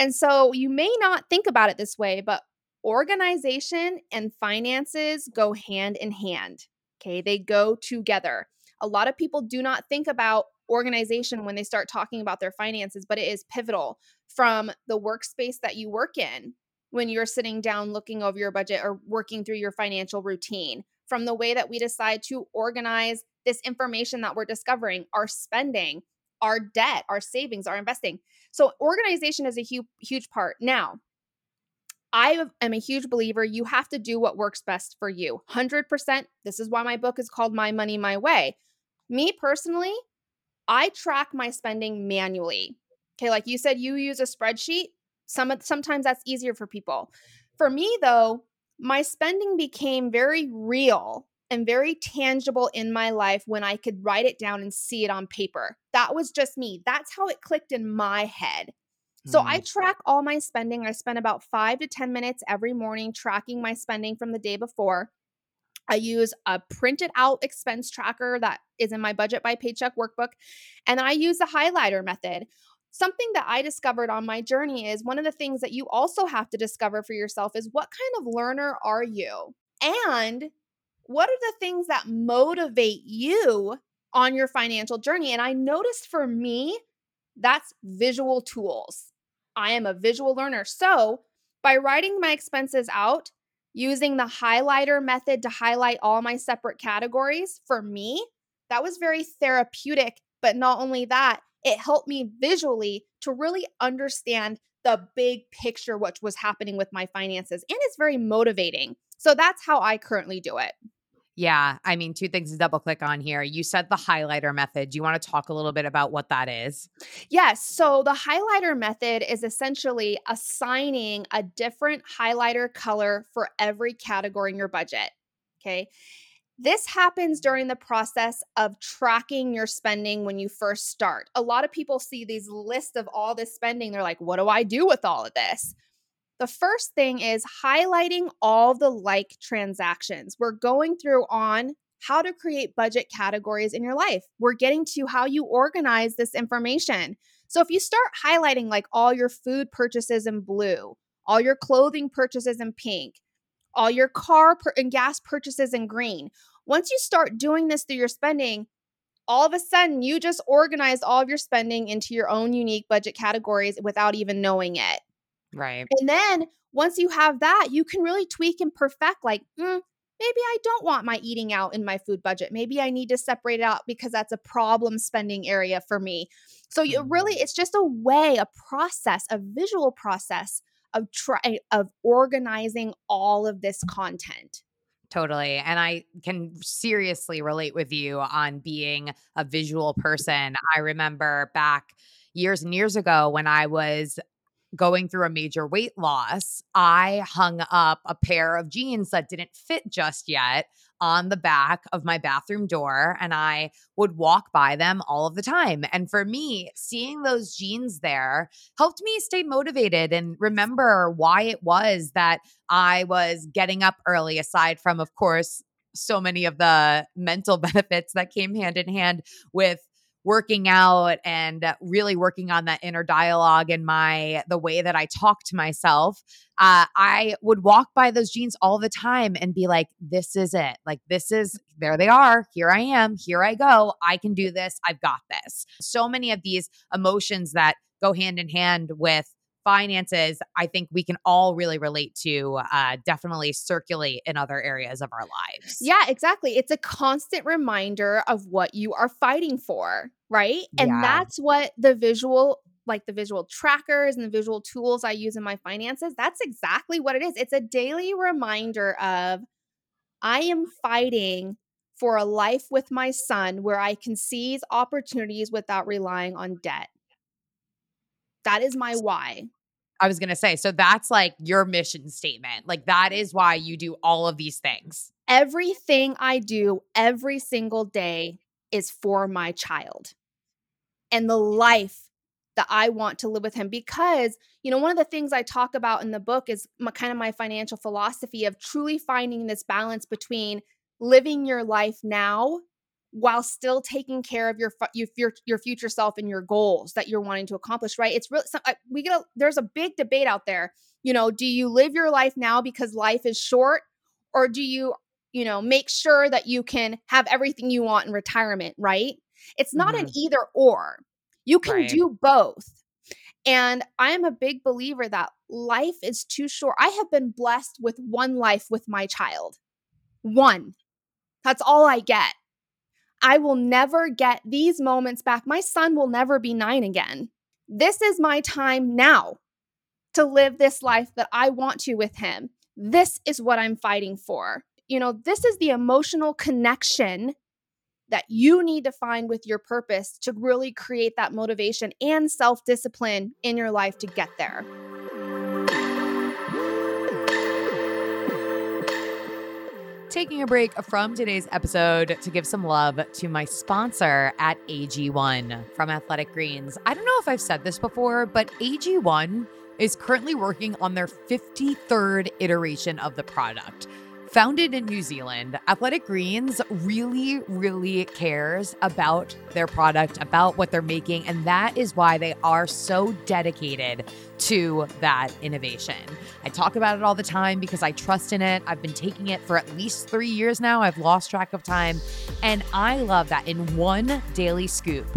And 0.00 0.14
so 0.14 0.54
you 0.54 0.70
may 0.70 0.92
not 0.98 1.26
think 1.28 1.46
about 1.46 1.68
it 1.68 1.76
this 1.76 1.98
way, 1.98 2.22
but 2.22 2.42
organization 2.82 3.98
and 4.10 4.32
finances 4.40 5.28
go 5.32 5.52
hand 5.52 5.98
in 5.98 6.10
hand. 6.10 6.66
Okay, 7.00 7.20
they 7.20 7.38
go 7.38 7.76
together. 7.80 8.48
A 8.80 8.86
lot 8.86 9.08
of 9.08 9.18
people 9.18 9.42
do 9.42 9.60
not 9.60 9.84
think 9.90 10.06
about 10.06 10.46
organization 10.70 11.44
when 11.44 11.54
they 11.54 11.64
start 11.64 11.86
talking 11.86 12.22
about 12.22 12.40
their 12.40 12.52
finances, 12.52 13.04
but 13.06 13.18
it 13.18 13.28
is 13.28 13.44
pivotal 13.52 13.98
from 14.34 14.70
the 14.88 14.98
workspace 14.98 15.56
that 15.62 15.76
you 15.76 15.90
work 15.90 16.16
in 16.16 16.54
when 16.90 17.10
you're 17.10 17.26
sitting 17.26 17.60
down 17.60 17.92
looking 17.92 18.22
over 18.22 18.38
your 18.38 18.50
budget 18.50 18.80
or 18.82 19.00
working 19.06 19.44
through 19.44 19.56
your 19.56 19.72
financial 19.72 20.22
routine, 20.22 20.82
from 21.08 21.26
the 21.26 21.34
way 21.34 21.52
that 21.52 21.68
we 21.68 21.78
decide 21.78 22.22
to 22.28 22.46
organize 22.54 23.22
this 23.44 23.60
information 23.66 24.22
that 24.22 24.34
we're 24.34 24.46
discovering, 24.46 25.04
our 25.12 25.28
spending, 25.28 26.00
our 26.42 26.60
debt, 26.60 27.04
our 27.08 27.20
savings, 27.20 27.66
our 27.66 27.76
investing. 27.76 28.18
So 28.50 28.72
organization 28.80 29.46
is 29.46 29.58
a 29.58 29.62
huge 29.62 29.86
huge 29.98 30.28
part. 30.30 30.56
Now, 30.60 31.00
I 32.12 32.44
am 32.60 32.72
a 32.72 32.78
huge 32.78 33.08
believer 33.08 33.44
you 33.44 33.64
have 33.64 33.88
to 33.90 33.98
do 33.98 34.18
what 34.18 34.36
works 34.36 34.62
best 34.62 34.96
for 34.98 35.08
you. 35.08 35.42
100%. 35.48 36.26
This 36.44 36.58
is 36.58 36.68
why 36.68 36.82
my 36.82 36.96
book 36.96 37.18
is 37.18 37.28
called 37.28 37.54
My 37.54 37.72
Money 37.72 37.98
My 37.98 38.16
Way. 38.16 38.56
Me 39.08 39.32
personally, 39.32 39.94
I 40.66 40.88
track 40.90 41.28
my 41.32 41.50
spending 41.50 42.08
manually. 42.08 42.76
Okay, 43.20 43.30
like 43.30 43.46
you 43.46 43.58
said 43.58 43.78
you 43.78 43.94
use 43.94 44.20
a 44.20 44.24
spreadsheet. 44.24 44.86
Some 45.26 45.52
sometimes 45.60 46.04
that's 46.04 46.22
easier 46.26 46.54
for 46.54 46.66
people. 46.66 47.12
For 47.56 47.70
me 47.70 47.96
though, 48.02 48.44
my 48.78 49.02
spending 49.02 49.56
became 49.56 50.10
very 50.10 50.48
real 50.52 51.26
and 51.50 51.66
very 51.66 51.94
tangible 51.96 52.70
in 52.72 52.92
my 52.92 53.10
life 53.10 53.42
when 53.46 53.64
I 53.64 53.76
could 53.76 54.04
write 54.04 54.26
it 54.26 54.38
down 54.38 54.62
and 54.62 54.72
see 54.72 55.04
it 55.04 55.10
on 55.10 55.26
paper. 55.26 55.76
That 55.92 56.14
was 56.14 56.30
just 56.30 56.56
me. 56.56 56.82
That's 56.86 57.14
how 57.14 57.26
it 57.26 57.42
clicked 57.42 57.72
in 57.72 57.92
my 57.92 58.26
head. 58.26 58.72
So 59.26 59.40
mm. 59.40 59.46
I 59.46 59.60
track 59.60 59.96
all 60.06 60.22
my 60.22 60.38
spending. 60.38 60.86
I 60.86 60.92
spend 60.92 61.18
about 61.18 61.42
five 61.44 61.80
to 61.80 61.86
10 61.86 62.12
minutes 62.12 62.42
every 62.48 62.72
morning 62.72 63.12
tracking 63.12 63.60
my 63.60 63.74
spending 63.74 64.16
from 64.16 64.32
the 64.32 64.38
day 64.38 64.56
before. 64.56 65.10
I 65.88 65.96
use 65.96 66.32
a 66.46 66.60
printed 66.70 67.10
out 67.16 67.40
expense 67.42 67.90
tracker 67.90 68.38
that 68.40 68.60
is 68.78 68.92
in 68.92 69.00
my 69.00 69.12
budget 69.12 69.42
by 69.42 69.56
paycheck 69.56 69.94
workbook, 69.96 70.28
and 70.86 71.00
I 71.00 71.12
use 71.12 71.38
the 71.38 71.48
highlighter 71.52 72.04
method. 72.04 72.46
Something 72.92 73.28
that 73.34 73.44
I 73.46 73.62
discovered 73.62 74.08
on 74.08 74.24
my 74.24 74.40
journey 74.40 74.88
is 74.88 75.04
one 75.04 75.18
of 75.18 75.24
the 75.24 75.32
things 75.32 75.60
that 75.60 75.72
you 75.72 75.88
also 75.88 76.26
have 76.26 76.48
to 76.50 76.56
discover 76.56 77.02
for 77.02 77.12
yourself 77.12 77.56
is 77.56 77.68
what 77.72 77.88
kind 77.90 78.26
of 78.26 78.34
learner 78.34 78.76
are 78.84 79.02
you? 79.02 79.54
And 79.82 80.50
what 81.10 81.28
are 81.28 81.40
the 81.40 81.54
things 81.58 81.88
that 81.88 82.06
motivate 82.06 83.02
you 83.04 83.76
on 84.12 84.32
your 84.36 84.46
financial 84.46 84.96
journey? 84.96 85.32
And 85.32 85.42
I 85.42 85.52
noticed 85.52 86.06
for 86.06 86.24
me, 86.24 86.78
That's 87.36 87.74
visual 87.82 88.40
tools. 88.40 89.06
I 89.56 89.72
am 89.72 89.86
a 89.86 89.94
visual 89.94 90.34
learner. 90.34 90.64
So, 90.64 91.22
by 91.64 91.78
writing 91.78 92.20
my 92.20 92.30
expenses 92.30 92.88
out, 92.92 93.32
using 93.72 94.16
the 94.16 94.30
highlighter 94.40 95.02
method 95.02 95.42
to 95.42 95.48
highlight 95.48 95.98
all 96.00 96.22
my 96.22 96.36
separate 96.36 96.78
categories, 96.78 97.60
for 97.66 97.82
me, 97.82 98.24
that 98.68 98.82
was 98.82 98.98
very 98.98 99.24
therapeutic. 99.24 100.20
But 100.42 100.54
not 100.54 100.78
only 100.78 101.06
that, 101.06 101.40
it 101.64 101.78
helped 101.78 102.06
me 102.06 102.30
visually 102.38 103.04
to 103.22 103.32
really 103.32 103.66
understand 103.80 104.60
the 104.84 105.08
big 105.16 105.50
picture, 105.50 105.98
what 105.98 106.20
was 106.22 106.36
happening 106.36 106.76
with 106.76 106.88
my 106.92 107.06
finances. 107.06 107.64
And 107.68 107.78
it's 107.82 107.96
very 107.96 108.16
motivating. 108.16 108.94
So 109.18 109.34
that's 109.34 109.66
how 109.66 109.80
I 109.80 109.98
currently 109.98 110.40
do 110.40 110.58
it. 110.58 110.72
Yeah. 111.40 111.78
I 111.86 111.96
mean, 111.96 112.12
two 112.12 112.28
things 112.28 112.52
to 112.52 112.58
double 112.58 112.78
click 112.78 113.02
on 113.02 113.18
here. 113.18 113.40
You 113.40 113.64
said 113.64 113.88
the 113.88 113.96
highlighter 113.96 114.54
method. 114.54 114.90
Do 114.90 114.96
you 114.96 115.02
want 115.02 115.22
to 115.22 115.30
talk 115.30 115.48
a 115.48 115.54
little 115.54 115.72
bit 115.72 115.86
about 115.86 116.12
what 116.12 116.28
that 116.28 116.50
is? 116.50 116.90
Yes. 117.30 117.64
So, 117.64 118.02
the 118.02 118.12
highlighter 118.12 118.76
method 118.76 119.24
is 119.26 119.42
essentially 119.42 120.18
assigning 120.28 121.26
a 121.32 121.42
different 121.42 122.02
highlighter 122.04 122.70
color 122.70 123.24
for 123.32 123.48
every 123.58 123.94
category 123.94 124.52
in 124.52 124.58
your 124.58 124.68
budget. 124.68 125.12
Okay. 125.62 125.88
This 126.58 126.86
happens 126.86 127.40
during 127.40 127.68
the 127.68 127.76
process 127.76 128.42
of 128.58 128.78
tracking 128.80 129.54
your 129.54 129.66
spending 129.66 130.26
when 130.26 130.38
you 130.38 130.50
first 130.50 130.90
start. 130.90 131.30
A 131.34 131.40
lot 131.40 131.64
of 131.64 131.72
people 131.72 131.98
see 131.98 132.26
these 132.26 132.50
lists 132.50 132.96
of 132.96 133.08
all 133.14 133.34
this 133.34 133.54
spending. 133.54 133.92
They're 133.92 134.02
like, 134.02 134.20
what 134.20 134.36
do 134.36 134.46
I 134.46 134.62
do 134.62 134.86
with 134.86 135.06
all 135.06 135.24
of 135.24 135.32
this? 135.32 135.74
The 136.40 136.46
first 136.46 136.94
thing 136.94 137.20
is 137.20 137.44
highlighting 137.62 138.30
all 138.40 138.74
the 138.74 138.88
like 138.88 139.36
transactions. 139.42 140.36
We're 140.38 140.52
going 140.52 140.96
through 140.96 141.26
on 141.28 141.74
how 142.00 142.22
to 142.22 142.32
create 142.32 142.74
budget 142.74 143.08
categories 143.14 143.74
in 143.74 143.82
your 143.82 143.94
life. 143.94 144.24
We're 144.38 144.54
getting 144.54 144.86
to 144.94 145.04
how 145.06 145.26
you 145.26 145.44
organize 145.44 146.16
this 146.16 146.34
information. 146.34 147.18
So 147.46 147.60
if 147.60 147.68
you 147.68 147.78
start 147.78 148.08
highlighting 148.24 148.68
like 148.68 148.86
all 148.90 149.12
your 149.12 149.28
food 149.28 149.70
purchases 149.70 150.26
in 150.26 150.40
blue, 150.40 150.96
all 151.26 151.42
your 151.42 151.56
clothing 151.56 152.08
purchases 152.08 152.58
in 152.58 152.72
pink, 152.72 153.16
all 153.74 153.90
your 153.90 154.08
car 154.08 154.56
per- 154.56 154.72
and 154.78 154.90
gas 154.90 155.20
purchases 155.20 155.74
in 155.74 155.86
green, 155.86 156.30
once 156.64 156.90
you 156.90 156.96
start 156.98 157.36
doing 157.36 157.68
this 157.68 157.84
through 157.84 157.98
your 157.98 158.08
spending, 158.08 158.66
all 159.28 159.44
of 159.44 159.52
a 159.52 159.60
sudden 159.60 160.00
you 160.00 160.18
just 160.18 160.40
organized 160.46 161.02
all 161.04 161.20
of 161.20 161.28
your 161.28 161.36
spending 161.36 161.88
into 161.88 162.14
your 162.14 162.30
own 162.30 162.54
unique 162.54 162.86
budget 162.88 163.14
categories 163.14 163.78
without 163.82 164.14
even 164.14 164.40
knowing 164.40 164.76
it. 164.76 165.00
Right. 165.52 165.86
And 165.98 166.08
then 166.08 166.46
once 166.72 166.98
you 166.98 167.08
have 167.08 167.40
that, 167.40 167.68
you 167.70 167.84
can 167.84 168.02
really 168.02 168.26
tweak 168.26 168.60
and 168.60 168.74
perfect 168.74 169.24
like, 169.24 169.42
mm, 169.58 169.80
maybe 170.20 170.40
I 170.40 170.56
don't 170.62 170.84
want 170.84 171.04
my 171.04 171.18
eating 171.22 171.52
out 171.52 171.74
in 171.74 171.84
my 171.84 171.98
food 171.98 172.22
budget. 172.22 172.52
Maybe 172.52 172.80
I 172.80 172.90
need 172.90 173.08
to 173.08 173.18
separate 173.18 173.60
it 173.60 173.64
out 173.64 173.82
because 173.86 174.12
that's 174.12 174.32
a 174.32 174.38
problem 174.38 174.98
spending 174.98 175.48
area 175.48 175.80
for 175.88 175.98
me. 175.98 176.28
So 176.68 176.82
you 176.82 177.04
really 177.08 177.34
mm. 177.34 177.40
it's 177.40 177.54
just 177.54 177.74
a 177.74 177.82
way, 177.82 178.36
a 178.36 178.46
process, 178.68 179.24
a 179.30 179.38
visual 179.38 179.92
process 179.92 180.62
of 180.94 181.10
try 181.12 181.58
of 181.70 181.88
organizing 182.02 182.94
all 183.08 183.46
of 183.46 183.60
this 183.60 183.82
content. 183.84 184.62
Totally. 185.10 185.56
And 185.56 185.78
I 185.78 186.04
can 186.22 186.52
seriously 186.62 187.42
relate 187.42 187.74
with 187.74 187.92
you 187.92 188.20
on 188.20 188.60
being 188.60 189.12
a 189.34 189.44
visual 189.44 189.94
person. 189.94 190.54
I 190.76 190.80
remember 190.80 191.50
back 191.52 191.94
years 192.32 192.62
and 192.62 192.72
years 192.72 192.94
ago 192.94 193.28
when 193.28 193.48
I 193.48 193.66
was 193.66 194.20
going 194.76 195.08
through 195.08 195.26
a 195.26 195.30
major 195.30 195.66
weight 195.66 195.96
loss, 195.96 196.62
I 196.74 197.22
hung 197.26 197.62
up 197.70 198.00
a 198.04 198.14
pair 198.14 198.56
of 198.56 198.68
jeans 198.68 199.10
that 199.10 199.28
didn't 199.28 199.50
fit 199.54 199.88
just 199.88 200.28
yet 200.28 200.66
on 201.00 201.30
the 201.30 201.36
back 201.36 201.82
of 201.92 202.04
my 202.04 202.18
bathroom 202.18 202.66
door 202.66 203.16
and 203.20 203.32
I 203.32 203.70
would 203.96 204.16
walk 204.16 204.52
by 204.52 204.76
them 204.76 205.00
all 205.08 205.26
of 205.26 205.34
the 205.34 205.42
time. 205.42 205.84
And 205.92 206.10
for 206.10 206.24
me, 206.24 206.70
seeing 206.74 207.22
those 207.22 207.56
jeans 207.56 208.00
there 208.00 208.50
helped 208.76 209.00
me 209.02 209.18
stay 209.18 209.42
motivated 209.42 210.12
and 210.12 210.36
remember 210.38 211.10
why 211.10 211.42
it 211.42 211.62
was 211.62 212.10
that 212.14 212.40
I 212.68 213.04
was 213.04 213.48
getting 213.52 213.82
up 213.82 213.96
early, 214.06 214.38
aside 214.38 214.78
from, 214.78 215.00
of 215.00 215.14
course, 215.14 215.62
so 215.94 216.20
many 216.20 216.44
of 216.44 216.58
the 216.58 217.06
mental 217.16 217.56
benefits 217.58 218.12
that 218.12 218.32
came 218.32 218.54
hand 218.54 218.76
in 218.76 218.88
hand 218.88 219.22
with 219.52 219.80
working 220.24 220.68
out 220.68 221.18
and 221.24 221.64
really 221.80 222.16
working 222.16 222.50
on 222.50 222.66
that 222.66 222.80
inner 222.82 223.02
dialogue 223.02 223.70
and 223.70 223.84
my 223.84 224.42
the 224.48 224.58
way 224.58 224.82
that 224.82 224.96
I 224.96 225.06
talk 225.06 225.44
to 225.46 225.56
myself, 225.56 226.22
uh, 226.58 226.86
I 226.96 227.36
would 227.42 227.62
walk 227.62 227.88
by 227.94 228.10
those 228.10 228.30
jeans 228.30 228.56
all 228.60 228.78
the 228.78 228.88
time 228.90 229.36
and 229.40 229.54
be 229.54 229.66
like, 229.66 229.88
"This 230.00 230.36
is 230.36 230.54
it. 230.54 230.76
Like 230.84 231.00
this 231.08 231.32
is 231.32 231.58
there. 231.78 231.96
They 231.96 232.08
are. 232.08 232.46
Here 232.52 232.70
I 232.70 232.80
am. 232.80 233.16
Here 233.16 233.42
I 233.42 233.54
go. 233.54 233.94
I 234.02 234.16
can 234.16 234.34
do 234.34 234.50
this. 234.50 234.78
I've 234.86 235.00
got 235.00 235.20
this." 235.30 235.66
So 235.80 236.08
many 236.08 236.30
of 236.32 236.42
these 236.42 236.68
emotions 236.94 237.52
that 237.52 237.74
go 238.02 238.12
hand 238.12 238.38
in 238.38 238.48
hand 238.48 238.90
with 238.96 239.26
finances, 239.64 240.40
I 240.56 240.66
think 240.66 240.88
we 240.92 241.04
can 241.04 241.16
all 241.24 241.54
really 241.54 241.78
relate 241.78 242.14
to, 242.22 242.60
uh, 242.72 242.96
definitely 243.04 243.52
circulate 243.52 244.22
in 244.26 244.36
other 244.36 244.60
areas 244.60 245.00
of 245.02 245.10
our 245.12 245.20
lives. 245.20 245.78
Yeah, 245.80 246.04
exactly. 246.08 246.56
It's 246.56 246.70
a 246.70 246.76
constant 246.76 247.44
reminder 247.44 248.22
of 248.26 248.46
what 248.46 248.74
you 248.74 248.92
are 248.94 249.08
fighting 249.08 249.58
for, 249.58 250.10
right? 250.28 250.64
And 250.78 250.88
yeah. 250.88 251.00
that's 251.00 251.36
what 251.38 251.72
the 251.76 251.94
visual 251.94 252.60
like 252.86 253.06
the 253.06 253.12
visual 253.12 253.44
trackers 253.44 254.16
and 254.16 254.24
the 254.24 254.30
visual 254.30 254.60
tools 254.60 255.04
I 255.04 255.12
use 255.12 255.36
in 255.36 255.42
my 255.42 255.56
finances, 255.56 256.14
that's 256.16 256.40
exactly 256.40 256.98
what 256.98 257.14
it 257.14 257.22
is. 257.22 257.34
It's 257.36 257.52
a 257.52 257.60
daily 257.60 258.14
reminder 258.14 258.94
of 258.94 259.40
I 260.22 260.40
am 260.40 260.64
fighting 260.82 261.56
for 262.00 262.16
a 262.16 262.24
life 262.24 262.64
with 262.70 262.90
my 262.90 263.10
son 263.10 263.62
where 263.62 263.78
I 263.78 263.94
can 263.94 264.16
seize 264.16 264.62
opportunities 264.70 265.52
without 265.52 265.86
relying 265.86 266.34
on 266.34 266.56
debt. 266.62 266.88
That 268.44 268.62
is 268.62 268.76
my 268.76 268.94
why. 268.94 269.44
I 270.00 270.08
was 270.08 270.18
going 270.18 270.30
to 270.30 270.36
say, 270.36 270.56
so 270.56 270.72
that's 270.72 271.10
like 271.10 271.34
your 271.38 271.64
mission 271.64 272.08
statement. 272.08 272.66
Like 272.66 272.86
that 272.86 273.12
is 273.12 273.34
why 273.34 273.54
you 273.54 273.76
do 273.76 273.96
all 274.02 274.26
of 274.26 274.38
these 274.38 274.58
things. 274.58 275.12
Everything 275.28 276.16
I 276.18 276.38
do 276.38 276.82
every 276.94 277.38
single 277.38 277.84
day 277.84 278.38
is 278.72 278.90
for 278.90 279.28
my 279.28 279.52
child 279.52 280.14
and 281.12 281.28
the 281.28 281.36
life 281.36 282.08
that 282.56 282.66
I 282.68 282.88
want 282.88 283.18
to 283.20 283.28
live 283.28 283.42
with 283.42 283.54
him. 283.54 283.68
Because, 283.68 284.36
you 284.62 284.70
know, 284.70 284.78
one 284.78 284.90
of 284.90 284.96
the 284.96 285.04
things 285.04 285.32
I 285.32 285.42
talk 285.42 285.74
about 285.74 286.02
in 286.02 286.10
the 286.10 286.20
book 286.20 286.48
is 286.48 286.66
my, 286.78 286.90
kind 286.90 287.12
of 287.12 287.18
my 287.18 287.32
financial 287.32 287.76
philosophy 287.76 288.44
of 288.44 288.58
truly 288.58 288.98
finding 288.98 289.46
this 289.46 289.62
balance 289.62 290.06
between 290.06 290.62
living 290.98 291.46
your 291.46 291.62
life 291.62 291.98
now 292.02 292.60
while 293.12 293.42
still 293.42 293.80
taking 293.80 294.22
care 294.22 294.48
of 294.48 294.58
your 294.58 294.72
your 294.94 295.32
your 295.44 295.58
future 295.58 295.88
self 295.88 296.16
and 296.16 296.28
your 296.28 296.42
goals 296.42 296.92
that 296.92 297.08
you're 297.08 297.20
wanting 297.20 297.46
to 297.46 297.54
accomplish 297.54 297.98
right 297.98 298.14
it's 298.14 298.30
really 298.30 298.44
we 298.90 299.02
get 299.02 299.20
a, 299.20 299.24
there's 299.36 299.56
a 299.56 299.62
big 299.62 299.96
debate 299.96 300.26
out 300.26 300.46
there 300.46 300.72
you 301.02 301.12
know 301.12 301.30
do 301.30 301.44
you 301.44 301.68
live 301.68 301.92
your 301.92 302.10
life 302.10 302.34
now 302.36 302.60
because 302.62 302.94
life 302.94 303.26
is 303.26 303.38
short 303.38 303.82
or 304.32 304.46
do 304.48 304.62
you 304.62 304.94
you 305.32 305.44
know 305.44 305.60
make 305.60 305.88
sure 305.88 306.28
that 306.30 306.46
you 306.46 306.62
can 306.62 306.98
have 307.06 307.26
everything 307.28 307.70
you 307.70 307.82
want 307.82 308.06
in 308.06 308.12
retirement 308.12 308.74
right 308.78 309.14
it's 309.58 309.74
not 309.74 309.94
mm-hmm. 309.94 310.06
an 310.06 310.16
either 310.16 310.46
or 310.54 311.00
you 311.44 311.58
can 311.58 311.74
right. 311.74 311.88
do 311.88 312.16
both 312.22 312.82
and 313.44 313.82
i 313.98 314.10
am 314.10 314.24
a 314.24 314.30
big 314.30 314.62
believer 314.62 315.08
that 315.08 315.30
life 315.48 315.96
is 316.02 316.24
too 316.24 316.46
short 316.46 316.76
i 316.78 316.88
have 316.88 317.10
been 317.10 317.32
blessed 317.36 317.78
with 317.80 317.98
one 317.98 318.36
life 318.36 318.66
with 318.70 318.86
my 318.86 319.06
child 319.06 319.56
one 320.22 320.74
that's 321.42 321.62
all 321.62 321.86
i 321.86 321.98
get 321.98 322.34
I 323.22 323.38
will 323.38 323.56
never 323.56 324.08
get 324.08 324.40
these 324.44 324.80
moments 324.80 325.22
back. 325.22 325.46
My 325.46 325.60
son 325.60 325.94
will 325.94 326.08
never 326.08 326.38
be 326.38 326.54
nine 326.54 326.84
again. 326.84 327.28
This 327.68 328.00
is 328.02 328.18
my 328.18 328.40
time 328.40 328.96
now 328.96 329.36
to 330.14 330.24
live 330.24 330.58
this 330.58 330.82
life 330.82 331.10
that 331.16 331.28
I 331.32 331.50
want 331.50 331.80
to 331.80 331.94
with 331.94 332.16
him. 332.16 332.50
This 332.76 333.20
is 333.26 333.40
what 333.40 333.58
I'm 333.58 333.76
fighting 333.76 334.16
for. 334.16 334.64
You 334.88 334.98
know, 334.98 335.12
this 335.12 335.44
is 335.44 335.58
the 335.58 335.70
emotional 335.70 336.34
connection 336.34 337.34
that 338.08 338.24
you 338.28 338.62
need 338.64 338.84
to 338.84 338.92
find 338.92 339.28
with 339.28 339.46
your 339.46 339.58
purpose 339.58 340.18
to 340.22 340.32
really 340.32 340.72
create 340.72 341.14
that 341.16 341.32
motivation 341.32 341.92
and 342.00 342.30
self 342.30 342.64
discipline 342.64 343.34
in 343.42 343.56
your 343.56 343.70
life 343.70 343.98
to 343.98 344.06
get 344.06 344.30
there. 344.36 344.64
Taking 350.10 350.42
a 350.42 350.46
break 350.46 350.72
from 350.82 351.14
today's 351.14 351.46
episode 351.52 352.18
to 352.20 352.30
give 352.30 352.44
some 352.44 352.64
love 352.64 353.00
to 353.12 353.28
my 353.28 353.44
sponsor 353.44 354.32
at 354.40 354.58
AG1 354.66 355.64
from 355.70 355.88
Athletic 355.88 356.32
Greens. 356.32 356.76
I 356.84 356.94
don't 356.94 357.04
know 357.04 357.12
if 357.20 357.28
I've 357.28 357.40
said 357.40 357.62
this 357.62 357.78
before, 357.78 358.26
but 358.26 358.50
AG1 358.60 359.46
is 359.78 359.94
currently 359.94 360.34
working 360.34 360.74
on 360.80 360.94
their 360.94 361.06
53rd 361.06 362.28
iteration 362.40 362.98
of 362.98 363.14
the 363.14 363.22
product. 363.22 363.86
Founded 364.30 364.74
in 364.74 364.86
New 364.86 365.02
Zealand, 365.02 365.58
Athletic 365.66 366.06
Greens 366.06 366.60
really, 366.70 367.40
really 367.48 368.04
cares 368.04 368.76
about 368.80 369.34
their 369.54 369.66
product, 369.66 370.22
about 370.22 370.56
what 370.56 370.70
they're 370.70 370.82
making, 370.82 371.26
and 371.26 371.44
that 371.44 371.76
is 371.76 371.96
why 371.96 372.16
they 372.16 372.34
are 372.44 372.68
so 372.68 373.10
dedicated 373.26 374.04
to 374.38 374.86
that 375.00 375.32
innovation. 375.42 375.96
I 376.44 376.48
talk 376.48 376.76
about 376.76 376.96
it 376.96 377.02
all 377.02 377.16
the 377.16 377.24
time 377.24 377.58
because 377.58 377.82
I 377.82 377.90
trust 377.90 378.32
in 378.32 378.40
it. 378.40 378.62
I've 378.68 378.80
been 378.80 378.92
taking 378.92 379.26
it 379.26 379.40
for 379.40 379.58
at 379.58 379.68
least 379.76 380.08
three 380.08 380.28
years 380.28 380.60
now. 380.60 380.80
I've 380.80 380.98
lost 380.98 381.28
track 381.28 381.52
of 381.52 381.64
time. 381.64 382.00
And 382.44 382.62
I 382.72 382.98
love 382.98 383.30
that 383.30 383.48
in 383.48 383.76
one 383.76 384.22
daily 384.34 384.68
scoop, 384.68 385.08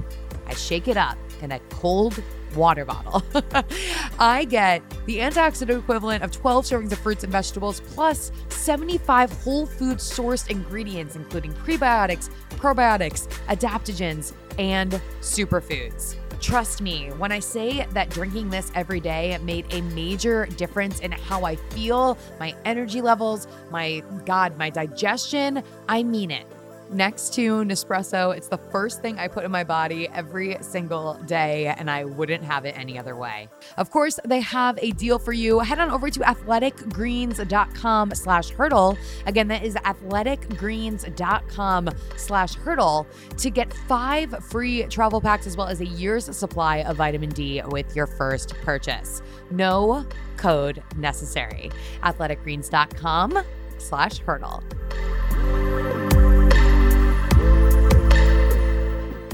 I 0.48 0.56
shake 0.56 0.88
it 0.88 0.98
up 0.98 1.20
in 1.44 1.52
a 1.52 1.60
cold 1.70 2.20
water 2.56 2.86
bottle. 2.86 3.24
I 4.20 4.46
get 4.46 4.82
the 5.06 5.20
antioxidant 5.20 5.80
equivalent 5.80 6.24
of 6.24 6.32
12 6.32 6.66
servings 6.66 6.92
of 6.92 7.00
fruits 7.00 7.24
and 7.24 7.32
vegetables, 7.32 7.82
plus 7.82 8.32
75 8.50 9.32
whole 9.32 9.66
food 9.66 9.98
sourced 9.98 10.50
ingredients, 10.50 11.16
including 11.16 11.54
prebiotics, 11.54 12.30
probiotics, 12.52 13.28
adaptogens, 13.48 14.34
and 14.58 15.02
superfoods. 15.22 16.16
Trust 16.40 16.82
me 16.82 17.08
when 17.18 17.32
I 17.32 17.40
say 17.40 17.88
that 17.92 18.10
drinking 18.10 18.50
this 18.50 18.70
every 18.76 19.00
day 19.00 19.38
made 19.44 19.66
a 19.74 19.82
major 19.94 20.46
difference 20.46 21.00
in 21.00 21.14
how 21.14 21.46
I 21.46 21.56
feel, 21.56 22.18
my 22.38 22.54
energy 22.66 23.00
levels, 23.00 23.48
my 23.72 24.04
God, 24.26 24.58
my 24.58 24.70
digestion. 24.70 25.64
I 25.88 26.04
mean 26.04 26.32
it 26.32 26.46
next 26.94 27.34
to 27.34 27.64
Nespresso. 27.64 28.36
It's 28.36 28.48
the 28.48 28.58
first 28.58 29.02
thing 29.02 29.20
I 29.20 29.28
put 29.28 29.44
in 29.44 29.52
my 29.52 29.64
body 29.64 30.08
every 30.10 30.58
single 30.62 31.16
day, 31.26 31.68
and 31.78 31.90
I 31.90 32.04
wouldn't 32.06 32.44
have 32.44 32.66
it 32.66 32.78
any 32.78 33.00
other 33.00 33.16
way. 33.16 33.48
Of 33.78 33.90
course, 33.92 34.20
they 34.26 34.42
have 34.42 34.78
a 34.82 34.92
deal 34.92 35.18
for 35.20 35.34
you. 35.34 35.60
Head 35.60 35.80
on 35.80 35.90
over 35.90 36.10
to 36.10 36.20
athleticgreens.com 36.20 38.16
slash 38.16 38.50
hurdle. 38.52 38.98
Again, 39.26 39.48
that 39.50 39.64
is 39.64 39.76
athleticgreens.com 39.76 41.90
slash 42.16 42.56
hurdle 42.56 43.06
to 43.38 43.50
get 43.50 43.74
five 43.74 44.36
free 44.46 44.84
travel 44.84 45.20
packs 45.22 45.48
as 45.48 45.58
well 45.58 45.68
as 45.68 45.82
a 45.82 45.86
year's 45.86 46.26
supply 46.36 46.78
of 46.84 46.98
vitamin 46.98 47.30
D 47.30 47.62
with 47.68 47.96
your 47.96 48.08
first 48.08 48.56
purchase. 48.62 49.22
No 49.52 50.06
code 50.38 50.82
necessary. 50.98 51.70
athleticgreens.com 52.02 53.44
slash 53.78 54.20
hurdle. 54.20 54.64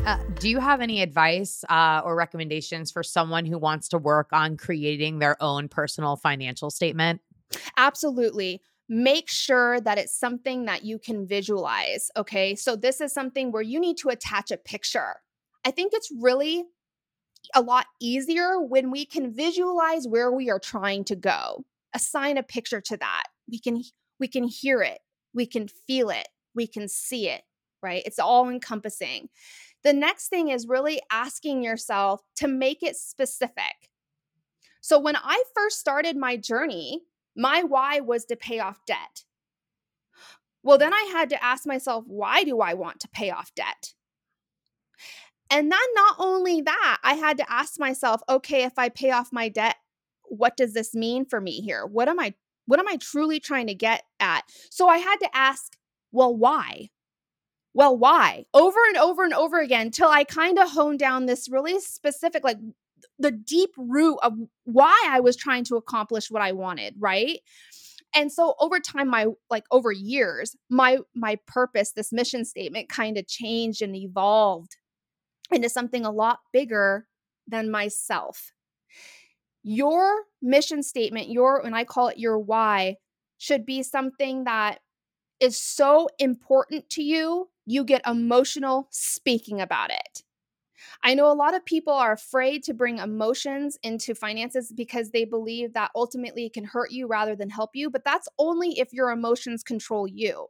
Uh, 0.05 0.17
do 0.39 0.49
you 0.49 0.59
have 0.59 0.81
any 0.81 1.01
advice 1.01 1.63
uh, 1.69 2.01
or 2.03 2.15
recommendations 2.15 2.91
for 2.91 3.03
someone 3.03 3.45
who 3.45 3.57
wants 3.57 3.89
to 3.89 3.97
work 3.97 4.29
on 4.31 4.57
creating 4.57 5.19
their 5.19 5.41
own 5.41 5.67
personal 5.67 6.15
financial 6.15 6.69
statement? 6.69 7.21
Absolutely. 7.77 8.62
Make 8.88 9.29
sure 9.29 9.79
that 9.81 9.97
it's 9.97 10.17
something 10.17 10.65
that 10.65 10.83
you 10.83 10.97
can 10.97 11.27
visualize. 11.27 12.09
Okay. 12.17 12.55
So, 12.55 12.75
this 12.75 13.01
is 13.01 13.13
something 13.13 13.51
where 13.51 13.62
you 13.62 13.79
need 13.79 13.97
to 13.97 14.09
attach 14.09 14.51
a 14.51 14.57
picture. 14.57 15.15
I 15.65 15.71
think 15.71 15.93
it's 15.93 16.09
really 16.19 16.65
a 17.55 17.62
lot 17.62 17.85
easier 17.99 18.59
when 18.59 18.91
we 18.91 19.05
can 19.05 19.33
visualize 19.33 20.07
where 20.07 20.31
we 20.31 20.49
are 20.49 20.59
trying 20.59 21.03
to 21.05 21.15
go 21.15 21.63
assign 21.93 22.38
a 22.38 22.43
picture 22.43 22.81
to 22.81 22.97
that 22.97 23.23
we 23.49 23.59
can 23.59 23.81
we 24.19 24.27
can 24.27 24.43
hear 24.43 24.81
it 24.81 24.99
we 25.33 25.45
can 25.45 25.67
feel 25.67 26.09
it 26.09 26.27
we 26.53 26.67
can 26.67 26.88
see 26.88 27.27
it 27.27 27.41
right 27.81 28.03
it's 28.05 28.19
all 28.19 28.49
encompassing 28.49 29.27
the 29.84 29.94
next 29.94 30.28
thing 30.28 30.50
is 30.50 30.68
really 30.68 31.02
asking 31.12 31.63
yourself 31.63 32.22
to 32.38 32.48
make 32.48 32.84
it 32.84 32.96
specific. 32.96 33.89
So 34.82 35.00
when 35.00 35.15
I 35.15 35.44
first 35.56 35.80
started 35.80 36.18
my 36.18 36.38
journey, 36.38 37.02
my 37.36 37.63
why 37.63 38.00
was 38.00 38.26
to 38.26 38.36
pay 38.36 38.60
off 38.60 38.80
debt. 38.86 39.24
Well, 40.63 40.78
then 40.78 40.94
I 40.94 41.10
had 41.12 41.30
to 41.30 41.44
ask 41.44 41.65
myself, 41.65 42.04
why 42.08 42.44
do 42.44 42.60
I 42.60 42.74
want 42.74 43.00
to 43.02 43.10
pay 43.10 43.32
off 43.32 43.54
debt? 43.56 43.94
And 45.50 45.72
then 45.72 45.80
not 45.96 46.15
only 46.20 46.62
that, 46.62 46.98
I 47.04 47.13
had 47.13 47.38
to 47.38 47.52
ask 47.52 47.80
myself, 47.80 48.22
okay, 48.30 48.63
if 48.63 48.78
I 48.78 48.89
pay 48.89 49.12
off 49.12 49.30
my 49.32 49.50
debt, 49.50 49.78
what 50.24 50.58
does 50.58 50.74
this 50.74 50.94
mean 50.94 51.26
for 51.26 51.42
me 51.42 51.62
here? 51.62 51.86
What 51.86 52.08
am 52.08 52.20
I 52.20 52.36
what 52.65 52.80
am 52.80 52.88
I 52.88 52.98
truly 52.98 53.39
trying 53.39 53.65
to 53.65 53.74
get 53.74 54.04
at? 54.20 54.44
So 54.70 54.88
I 54.88 55.00
had 55.00 55.15
to 55.22 55.36
ask, 55.36 55.76
well, 56.12 56.36
why? 56.36 56.89
Well, 57.73 57.97
why? 57.97 58.45
Over 58.53 58.79
and 58.88 58.97
over 58.97 59.23
and 59.23 59.34
over 59.34 59.60
again 59.60 59.91
till 59.91 60.10
I 60.10 60.23
kind 60.23 60.58
of 60.58 60.69
honed 60.69 60.99
down 60.99 61.25
this 61.25 61.49
really 61.49 61.79
specific, 61.79 62.43
like 62.43 62.58
the 63.17 63.32
deep 63.32 63.71
root 63.77 64.17
of 64.23 64.34
why 64.65 64.97
I 65.08 65.19
was 65.19 65.36
trying 65.36 65.63
to 65.65 65.75
accomplish 65.75 66.32
what 66.32 66.41
I 66.41 66.51
wanted, 66.51 66.95
right? 66.99 67.39
And 68.15 68.32
so 68.32 68.55
over 68.60 68.79
time 68.79 69.08
my 69.08 69.27
like 69.49 69.65
over 69.71 69.91
years, 69.91 70.55
my 70.69 70.97
my 71.13 71.38
purpose, 71.45 71.91
this 71.91 72.12
mission 72.12 72.43
statement 72.43 72.89
kind 72.89 73.17
of 73.17 73.27
changed 73.27 73.82
and 73.82 73.95
evolved 73.95 74.77
into 75.51 75.69
something 75.69 76.05
a 76.05 76.12
lot 76.12 76.39
bigger 76.51 77.05
than 77.47 77.69
myself. 77.69 78.51
Your 79.62 80.23
mission 80.41 80.82
statement, 80.82 81.29
your 81.29 81.63
and 81.63 81.75
I 81.75 81.84
call 81.84 82.08
it 82.08 82.17
your 82.17 82.39
why, 82.39 82.95
should 83.38 83.65
be 83.65 83.84
something 83.84 84.45
that 84.45 84.79
is 85.39 85.62
so 85.62 86.10
important 86.17 86.89
to 86.91 87.03
you 87.03 87.49
you 87.69 87.84
get 87.84 88.01
emotional 88.08 88.88
speaking 88.91 89.62
about 89.62 89.91
it. 89.91 90.23
I 91.03 91.13
know 91.13 91.32
a 91.32 91.36
lot 91.36 91.53
of 91.55 91.65
people 91.65 91.93
are 91.93 92.13
afraid 92.13 92.63
to 92.63 92.73
bring 92.73 92.99
emotions 92.99 93.77
into 93.84 94.15
finances 94.15 94.71
because 94.75 95.12
they 95.12 95.25
believe 95.25 95.73
that 95.73 95.91
ultimately 95.95 96.45
it 96.45 96.53
can 96.53 96.63
hurt 96.65 96.91
you 96.91 97.08
rather 97.08 97.36
than 97.36 97.49
help 97.49 97.71
you, 97.75 97.89
but 97.89 98.03
that's 98.05 98.29
only 98.39 98.79
if 98.79 98.93
your 98.93 99.12
emotions 99.12 99.63
control 99.63 100.08
you. 100.08 100.47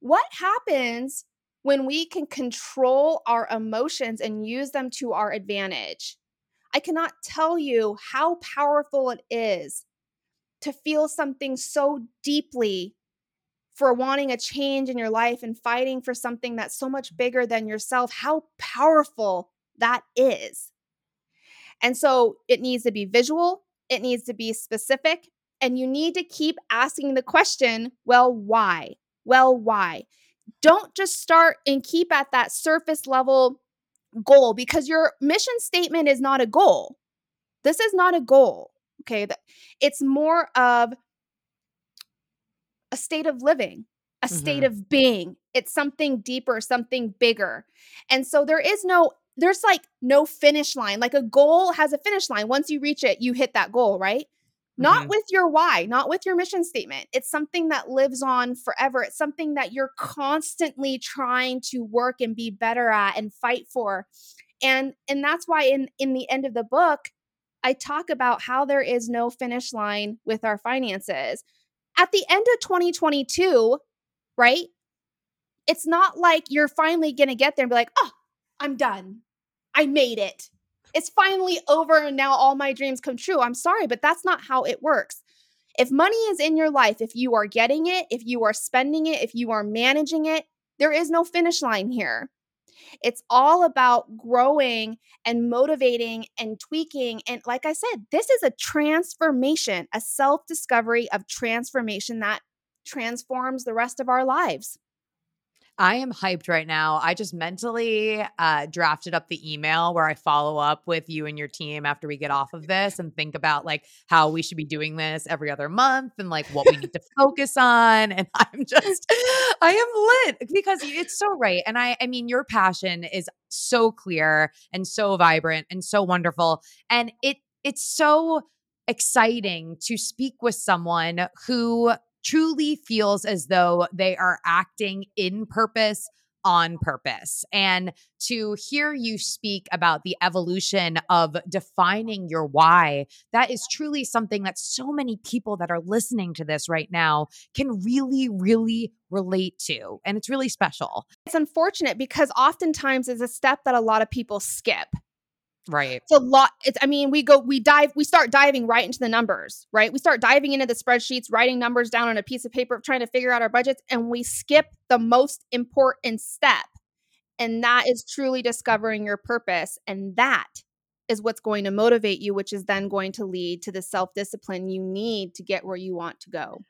What 0.00 0.24
happens 0.32 1.24
when 1.62 1.86
we 1.86 2.06
can 2.06 2.26
control 2.26 3.22
our 3.26 3.46
emotions 3.50 4.20
and 4.20 4.46
use 4.46 4.70
them 4.72 4.90
to 4.98 5.12
our 5.12 5.32
advantage? 5.32 6.16
I 6.74 6.80
cannot 6.80 7.12
tell 7.24 7.58
you 7.58 7.96
how 8.12 8.36
powerful 8.36 9.10
it 9.10 9.24
is 9.30 9.84
to 10.62 10.72
feel 10.72 11.08
something 11.08 11.56
so 11.56 12.00
deeply 12.22 12.96
for 13.74 13.94
wanting 13.94 14.30
a 14.30 14.36
change 14.36 14.88
in 14.88 14.98
your 14.98 15.10
life 15.10 15.42
and 15.42 15.58
fighting 15.58 16.02
for 16.02 16.14
something 16.14 16.56
that's 16.56 16.76
so 16.76 16.88
much 16.88 17.16
bigger 17.16 17.46
than 17.46 17.66
yourself, 17.66 18.12
how 18.12 18.44
powerful 18.58 19.50
that 19.78 20.02
is. 20.14 20.70
And 21.82 21.96
so 21.96 22.36
it 22.48 22.60
needs 22.60 22.84
to 22.84 22.92
be 22.92 23.04
visual, 23.04 23.64
it 23.88 24.02
needs 24.02 24.22
to 24.24 24.34
be 24.34 24.52
specific, 24.52 25.28
and 25.60 25.78
you 25.78 25.86
need 25.86 26.14
to 26.14 26.24
keep 26.24 26.56
asking 26.70 27.14
the 27.14 27.22
question, 27.22 27.92
well, 28.04 28.32
why? 28.32 28.94
Well, 29.24 29.56
why? 29.56 30.04
Don't 30.60 30.94
just 30.94 31.20
start 31.20 31.56
and 31.66 31.82
keep 31.82 32.12
at 32.12 32.30
that 32.32 32.52
surface 32.52 33.06
level 33.06 33.60
goal 34.24 34.54
because 34.54 34.88
your 34.88 35.12
mission 35.20 35.54
statement 35.58 36.08
is 36.08 36.20
not 36.20 36.40
a 36.40 36.46
goal. 36.46 36.98
This 37.64 37.80
is 37.80 37.94
not 37.94 38.14
a 38.14 38.20
goal. 38.20 38.72
Okay. 39.02 39.26
It's 39.80 40.02
more 40.02 40.48
of 40.56 40.92
a 42.92 42.96
state 42.96 43.26
of 43.26 43.42
living, 43.42 43.86
a 44.22 44.26
mm-hmm. 44.26 44.36
state 44.36 44.64
of 44.64 44.88
being. 44.88 45.36
It's 45.54 45.72
something 45.72 46.20
deeper, 46.20 46.60
something 46.60 47.14
bigger. 47.18 47.64
And 48.08 48.26
so 48.26 48.44
there 48.44 48.60
is 48.60 48.84
no 48.84 49.12
there's 49.36 49.64
like 49.64 49.82
no 50.02 50.26
finish 50.26 50.76
line. 50.76 51.00
Like 51.00 51.14
a 51.14 51.22
goal 51.22 51.72
has 51.72 51.92
a 51.92 51.98
finish 51.98 52.28
line. 52.28 52.48
Once 52.48 52.68
you 52.68 52.80
reach 52.80 53.02
it, 53.02 53.22
you 53.22 53.32
hit 53.32 53.54
that 53.54 53.72
goal, 53.72 53.98
right? 53.98 54.26
Mm-hmm. 54.26 54.82
Not 54.82 55.08
with 55.08 55.24
your 55.30 55.48
why, 55.48 55.86
not 55.86 56.08
with 56.08 56.26
your 56.26 56.36
mission 56.36 56.64
statement. 56.64 57.06
It's 57.12 57.30
something 57.30 57.68
that 57.68 57.88
lives 57.88 58.22
on 58.22 58.54
forever. 58.54 59.02
It's 59.02 59.16
something 59.16 59.54
that 59.54 59.72
you're 59.72 59.92
constantly 59.98 60.98
trying 60.98 61.62
to 61.70 61.80
work 61.80 62.16
and 62.20 62.36
be 62.36 62.50
better 62.50 62.90
at 62.90 63.16
and 63.16 63.32
fight 63.32 63.66
for. 63.72 64.06
And 64.62 64.92
and 65.08 65.24
that's 65.24 65.48
why 65.48 65.64
in 65.64 65.88
in 65.98 66.12
the 66.12 66.28
end 66.30 66.44
of 66.44 66.54
the 66.54 66.64
book, 66.64 67.08
I 67.62 67.72
talk 67.72 68.10
about 68.10 68.42
how 68.42 68.64
there 68.64 68.82
is 68.82 69.08
no 69.08 69.30
finish 69.30 69.72
line 69.72 70.18
with 70.24 70.44
our 70.44 70.58
finances 70.58 71.42
at 71.98 72.12
the 72.12 72.24
end 72.28 72.46
of 72.54 72.60
2022, 72.60 73.78
right? 74.36 74.66
It's 75.66 75.86
not 75.86 76.18
like 76.18 76.44
you're 76.48 76.68
finally 76.68 77.12
going 77.12 77.28
to 77.28 77.34
get 77.34 77.56
there 77.56 77.64
and 77.64 77.70
be 77.70 77.74
like, 77.74 77.92
oh, 77.98 78.10
I'm 78.60 78.76
done. 78.76 79.20
I 79.74 79.86
made 79.86 80.18
it. 80.18 80.50
It's 80.94 81.10
finally 81.10 81.58
over 81.68 81.98
and 81.98 82.16
now 82.16 82.32
all 82.32 82.54
my 82.54 82.72
dreams 82.72 83.00
come 83.00 83.16
true. 83.16 83.40
I'm 83.40 83.54
sorry, 83.54 83.86
but 83.86 84.02
that's 84.02 84.24
not 84.24 84.42
how 84.42 84.64
it 84.64 84.82
works. 84.82 85.22
If 85.78 85.90
money 85.90 86.16
is 86.16 86.38
in 86.38 86.56
your 86.56 86.70
life, 86.70 87.00
if 87.00 87.14
you 87.14 87.34
are 87.34 87.46
getting 87.46 87.86
it, 87.86 88.06
if 88.10 88.26
you 88.26 88.44
are 88.44 88.52
spending 88.52 89.06
it, 89.06 89.22
if 89.22 89.34
you 89.34 89.50
are 89.52 89.64
managing 89.64 90.26
it, 90.26 90.44
there 90.78 90.92
is 90.92 91.10
no 91.10 91.24
finish 91.24 91.62
line 91.62 91.90
here. 91.90 92.30
It's 93.02 93.22
all 93.30 93.64
about 93.64 94.16
growing 94.16 94.98
and 95.24 95.50
motivating 95.50 96.26
and 96.38 96.58
tweaking. 96.60 97.22
And 97.28 97.42
like 97.46 97.66
I 97.66 97.72
said, 97.72 98.06
this 98.10 98.28
is 98.30 98.42
a 98.42 98.50
transformation, 98.50 99.88
a 99.94 100.00
self 100.00 100.46
discovery 100.46 101.10
of 101.12 101.26
transformation 101.26 102.20
that 102.20 102.40
transforms 102.84 103.64
the 103.64 103.74
rest 103.74 104.00
of 104.00 104.08
our 104.08 104.24
lives. 104.24 104.78
I 105.78 105.96
am 105.96 106.12
hyped 106.12 106.48
right 106.48 106.66
now. 106.66 107.00
I 107.02 107.14
just 107.14 107.32
mentally 107.32 108.24
uh, 108.38 108.66
drafted 108.66 109.14
up 109.14 109.28
the 109.28 109.52
email 109.52 109.94
where 109.94 110.06
I 110.06 110.14
follow 110.14 110.58
up 110.58 110.82
with 110.86 111.08
you 111.08 111.26
and 111.26 111.38
your 111.38 111.48
team 111.48 111.86
after 111.86 112.06
we 112.06 112.18
get 112.18 112.30
off 112.30 112.52
of 112.52 112.66
this 112.66 112.98
and 112.98 113.14
think 113.14 113.34
about 113.34 113.64
like 113.64 113.84
how 114.06 114.28
we 114.28 114.42
should 114.42 114.58
be 114.58 114.64
doing 114.64 114.96
this 114.96 115.26
every 115.26 115.50
other 115.50 115.68
month 115.68 116.12
and 116.18 116.28
like 116.28 116.46
what 116.48 116.66
we 116.70 116.76
need 116.76 116.92
to 116.92 117.00
focus 117.18 117.56
on. 117.56 118.12
And 118.12 118.28
I'm 118.34 118.64
just, 118.66 119.10
I 119.62 119.70
am 119.72 120.32
lit 120.36 120.48
because 120.52 120.80
it's 120.82 121.18
so 121.18 121.28
right. 121.38 121.62
And 121.66 121.78
I, 121.78 121.96
I 122.00 122.06
mean, 122.06 122.28
your 122.28 122.44
passion 122.44 123.04
is 123.04 123.28
so 123.48 123.90
clear 123.90 124.52
and 124.72 124.86
so 124.86 125.16
vibrant 125.16 125.66
and 125.70 125.82
so 125.82 126.02
wonderful. 126.02 126.62
And 126.90 127.12
it, 127.22 127.38
it's 127.64 127.82
so 127.82 128.42
exciting 128.88 129.76
to 129.80 129.96
speak 129.96 130.34
with 130.42 130.54
someone 130.54 131.28
who 131.46 131.92
truly 132.24 132.76
feels 132.76 133.24
as 133.24 133.46
though 133.46 133.86
they 133.92 134.16
are 134.16 134.38
acting 134.44 135.04
in 135.16 135.46
purpose 135.46 136.08
on 136.44 136.78
purpose. 136.80 137.44
And 137.52 137.92
to 138.20 138.56
hear 138.58 138.92
you 138.92 139.18
speak 139.18 139.66
about 139.72 140.02
the 140.04 140.16
evolution 140.22 140.98
of 141.08 141.36
defining 141.48 142.28
your 142.28 142.46
why, 142.46 143.06
that 143.32 143.50
is 143.50 143.66
truly 143.70 144.04
something 144.04 144.42
that 144.42 144.58
so 144.58 144.92
many 144.92 145.18
people 145.24 145.56
that 145.58 145.70
are 145.70 145.80
listening 145.84 146.34
to 146.34 146.44
this 146.44 146.68
right 146.68 146.88
now 146.90 147.28
can 147.54 147.82
really, 147.82 148.28
really 148.28 148.92
relate 149.10 149.58
to. 149.66 150.00
And 150.04 150.16
it's 150.16 150.28
really 150.28 150.48
special. 150.48 151.06
It's 151.26 151.34
unfortunate 151.34 151.98
because 151.98 152.30
oftentimes 152.36 153.08
it's 153.08 153.22
a 153.22 153.28
step 153.28 153.60
that 153.64 153.74
a 153.74 153.80
lot 153.80 154.02
of 154.02 154.10
people 154.10 154.40
skip. 154.40 154.88
Right. 155.68 156.02
It's 156.02 156.10
a 156.10 156.18
lot. 156.18 156.50
It's, 156.64 156.76
I 156.82 156.86
mean, 156.86 157.10
we 157.10 157.22
go, 157.22 157.38
we 157.38 157.60
dive, 157.60 157.92
we 157.94 158.02
start 158.02 158.32
diving 158.32 158.66
right 158.66 158.84
into 158.84 158.98
the 158.98 159.08
numbers, 159.08 159.66
right? 159.72 159.92
We 159.92 159.98
start 160.00 160.20
diving 160.20 160.52
into 160.52 160.66
the 160.66 160.74
spreadsheets, 160.74 161.26
writing 161.30 161.60
numbers 161.60 161.88
down 161.88 162.08
on 162.08 162.16
a 162.16 162.22
piece 162.22 162.44
of 162.44 162.50
paper, 162.50 162.80
trying 162.84 162.98
to 163.00 163.06
figure 163.06 163.30
out 163.30 163.42
our 163.42 163.48
budgets, 163.48 163.80
and 163.88 164.08
we 164.08 164.24
skip 164.24 164.66
the 164.88 164.98
most 164.98 165.44
important 165.52 166.20
step. 166.20 166.66
And 167.38 167.62
that 167.64 167.84
is 167.88 168.04
truly 168.04 168.42
discovering 168.42 169.06
your 169.06 169.16
purpose. 169.16 169.78
And 169.86 170.16
that 170.16 170.48
is 171.08 171.22
what's 171.22 171.40
going 171.40 171.64
to 171.64 171.70
motivate 171.70 172.20
you, 172.20 172.34
which 172.34 172.52
is 172.52 172.64
then 172.64 172.88
going 172.88 173.12
to 173.12 173.24
lead 173.24 173.62
to 173.62 173.72
the 173.72 173.82
self 173.82 174.14
discipline 174.14 174.68
you 174.68 174.82
need 174.82 175.34
to 175.36 175.42
get 175.44 175.64
where 175.64 175.76
you 175.76 175.94
want 175.94 176.20
to 176.20 176.30
go. 176.30 176.62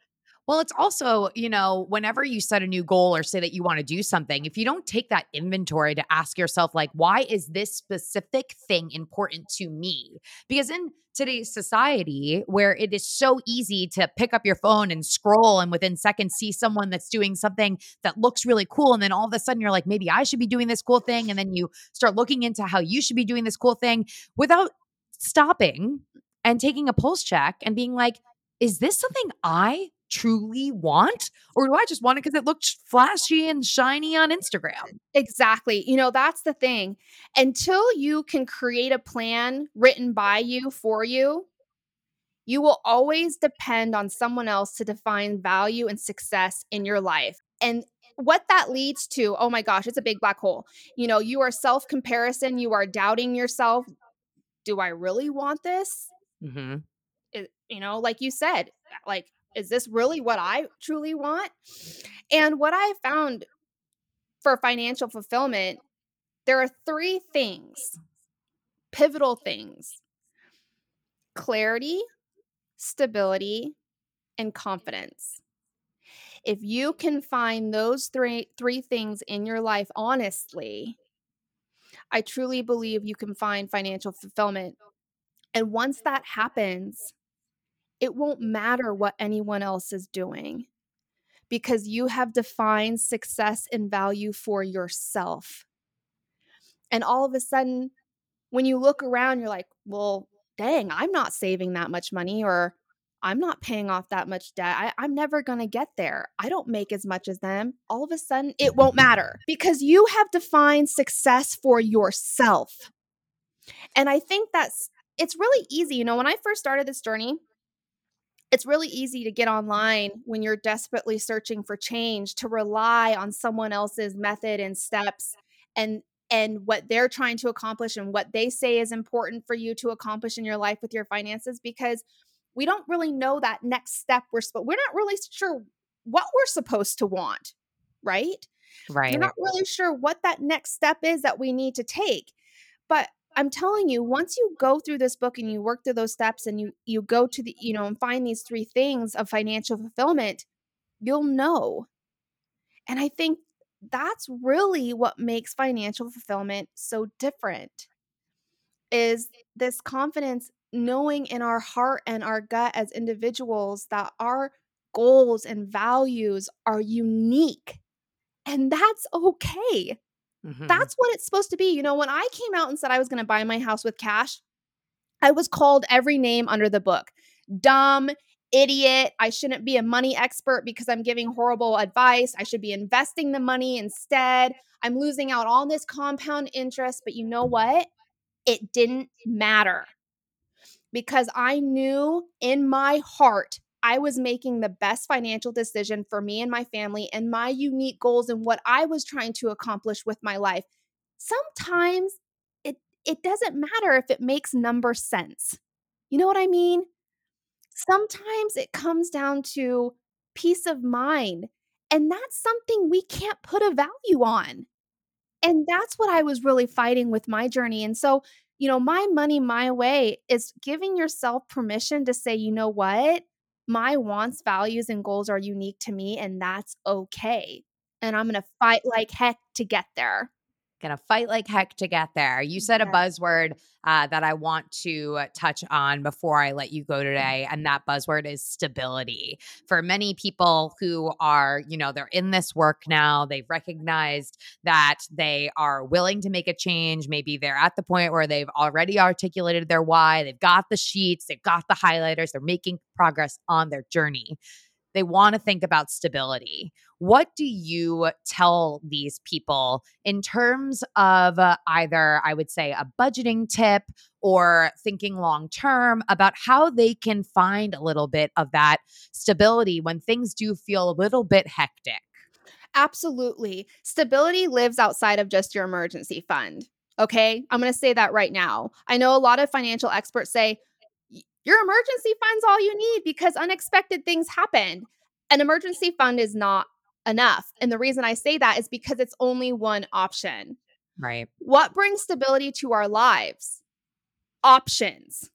Well, 0.49 0.59
it's 0.59 0.73
also, 0.77 1.29
you 1.35 1.49
know, 1.49 1.87
whenever 1.89 2.25
you 2.25 2.41
set 2.41 2.63
a 2.63 2.67
new 2.67 2.83
goal 2.83 3.15
or 3.15 3.23
say 3.23 3.39
that 3.41 3.53
you 3.53 3.63
want 3.63 3.79
to 3.79 3.85
do 3.85 4.03
something, 4.03 4.45
if 4.45 4.57
you 4.57 4.65
don't 4.65 4.85
take 4.87 5.09
that 5.11 5.27
inventory 5.33 5.95
to 5.95 6.05
ask 6.11 6.37
yourself, 6.37 6.75
like, 6.75 6.91
why 6.95 7.21
is 7.29 7.47
this 7.47 7.75
specific 7.75 8.57
thing 8.67 8.91
important 8.91 9.49
to 9.59 9.71
me? 9.71 10.19
Because 10.49 10.69
in 10.69 10.91
today's 11.15 11.53
society, 11.53 12.43
where 12.47 12.75
it 12.75 12.93
is 12.93 13.07
so 13.07 13.39
easy 13.47 13.87
to 13.87 14.09
pick 14.17 14.35
up 14.35 14.45
your 14.45 14.57
phone 14.57 14.91
and 14.91 15.07
scroll 15.07 15.61
and 15.61 15.71
within 15.71 15.97
seconds 15.97 16.35
see 16.35 16.51
someone 16.51 16.91
that's 16.91 17.09
doing 17.09 17.37
something 17.37 17.79
that 18.03 18.19
looks 18.19 18.45
really 18.45 18.67
cool. 18.69 18.95
And 18.95 19.03
then 19.03 19.13
all 19.13 19.27
of 19.27 19.33
a 19.33 19.39
sudden 19.39 19.61
you're 19.61 19.71
like, 19.71 19.87
maybe 19.87 20.11
I 20.11 20.25
should 20.25 20.41
be 20.41 20.47
doing 20.47 20.69
this 20.69 20.83
cool 20.83 21.01
thing. 21.01 21.31
And 21.31 21.39
then 21.39 21.55
you 21.55 21.71
start 21.93 22.17
looking 22.17 22.43
into 22.43 22.65
how 22.65 22.81
you 22.81 23.01
should 23.01 23.17
be 23.17 23.25
doing 23.25 23.45
this 23.45 23.57
cool 23.57 23.75
thing 23.75 24.07
without 24.37 24.73
stopping 25.19 26.01
and 26.43 26.61
taking 26.61 26.89
a 26.89 26.93
pulse 26.93 27.23
check 27.23 27.57
and 27.63 27.77
being 27.77 27.95
like, 27.95 28.17
is 28.59 28.79
this 28.79 28.99
something 28.99 29.31
I 29.45 29.91
truly 30.13 30.71
want? 30.71 31.31
Or 31.57 31.67
do 31.67 31.75
I 31.75 31.85
just 31.89 32.03
want 32.03 32.19
it 32.19 32.25
because 32.25 32.39
it 32.39 32.45
looked 32.45 32.77
flashy 32.87 33.49
and 33.49 33.65
shiny 33.65 34.17
on 34.17 34.31
Instagram? 34.31 34.99
Exactly. 35.15 35.83
You 35.89 35.97
know, 35.97 36.11
that's 36.11 36.43
the 36.43 36.55
thing. 36.55 36.97
Until 37.37 37.85
you 37.97 38.23
can 38.25 38.47
create 38.47 38.93
a 38.93 38.99
plan 38.99 39.69
written 39.75 40.13
by 40.13 40.39
you 40.39 40.71
for 40.71 41.03
you, 41.03 41.47
you 42.45 42.61
will 42.61 42.81
always 42.85 43.37
depend 43.37 43.95
on 43.95 44.09
someone 44.09 44.49
else 44.49 44.75
to 44.75 44.85
define 44.85 45.41
value 45.41 45.87
and 45.87 45.99
success 45.99 46.65
in 46.71 46.85
your 46.85 47.01
life. 47.01 47.39
And 47.61 47.85
what 48.17 48.45
that 48.49 48.71
leads 48.71 49.07
to, 49.09 49.37
oh 49.39 49.49
my 49.49 49.63
gosh, 49.63 49.87
it's 49.87 49.97
a 49.97 50.03
big 50.03 50.21
black 50.21 50.39
hole. 50.39 50.67
You 50.97 51.07
know, 51.07 51.19
you 51.19 51.41
are 51.41 51.51
self 51.51 51.87
comparison, 51.89 52.59
you 52.59 52.73
are 52.73 52.87
doubting 52.87 53.35
yourself. 53.35 53.87
Do 54.65 54.81
I 54.81 54.89
really 54.89 55.31
want 55.31 55.63
this? 55.63 56.09
Mm-hmm. 56.43 56.77
It, 57.33 57.51
you 57.69 57.81
know, 57.81 57.99
like 57.99 58.21
you 58.21 58.31
said, 58.31 58.71
like 59.07 59.27
is 59.55 59.69
this 59.69 59.89
really 59.89 60.21
what 60.21 60.39
I 60.39 60.67
truly 60.81 61.15
want? 61.15 61.51
And 62.31 62.59
what 62.59 62.73
I 62.75 62.95
found 63.03 63.45
for 64.41 64.57
financial 64.57 65.09
fulfillment, 65.09 65.79
there 66.47 66.61
are 66.61 66.69
three 66.87 67.21
things, 67.33 67.99
pivotal 68.91 69.37
things 69.37 70.01
clarity, 71.35 72.01
stability, 72.77 73.75
and 74.37 74.53
confidence. 74.53 75.41
If 76.45 76.59
you 76.63 76.93
can 76.93 77.23
find 77.23 77.73
those 77.73 78.09
three 78.09 78.49
three 78.59 78.81
things 78.81 79.23
in 79.23 79.47
your 79.47 79.61
life 79.61 79.91
honestly, 79.95 80.99
I 82.11 82.21
truly 82.21 82.63
believe 82.63 83.05
you 83.05 83.15
can 83.15 83.35
find 83.35 83.71
financial 83.71 84.13
fulfillment. 84.13 84.77
And 85.55 85.71
once 85.71 86.01
that 86.05 86.25
happens, 86.25 87.15
it 88.03 88.17
won't 88.17 88.41
matter 88.41 88.93
what 88.93 89.15
anyone 89.21 89.63
else 89.63 89.93
is 89.93 90.09
doing 90.09 90.67
because 91.49 91.87
you 91.87 92.09
have 92.09 92.33
defined 92.33 93.01
success 93.01 93.69
and 93.73 93.89
value 93.89 94.33
for 94.33 94.61
yourself. 94.61 95.65
And 96.91 97.05
all 97.05 97.25
of 97.25 97.33
a 97.33 97.41
sudden, 97.41 97.93
when 98.51 98.67
you 98.67 98.77
look 98.77 99.05
around, 99.05 99.39
you're 99.39 99.49
like, 99.49 99.67
well, 99.87 100.29
dang, 100.59 100.91
I'm 100.91 101.13
not 101.13 101.33
saving 101.33 101.75
that 101.75 101.93
much 101.93 102.13
money 102.13 102.43
or 102.43 102.75
I'm 103.23 103.39
not 103.39 103.63
paying 103.63 103.89
off 103.89 104.09
that 104.09 104.29
much 104.29 104.53
debt. 104.57 104.93
I, 104.99 105.05
am 105.05 105.15
never 105.15 105.41
going 105.41 105.61
to 105.61 105.69
get 105.69 105.89
there. 105.97 106.27
I 106.41 106.49
don't 106.49 106.67
make 106.67 106.91
as 106.91 107.07
much 107.07 107.29
as 107.29 107.39
them. 107.39 107.75
All 107.89 108.03
of 108.03 108.11
a 108.11 108.19
sudden, 108.19 108.53
it 108.59 108.75
won't 108.75 108.97
matter 108.97 109.39
because 109.47 109.81
you 109.81 110.07
have 110.07 110.29
defined 110.33 110.91
success 110.91 111.55
for 111.55 111.79
yourself. 111.79 112.91
And 113.95 114.11
I 114.11 114.19
think 114.19 114.49
that's, 114.53 114.91
it's 115.19 115.39
really 115.39 115.67
easy. 115.71 115.95
You 115.95 116.05
know, 116.05 116.17
when 116.17 116.27
I 116.27 116.35
first 116.43 116.59
started 116.59 116.89
this 116.89 117.01
journey, 117.01 117.37
it's 118.53 118.67
really 118.67 118.89
easy 118.89 119.25
to 119.25 119.33
get 119.33 119.49
online 119.49 120.11
when 120.25 120.43
you're 120.43 120.57
desperately 120.57 121.19
searching 121.19 121.63
for 121.63 121.75
change 121.75 122.35
to 122.37 122.49
rely 122.49 123.15
on 123.15 123.33
someone 123.33 123.73
else's 123.73 124.15
method 124.15 124.61
and 124.61 124.77
steps 124.77 125.35
and 125.75 126.03
and 126.31 126.67
what 126.67 126.89
they're 126.89 127.09
trying 127.09 127.37
to 127.39 127.49
accomplish 127.49 127.97
and 127.97 128.13
what 128.13 128.33
they 128.33 128.49
say 128.49 128.79
is 128.79 128.93
important 128.93 129.47
for 129.47 129.55
you 129.55 129.75
to 129.75 129.91
accomplish 129.91 130.39
in 130.39 130.45
your 130.45 130.57
life 130.57 130.79
with 130.81 130.95
your 130.95 131.05
finances 131.07 131.61
because 131.61 132.05
we 132.55 132.67
don't 132.67 132.85
really 132.89 133.11
know 133.11 133.41
that 133.41 133.63
next 133.63 133.99
step 133.99 134.23
we're 134.33 134.41
but 134.53 134.67
we're 134.67 134.77
not 134.77 134.95
really 134.95 135.17
sure 135.31 135.63
what 136.05 136.27
we're 136.35 136.47
supposed 136.47 136.99
to 136.99 137.07
want 137.07 137.55
right? 138.05 138.47
Right. 138.91 139.13
we're 139.13 139.21
not 139.21 139.35
really 139.39 139.65
sure 139.65 139.93
what 139.93 140.19
that 140.23 140.41
next 140.41 140.75
step 140.75 140.99
is 141.03 141.23
that 141.23 141.39
we 141.39 141.53
need 141.53 141.75
to 141.77 141.85
take 141.85 142.33
but 142.89 143.09
I'm 143.37 143.51
telling 143.51 143.89
you, 143.89 144.03
once 144.03 144.37
you 144.37 144.55
go 144.59 144.81
through 144.81 144.99
this 144.99 145.17
book 145.17 145.39
and 145.39 145.51
you 145.53 145.63
work 145.63 145.85
through 145.85 145.95
those 145.95 146.13
steps 146.13 146.47
and 146.47 146.61
you 146.61 146.73
you 146.87 147.03
go 147.03 147.27
to 147.27 147.43
the, 147.43 147.57
you 147.61 147.73
know, 147.75 147.87
and 147.87 147.99
find 147.99 148.27
these 148.27 148.43
three 148.43 148.65
things 148.65 149.15
of 149.15 149.29
financial 149.29 149.77
fulfillment, 149.79 150.47
you'll 151.01 151.25
know. 151.25 151.89
And 152.89 152.99
I 153.01 153.09
think 153.09 153.39
that's 153.91 154.29
really 154.29 154.93
what 154.93 155.19
makes 155.19 155.55
financial 155.55 156.11
fulfillment 156.11 156.69
so 156.75 157.07
different 157.19 157.89
is 158.91 159.29
this 159.57 159.81
confidence 159.81 160.51
knowing 160.73 161.27
in 161.27 161.43
our 161.43 161.61
heart 161.61 162.03
and 162.07 162.23
our 162.25 162.41
gut 162.41 162.73
as 162.75 162.91
individuals 162.93 163.87
that 163.91 164.13
our 164.19 164.53
goals 164.95 165.45
and 165.45 165.69
values 165.69 166.49
are 166.67 166.81
unique. 166.81 167.79
And 168.47 168.73
that's 168.73 169.07
okay. 169.15 169.99
Mm-hmm. 170.47 170.67
That's 170.67 170.95
what 170.97 171.15
it's 171.15 171.25
supposed 171.25 171.51
to 171.51 171.57
be. 171.57 171.73
You 171.73 171.83
know, 171.83 171.95
when 171.95 172.09
I 172.09 172.27
came 172.33 172.55
out 172.55 172.69
and 172.69 172.79
said 172.79 172.91
I 172.91 172.99
was 172.99 173.09
going 173.09 173.19
to 173.19 173.27
buy 173.27 173.45
my 173.45 173.59
house 173.59 173.85
with 173.85 173.97
cash, 173.97 174.41
I 175.21 175.31
was 175.31 175.49
called 175.49 175.85
every 175.89 176.19
name 176.19 176.49
under 176.49 176.69
the 176.69 176.81
book 176.81 177.13
dumb, 177.61 178.11
idiot. 178.53 179.13
I 179.19 179.31
shouldn't 179.31 179.65
be 179.65 179.77
a 179.77 179.83
money 179.83 180.17
expert 180.17 180.65
because 180.65 180.89
I'm 180.89 181.03
giving 181.03 181.33
horrible 181.33 181.77
advice. 181.77 182.35
I 182.39 182.45
should 182.45 182.61
be 182.61 182.73
investing 182.73 183.33
the 183.33 183.41
money 183.41 183.79
instead. 183.79 184.55
I'm 184.83 184.99
losing 184.99 185.31
out 185.31 185.47
on 185.47 185.69
this 185.69 185.85
compound 185.85 186.51
interest. 186.53 187.03
But 187.05 187.15
you 187.15 187.25
know 187.25 187.45
what? 187.45 187.89
It 188.47 188.73
didn't 188.73 189.11
matter 189.25 189.87
because 190.93 191.29
I 191.35 191.61
knew 191.61 192.27
in 192.41 192.69
my 192.69 193.01
heart 193.05 193.61
I 193.83 193.99
was 193.99 194.19
making 194.19 194.61
the 194.61 194.69
best 194.69 195.09
financial 195.09 195.53
decision 195.53 196.05
for 196.09 196.21
me 196.21 196.41
and 196.41 196.51
my 196.51 196.65
family 196.65 197.09
and 197.13 197.31
my 197.31 197.49
unique 197.49 197.99
goals 198.01 198.29
and 198.29 198.45
what 198.45 198.61
I 198.67 198.87
was 198.87 199.05
trying 199.05 199.33
to 199.35 199.49
accomplish 199.51 200.07
with 200.07 200.19
my 200.23 200.37
life. 200.37 200.65
Sometimes 201.19 202.15
it 202.65 202.77
it 203.07 203.23
doesn't 203.23 203.57
matter 203.57 203.93
if 203.95 204.11
it 204.11 204.21
makes 204.21 204.55
number 204.55 204.95
sense. 204.95 205.59
You 206.11 206.19
know 206.19 206.27
what 206.27 206.37
I 206.37 206.47
mean? 206.47 206.85
Sometimes 207.75 208.57
it 208.57 208.73
comes 208.73 209.11
down 209.11 209.43
to 209.55 209.95
peace 210.35 210.67
of 210.67 210.83
mind, 210.83 211.49
and 211.91 212.11
that's 212.11 212.41
something 212.41 212.89
we 212.91 213.03
can't 213.03 213.43
put 213.43 213.63
a 213.63 213.75
value 213.75 214.23
on. 214.25 214.67
And 215.43 215.67
that's 215.69 215.97
what 215.97 216.11
I 216.11 216.23
was 216.23 216.45
really 216.45 216.67
fighting 216.67 217.11
with 217.11 217.29
my 217.29 217.49
journey. 217.49 217.85
And 217.85 217.97
so, 217.97 218.23
you 218.59 218.69
know, 218.69 218.81
my 218.81 219.09
money 219.13 219.41
my 219.41 219.71
way 219.73 220.19
is 220.29 220.53
giving 220.63 220.97
yourself 220.97 221.49
permission 221.49 222.05
to 222.07 222.15
say, 222.15 222.35
you 222.37 222.53
know 222.53 222.69
what? 222.69 223.25
My 223.67 223.97
wants, 223.97 224.43
values, 224.45 224.89
and 224.89 225.05
goals 225.05 225.29
are 225.29 225.39
unique 225.39 225.79
to 225.81 225.93
me, 225.93 226.19
and 226.19 226.41
that's 226.41 226.77
okay. 226.87 227.65
And 228.03 228.17
I'm 228.17 228.27
going 228.29 228.41
to 228.43 228.49
fight 228.61 228.83
like 228.85 229.11
heck 229.11 229.39
to 229.57 229.65
get 229.65 229.87
there. 229.97 230.31
Gonna 230.83 230.97
fight 230.97 231.29
like 231.29 231.47
heck 231.47 231.77
to 231.77 231.87
get 231.87 232.11
there. 232.15 232.43
You 232.43 232.61
said 232.61 232.81
a 232.81 232.87
buzzword 232.87 233.53
uh, 233.85 234.07
that 234.09 234.23
I 234.23 234.35
want 234.35 234.71
to 234.83 235.21
touch 235.37 235.65
on 235.71 236.03
before 236.03 236.41
I 236.41 236.53
let 236.53 236.73
you 236.73 236.85
go 236.85 236.95
mm-hmm. 236.95 237.05
today, 237.05 237.49
and 237.51 237.65
that 237.67 237.83
buzzword 237.89 238.27
is 238.27 238.45
stability. 238.45 239.39
For 239.67 239.83
many 239.83 240.15
people 240.15 240.75
who 240.81 241.13
are, 241.21 241.63
you 241.67 241.77
know, 241.77 241.93
they're 241.93 242.09
in 242.13 242.31
this 242.31 242.55
work 242.55 242.83
now, 242.87 243.27
they've 243.27 243.49
recognized 243.49 244.39
that 244.65 244.99
they 245.11 245.51
are 245.57 245.85
willing 245.85 246.21
to 246.23 246.31
make 246.31 246.49
a 246.49 246.55
change. 246.55 247.09
Maybe 247.09 247.37
they're 247.37 247.57
at 247.57 247.77
the 247.77 247.83
point 247.83 248.13
where 248.13 248.27
they've 248.27 248.49
already 248.51 248.99
articulated 248.99 249.69
their 249.69 249.83
why, 249.83 250.25
they've 250.25 250.39
got 250.39 250.67
the 250.71 250.77
sheets, 250.77 251.27
they've 251.27 251.43
got 251.43 251.65
the 251.69 251.75
highlighters, 251.75 252.33
they're 252.33 252.41
making 252.41 252.79
progress 252.97 253.39
on 253.49 253.71
their 253.71 253.85
journey. 253.91 254.37
They 254.95 255.03
want 255.03 255.35
to 255.35 255.39
think 255.39 255.63
about 255.63 255.91
stability. 255.91 256.73
What 256.99 257.29
do 257.37 257.45
you 257.45 258.11
tell 258.27 258.81
these 258.87 259.21
people 259.25 259.83
in 260.05 260.23
terms 260.23 260.85
of 260.97 261.39
uh, 261.39 261.57
either, 261.67 262.21
I 262.25 262.35
would 262.35 262.51
say, 262.51 262.73
a 262.73 262.87
budgeting 263.01 263.49
tip 263.49 263.83
or 264.21 264.71
thinking 264.83 265.17
long 265.17 265.49
term 265.49 266.03
about 266.09 266.35
how 266.37 266.71
they 266.71 266.95
can 266.95 267.25
find 267.25 267.75
a 267.75 267.83
little 267.83 268.07
bit 268.07 268.31
of 268.37 268.53
that 268.53 268.79
stability 269.13 269.81
when 269.81 270.01
things 270.01 270.35
do 270.35 270.55
feel 270.55 270.91
a 270.91 270.93
little 270.93 271.25
bit 271.25 271.47
hectic? 271.49 272.03
Absolutely. 272.75 273.67
Stability 273.83 274.47
lives 274.49 274.79
outside 274.79 275.19
of 275.19 275.29
just 275.29 275.55
your 275.55 275.65
emergency 275.65 276.25
fund. 276.27 276.69
Okay. 276.99 277.43
I'm 277.51 277.61
going 277.61 277.73
to 277.73 277.79
say 277.79 277.93
that 277.93 278.13
right 278.13 278.33
now. 278.33 278.71
I 278.87 278.97
know 278.97 279.17
a 279.17 279.19
lot 279.19 279.39
of 279.39 279.51
financial 279.51 279.91
experts 279.91 280.31
say 280.31 280.59
your 281.45 281.63
emergency 281.63 282.15
fund's 282.21 282.45
all 282.49 282.61
you 282.61 282.77
need 282.77 283.03
because 283.05 283.37
unexpected 283.37 284.05
things 284.05 284.29
happen. 284.29 284.85
An 285.31 285.41
emergency 285.41 285.93
fund 285.97 286.21
is 286.21 286.35
not 286.35 286.67
enough. 287.07 287.53
And 287.61 287.73
the 287.73 287.79
reason 287.79 288.05
I 288.05 288.15
say 288.15 288.39
that 288.39 288.59
is 288.59 288.69
because 288.69 289.01
it's 289.01 289.15
only 289.19 289.53
one 289.53 289.87
option. 289.93 290.57
Right. 290.99 291.29
What 291.39 291.75
brings 291.75 292.03
stability 292.03 292.53
to 292.59 292.73
our 292.73 292.89
lives? 292.89 293.63
Options. 294.45 295.31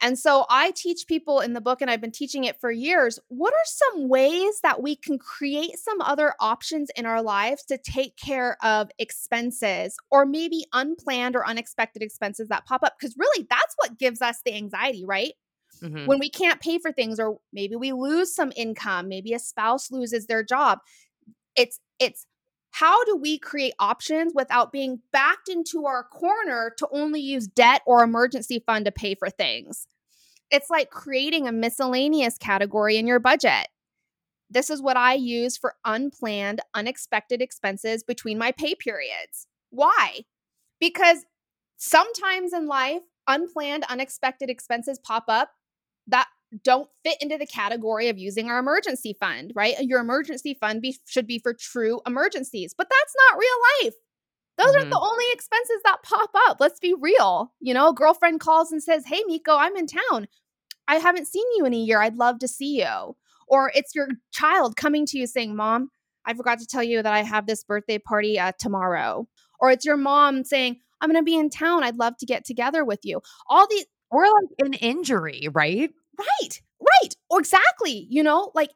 And 0.00 0.18
so 0.18 0.46
I 0.48 0.72
teach 0.72 1.06
people 1.06 1.40
in 1.40 1.52
the 1.52 1.60
book, 1.60 1.80
and 1.80 1.90
I've 1.90 2.00
been 2.00 2.12
teaching 2.12 2.44
it 2.44 2.60
for 2.60 2.70
years. 2.70 3.18
What 3.28 3.52
are 3.52 3.64
some 3.64 4.08
ways 4.08 4.60
that 4.62 4.82
we 4.82 4.96
can 4.96 5.18
create 5.18 5.78
some 5.78 6.00
other 6.00 6.34
options 6.40 6.90
in 6.96 7.06
our 7.06 7.22
lives 7.22 7.64
to 7.64 7.78
take 7.78 8.16
care 8.16 8.56
of 8.62 8.90
expenses 8.98 9.96
or 10.10 10.26
maybe 10.26 10.64
unplanned 10.72 11.36
or 11.36 11.46
unexpected 11.46 12.02
expenses 12.02 12.48
that 12.48 12.66
pop 12.66 12.82
up? 12.82 12.94
Because 12.98 13.16
really, 13.18 13.46
that's 13.48 13.74
what 13.78 13.98
gives 13.98 14.22
us 14.22 14.40
the 14.44 14.54
anxiety, 14.54 15.04
right? 15.04 15.32
Mm-hmm. 15.82 16.06
When 16.06 16.18
we 16.18 16.30
can't 16.30 16.60
pay 16.60 16.78
for 16.78 16.92
things, 16.92 17.18
or 17.18 17.38
maybe 17.52 17.76
we 17.76 17.92
lose 17.92 18.34
some 18.34 18.52
income, 18.56 19.08
maybe 19.08 19.32
a 19.32 19.38
spouse 19.38 19.90
loses 19.90 20.26
their 20.26 20.42
job. 20.42 20.78
It's, 21.56 21.80
it's, 21.98 22.26
how 22.72 23.04
do 23.04 23.14
we 23.14 23.38
create 23.38 23.74
options 23.78 24.32
without 24.34 24.72
being 24.72 25.00
backed 25.12 25.48
into 25.48 25.84
our 25.84 26.04
corner 26.04 26.72
to 26.78 26.88
only 26.90 27.20
use 27.20 27.46
debt 27.46 27.82
or 27.86 28.02
emergency 28.02 28.62
fund 28.66 28.86
to 28.86 28.90
pay 28.90 29.14
for 29.14 29.28
things? 29.28 29.86
It's 30.50 30.70
like 30.70 30.90
creating 30.90 31.46
a 31.46 31.52
miscellaneous 31.52 32.38
category 32.38 32.96
in 32.96 33.06
your 33.06 33.20
budget. 33.20 33.68
This 34.48 34.70
is 34.70 34.80
what 34.80 34.96
I 34.96 35.14
use 35.14 35.56
for 35.56 35.74
unplanned, 35.84 36.60
unexpected 36.74 37.42
expenses 37.42 38.02
between 38.02 38.38
my 38.38 38.52
pay 38.52 38.74
periods. 38.74 39.46
Why? 39.70 40.22
Because 40.80 41.26
sometimes 41.76 42.54
in 42.54 42.66
life, 42.66 43.02
unplanned, 43.26 43.84
unexpected 43.90 44.48
expenses 44.48 44.98
pop 44.98 45.24
up 45.28 45.50
that 46.06 46.28
don't 46.64 46.88
fit 47.02 47.16
into 47.20 47.38
the 47.38 47.46
category 47.46 48.08
of 48.08 48.18
using 48.18 48.48
our 48.48 48.58
emergency 48.58 49.16
fund, 49.18 49.52
right? 49.54 49.74
Your 49.80 50.00
emergency 50.00 50.54
fund 50.54 50.82
be, 50.82 50.96
should 51.06 51.26
be 51.26 51.38
for 51.38 51.54
true 51.54 52.00
emergencies, 52.06 52.74
but 52.76 52.88
that's 52.90 53.14
not 53.30 53.38
real 53.38 53.84
life. 53.84 53.94
Those 54.58 54.66
mm-hmm. 54.66 54.78
aren't 54.78 54.90
the 54.90 55.00
only 55.00 55.24
expenses 55.32 55.80
that 55.84 56.02
pop 56.02 56.30
up. 56.48 56.58
Let's 56.60 56.78
be 56.78 56.94
real. 56.98 57.52
You 57.60 57.74
know, 57.74 57.88
a 57.88 57.94
girlfriend 57.94 58.40
calls 58.40 58.70
and 58.70 58.82
says, 58.82 59.04
Hey, 59.06 59.22
Miko, 59.26 59.56
I'm 59.56 59.76
in 59.76 59.86
town. 59.86 60.28
I 60.86 60.96
haven't 60.96 61.28
seen 61.28 61.46
you 61.56 61.64
in 61.64 61.74
a 61.74 61.78
year. 61.78 62.00
I'd 62.00 62.16
love 62.16 62.38
to 62.40 62.48
see 62.48 62.80
you. 62.80 63.16
Or 63.48 63.72
it's 63.74 63.94
your 63.94 64.08
child 64.32 64.76
coming 64.76 65.06
to 65.06 65.18
you 65.18 65.26
saying, 65.26 65.56
Mom, 65.56 65.90
I 66.24 66.34
forgot 66.34 66.58
to 66.60 66.66
tell 66.66 66.82
you 66.82 67.02
that 67.02 67.12
I 67.12 67.22
have 67.22 67.46
this 67.46 67.64
birthday 67.64 67.98
party 67.98 68.38
uh, 68.38 68.52
tomorrow. 68.58 69.26
Or 69.60 69.70
it's 69.70 69.84
your 69.84 69.96
mom 69.96 70.44
saying, 70.44 70.78
I'm 71.00 71.10
going 71.10 71.20
to 71.20 71.24
be 71.24 71.36
in 71.36 71.50
town. 71.50 71.82
I'd 71.84 71.98
love 71.98 72.16
to 72.18 72.26
get 72.26 72.44
together 72.44 72.84
with 72.84 73.00
you. 73.02 73.20
All 73.48 73.66
these, 73.68 73.86
or 74.10 74.24
like 74.24 74.44
an 74.58 74.74
injury, 74.74 75.48
right? 75.52 75.90
Right, 76.18 76.60
right. 76.80 77.14
Or 77.30 77.40
exactly, 77.40 78.06
you 78.10 78.22
know, 78.22 78.52
like 78.54 78.70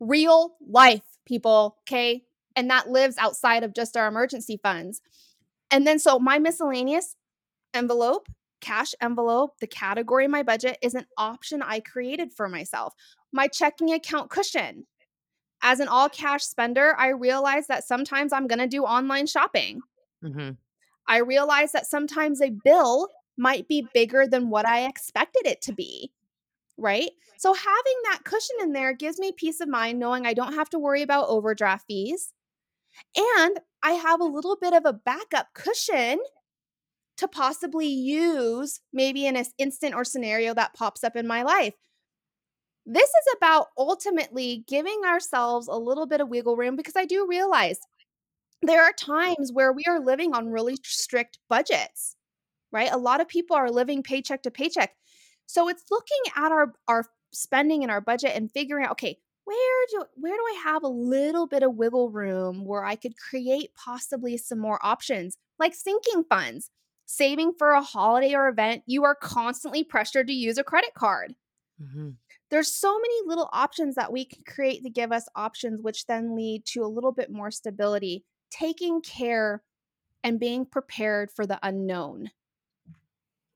real 0.00 0.56
life 0.66 1.04
people, 1.26 1.76
okay? 1.82 2.24
And 2.56 2.70
that 2.70 2.90
lives 2.90 3.16
outside 3.18 3.62
of 3.62 3.74
just 3.74 3.96
our 3.96 4.08
emergency 4.08 4.58
funds. 4.62 5.00
And 5.70 5.86
then 5.86 5.98
so 5.98 6.18
my 6.18 6.38
miscellaneous 6.38 7.14
envelope, 7.74 8.28
cash 8.60 8.92
envelope, 9.00 9.58
the 9.60 9.66
category 9.66 10.24
in 10.24 10.30
my 10.30 10.42
budget 10.42 10.78
is 10.82 10.94
an 10.94 11.06
option 11.16 11.62
I 11.62 11.80
created 11.80 12.32
for 12.32 12.48
myself. 12.48 12.94
My 13.32 13.46
checking 13.46 13.92
account 13.92 14.30
cushion. 14.30 14.86
As 15.62 15.78
an 15.78 15.88
all 15.88 16.08
cash 16.08 16.42
spender, 16.42 16.94
I 16.98 17.08
realize 17.08 17.66
that 17.66 17.84
sometimes 17.84 18.32
I'm 18.32 18.46
going 18.46 18.58
to 18.58 18.66
do 18.66 18.84
online 18.84 19.26
shopping. 19.26 19.82
Mm-hmm. 20.24 20.52
I 21.06 21.18
realize 21.18 21.72
that 21.72 21.86
sometimes 21.86 22.40
a 22.40 22.50
bill 22.50 23.08
might 23.36 23.68
be 23.68 23.86
bigger 23.94 24.26
than 24.26 24.50
what 24.50 24.66
I 24.66 24.86
expected 24.86 25.46
it 25.46 25.60
to 25.62 25.72
be 25.72 26.10
right? 26.80 27.10
So 27.38 27.52
having 27.54 27.98
that 28.04 28.20
cushion 28.24 28.56
in 28.60 28.72
there 28.72 28.92
gives 28.92 29.18
me 29.18 29.32
peace 29.32 29.60
of 29.60 29.68
mind 29.68 29.98
knowing 29.98 30.26
I 30.26 30.34
don't 30.34 30.54
have 30.54 30.70
to 30.70 30.78
worry 30.78 31.02
about 31.02 31.28
overdraft 31.28 31.86
fees. 31.86 32.32
And 33.16 33.60
I 33.82 33.92
have 33.92 34.20
a 34.20 34.24
little 34.24 34.56
bit 34.60 34.74
of 34.74 34.84
a 34.84 34.92
backup 34.92 35.48
cushion 35.54 36.20
to 37.18 37.28
possibly 37.28 37.86
use 37.86 38.80
maybe 38.92 39.26
in 39.26 39.36
an 39.36 39.44
instant 39.58 39.94
or 39.94 40.04
scenario 40.04 40.54
that 40.54 40.74
pops 40.74 41.04
up 41.04 41.16
in 41.16 41.26
my 41.26 41.42
life. 41.42 41.74
This 42.86 43.08
is 43.08 43.34
about 43.36 43.68
ultimately 43.78 44.64
giving 44.66 45.02
ourselves 45.06 45.68
a 45.68 45.76
little 45.76 46.06
bit 46.06 46.20
of 46.20 46.28
wiggle 46.28 46.56
room 46.56 46.76
because 46.76 46.96
I 46.96 47.04
do 47.04 47.26
realize 47.28 47.78
there 48.62 48.82
are 48.82 48.92
times 48.92 49.52
where 49.52 49.72
we 49.72 49.84
are 49.88 50.00
living 50.00 50.34
on 50.34 50.48
really 50.50 50.76
strict 50.84 51.38
budgets, 51.48 52.16
right? 52.72 52.92
A 52.92 52.98
lot 52.98 53.20
of 53.20 53.28
people 53.28 53.56
are 53.56 53.70
living 53.70 54.02
paycheck 54.02 54.42
to 54.44 54.50
paycheck. 54.50 54.94
So 55.50 55.68
it's 55.68 55.84
looking 55.90 56.32
at 56.36 56.52
our 56.52 56.74
our 56.86 57.06
spending 57.32 57.82
and 57.82 57.90
our 57.90 58.00
budget 58.00 58.32
and 58.34 58.50
figuring 58.50 58.84
out 58.84 58.92
okay, 58.92 59.18
where 59.44 59.86
do 59.90 60.04
where 60.14 60.36
do 60.36 60.42
I 60.42 60.60
have 60.64 60.84
a 60.84 60.88
little 60.88 61.46
bit 61.46 61.64
of 61.64 61.74
wiggle 61.74 62.10
room 62.10 62.64
where 62.64 62.84
I 62.84 62.94
could 62.94 63.14
create 63.16 63.70
possibly 63.74 64.36
some 64.36 64.60
more 64.60 64.78
options 64.82 65.36
like 65.58 65.74
sinking 65.74 66.24
funds, 66.28 66.70
saving 67.06 67.54
for 67.58 67.70
a 67.70 67.82
holiday 67.82 68.34
or 68.34 68.48
event, 68.48 68.82
you 68.86 69.04
are 69.04 69.14
constantly 69.14 69.82
pressured 69.82 70.28
to 70.28 70.32
use 70.32 70.56
a 70.56 70.64
credit 70.64 70.94
card. 70.94 71.34
Mm-hmm. 71.82 72.10
There's 72.50 72.72
so 72.72 72.98
many 72.98 73.14
little 73.26 73.48
options 73.52 73.96
that 73.96 74.12
we 74.12 74.24
can 74.24 74.42
create 74.44 74.82
to 74.84 74.90
give 74.90 75.12
us 75.12 75.26
options, 75.34 75.82
which 75.82 76.06
then 76.06 76.36
lead 76.36 76.64
to 76.66 76.82
a 76.82 76.86
little 76.86 77.12
bit 77.12 77.30
more 77.30 77.50
stability, 77.50 78.24
taking 78.50 79.02
care 79.02 79.62
and 80.22 80.38
being 80.38 80.64
prepared 80.64 81.30
for 81.30 81.46
the 81.46 81.58
unknown. 81.62 82.30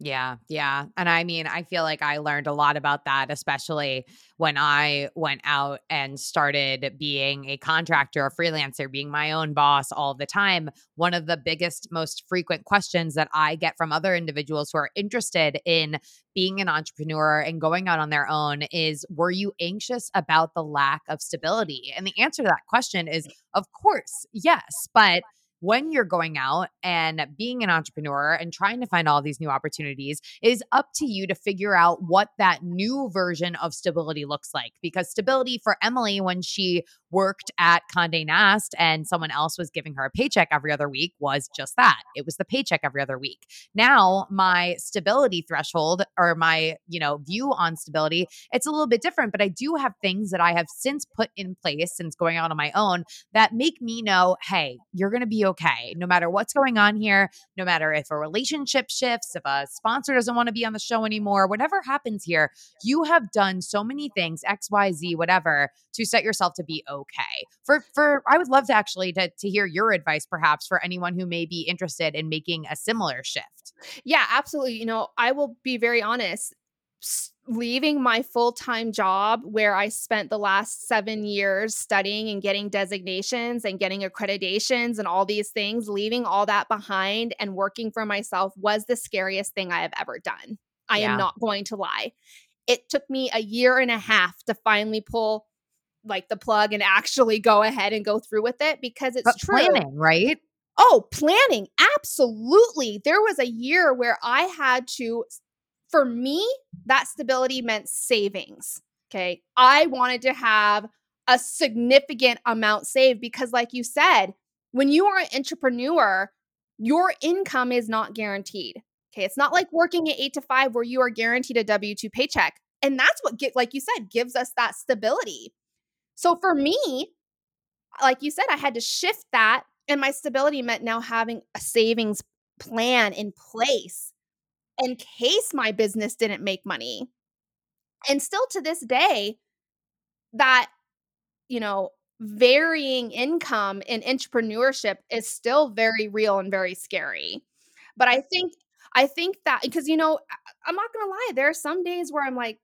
Yeah, 0.04 0.36
yeah. 0.48 0.84
And 0.98 1.08
I 1.08 1.24
mean, 1.24 1.46
I 1.46 1.62
feel 1.62 1.82
like 1.82 2.02
I 2.02 2.18
learned 2.18 2.46
a 2.46 2.52
lot 2.52 2.76
about 2.76 3.06
that, 3.06 3.30
especially 3.30 4.04
when 4.36 4.58
I 4.58 5.08
went 5.14 5.40
out 5.44 5.80
and 5.88 6.20
started 6.20 6.96
being 6.98 7.48
a 7.48 7.56
contractor, 7.56 8.26
a 8.26 8.30
freelancer, 8.30 8.90
being 8.90 9.08
my 9.08 9.32
own 9.32 9.54
boss 9.54 9.90
all 9.92 10.12
the 10.12 10.26
time. 10.26 10.68
One 10.96 11.14
of 11.14 11.24
the 11.26 11.38
biggest, 11.38 11.88
most 11.90 12.24
frequent 12.28 12.64
questions 12.66 13.14
that 13.14 13.28
I 13.32 13.56
get 13.56 13.78
from 13.78 13.92
other 13.92 14.14
individuals 14.14 14.70
who 14.72 14.78
are 14.78 14.90
interested 14.94 15.58
in 15.64 15.98
being 16.34 16.60
an 16.60 16.68
entrepreneur 16.68 17.40
and 17.40 17.58
going 17.58 17.88
out 17.88 17.98
on 17.98 18.10
their 18.10 18.28
own 18.28 18.62
is 18.72 19.06
Were 19.08 19.30
you 19.30 19.52
anxious 19.58 20.10
about 20.12 20.52
the 20.54 20.64
lack 20.64 21.00
of 21.08 21.22
stability? 21.22 21.94
And 21.96 22.06
the 22.06 22.18
answer 22.20 22.42
to 22.42 22.48
that 22.48 22.66
question 22.68 23.08
is, 23.08 23.26
of 23.54 23.64
course, 23.72 24.26
yes. 24.34 24.86
But 24.92 25.22
when 25.64 25.90
you're 25.90 26.04
going 26.04 26.36
out 26.36 26.68
and 26.82 27.26
being 27.38 27.64
an 27.64 27.70
entrepreneur 27.70 28.34
and 28.34 28.52
trying 28.52 28.82
to 28.82 28.86
find 28.86 29.08
all 29.08 29.22
these 29.22 29.40
new 29.40 29.48
opportunities 29.48 30.20
is 30.42 30.62
up 30.72 30.88
to 30.94 31.06
you 31.06 31.26
to 31.26 31.34
figure 31.34 31.74
out 31.74 32.02
what 32.02 32.28
that 32.36 32.62
new 32.62 33.08
version 33.10 33.54
of 33.56 33.72
stability 33.72 34.26
looks 34.26 34.50
like. 34.52 34.72
Because 34.82 35.10
stability 35.10 35.58
for 35.64 35.78
Emily, 35.82 36.20
when 36.20 36.42
she 36.42 36.84
worked 37.10 37.50
at 37.58 37.82
Conde 37.96 38.26
Nast 38.26 38.74
and 38.78 39.06
someone 39.06 39.30
else 39.30 39.56
was 39.56 39.70
giving 39.70 39.94
her 39.94 40.04
a 40.04 40.10
paycheck 40.10 40.48
every 40.52 40.70
other 40.70 40.88
week, 40.88 41.14
was 41.18 41.48
just 41.56 41.76
that 41.76 42.02
it 42.14 42.26
was 42.26 42.36
the 42.36 42.44
paycheck 42.44 42.80
every 42.84 43.00
other 43.00 43.18
week. 43.18 43.38
Now, 43.74 44.26
my 44.30 44.74
stability 44.78 45.44
threshold 45.48 46.02
or 46.18 46.34
my, 46.34 46.76
you 46.88 47.00
know, 47.00 47.18
view 47.24 47.52
on 47.56 47.76
stability, 47.76 48.26
it's 48.52 48.66
a 48.66 48.70
little 48.70 48.88
bit 48.88 49.00
different, 49.00 49.32
but 49.32 49.40
I 49.40 49.48
do 49.48 49.76
have 49.76 49.94
things 50.02 50.30
that 50.30 50.42
I 50.42 50.52
have 50.52 50.66
since 50.68 51.06
put 51.06 51.30
in 51.36 51.56
place 51.62 51.96
since 51.96 52.14
going 52.14 52.36
out 52.36 52.50
on 52.50 52.56
my 52.58 52.70
own 52.74 53.04
that 53.32 53.54
make 53.54 53.80
me 53.80 54.02
know, 54.02 54.36
hey, 54.46 54.78
you're 54.92 55.10
going 55.10 55.20
to 55.20 55.26
be 55.26 55.46
okay 55.46 55.53
okay. 55.54 55.94
No 55.96 56.06
matter 56.06 56.28
what's 56.28 56.52
going 56.52 56.78
on 56.78 56.96
here, 56.96 57.30
no 57.56 57.64
matter 57.64 57.92
if 57.92 58.10
a 58.10 58.16
relationship 58.16 58.90
shifts, 58.90 59.34
if 59.36 59.42
a 59.44 59.66
sponsor 59.70 60.14
doesn't 60.14 60.34
want 60.34 60.48
to 60.48 60.52
be 60.52 60.64
on 60.64 60.72
the 60.72 60.78
show 60.78 61.04
anymore, 61.04 61.46
whatever 61.46 61.82
happens 61.82 62.24
here, 62.24 62.50
you 62.82 63.04
have 63.04 63.30
done 63.30 63.62
so 63.62 63.84
many 63.84 64.10
things, 64.10 64.42
XYZ, 64.48 65.16
whatever, 65.16 65.70
to 65.94 66.04
set 66.04 66.24
yourself 66.24 66.54
to 66.54 66.64
be 66.64 66.84
okay. 66.90 67.46
For 67.64 67.84
for 67.94 68.22
I 68.26 68.36
would 68.38 68.48
love 68.48 68.66
to 68.66 68.74
actually 68.74 69.12
to, 69.12 69.30
to 69.38 69.48
hear 69.48 69.66
your 69.66 69.92
advice 69.92 70.26
perhaps 70.26 70.66
for 70.66 70.82
anyone 70.82 71.18
who 71.18 71.26
may 71.26 71.46
be 71.46 71.62
interested 71.62 72.14
in 72.14 72.28
making 72.28 72.66
a 72.70 72.76
similar 72.76 73.22
shift. 73.22 73.72
Yeah, 74.04 74.24
absolutely. 74.30 74.74
You 74.74 74.86
know, 74.86 75.08
I 75.16 75.32
will 75.32 75.56
be 75.62 75.78
very 75.78 76.02
honest 76.02 76.54
leaving 77.46 78.02
my 78.02 78.22
full 78.22 78.52
time 78.52 78.92
job 78.92 79.42
where 79.44 79.74
I 79.74 79.88
spent 79.88 80.30
the 80.30 80.38
last 80.38 80.86
seven 80.86 81.24
years 81.24 81.76
studying 81.76 82.28
and 82.28 82.40
getting 82.40 82.68
designations 82.68 83.64
and 83.64 83.78
getting 83.78 84.02
accreditations 84.02 84.98
and 84.98 85.06
all 85.06 85.24
these 85.24 85.50
things, 85.50 85.88
leaving 85.88 86.24
all 86.24 86.46
that 86.46 86.68
behind 86.68 87.34
and 87.38 87.54
working 87.54 87.90
for 87.90 88.06
myself 88.06 88.52
was 88.56 88.86
the 88.86 88.96
scariest 88.96 89.54
thing 89.54 89.72
I 89.72 89.82
have 89.82 89.92
ever 89.98 90.18
done. 90.18 90.58
I 90.88 91.00
yeah. 91.00 91.12
am 91.12 91.18
not 91.18 91.38
going 91.40 91.64
to 91.64 91.76
lie. 91.76 92.12
It 92.66 92.88
took 92.88 93.08
me 93.10 93.30
a 93.34 93.40
year 93.40 93.78
and 93.78 93.90
a 93.90 93.98
half 93.98 94.42
to 94.44 94.54
finally 94.54 95.02
pull 95.02 95.46
like 96.04 96.28
the 96.28 96.36
plug 96.36 96.72
and 96.72 96.82
actually 96.82 97.38
go 97.38 97.62
ahead 97.62 97.92
and 97.92 98.04
go 98.04 98.18
through 98.18 98.42
with 98.42 98.60
it 98.60 98.80
because 98.80 99.16
it's 99.16 99.24
but 99.24 99.38
true. 99.38 99.58
planning, 99.58 99.94
right? 99.94 100.38
Oh, 100.76 101.06
planning. 101.12 101.68
Absolutely. 101.96 103.00
There 103.04 103.20
was 103.20 103.38
a 103.38 103.46
year 103.46 103.94
where 103.94 104.18
I 104.22 104.42
had 104.42 104.88
to, 104.96 105.24
for 105.90 106.04
me, 106.04 106.46
that 106.86 107.06
stability 107.06 107.62
meant 107.62 107.88
savings. 107.88 108.80
Okay. 109.10 109.42
I 109.56 109.86
wanted 109.86 110.22
to 110.22 110.32
have 110.32 110.86
a 111.28 111.38
significant 111.38 112.40
amount 112.46 112.86
saved 112.86 113.20
because, 113.20 113.52
like 113.52 113.68
you 113.72 113.84
said, 113.84 114.34
when 114.72 114.88
you 114.88 115.06
are 115.06 115.18
an 115.18 115.28
entrepreneur, 115.34 116.30
your 116.78 117.14
income 117.22 117.70
is 117.70 117.88
not 117.88 118.14
guaranteed. 118.14 118.82
Okay. 119.14 119.24
It's 119.24 119.36
not 119.36 119.52
like 119.52 119.72
working 119.72 120.08
at 120.10 120.18
eight 120.18 120.34
to 120.34 120.40
five 120.40 120.74
where 120.74 120.84
you 120.84 121.00
are 121.00 121.10
guaranteed 121.10 121.56
a 121.56 121.64
W 121.64 121.94
2 121.94 122.10
paycheck. 122.10 122.54
And 122.82 122.98
that's 122.98 123.20
what, 123.22 123.40
like 123.54 123.72
you 123.72 123.80
said, 123.80 124.10
gives 124.10 124.34
us 124.34 124.52
that 124.56 124.74
stability. 124.74 125.54
So 126.16 126.36
for 126.40 126.54
me, 126.54 127.08
like 128.02 128.18
you 128.20 128.30
said, 128.30 128.44
I 128.50 128.56
had 128.56 128.74
to 128.74 128.80
shift 128.80 129.24
that. 129.32 129.64
And 129.86 130.00
my 130.00 130.10
stability 130.10 130.62
meant 130.62 130.82
now 130.82 131.00
having 131.00 131.42
a 131.54 131.60
savings 131.60 132.22
plan 132.58 133.12
in 133.12 133.32
place 133.32 134.13
in 134.82 134.96
case 134.96 135.52
my 135.54 135.72
business 135.72 136.14
didn't 136.14 136.42
make 136.42 136.64
money. 136.66 137.08
And 138.08 138.22
still 138.22 138.46
to 138.50 138.60
this 138.60 138.80
day, 138.80 139.38
that, 140.34 140.68
you 141.48 141.60
know, 141.60 141.90
varying 142.20 143.12
income 143.12 143.82
in 143.86 144.02
entrepreneurship 144.02 144.96
is 145.10 145.28
still 145.28 145.70
very 145.70 146.08
real 146.08 146.38
and 146.38 146.50
very 146.50 146.74
scary. 146.74 147.42
But 147.96 148.08
I 148.08 148.22
think 148.22 148.54
I 148.96 149.06
think 149.08 149.38
that 149.46 149.60
because 149.62 149.88
you 149.88 149.96
know, 149.96 150.18
I'm 150.66 150.76
not 150.76 150.92
gonna 150.94 151.10
lie, 151.10 151.32
there 151.34 151.48
are 151.50 151.54
some 151.54 151.84
days 151.84 152.12
where 152.12 152.24
I'm 152.24 152.36
like, 152.36 152.60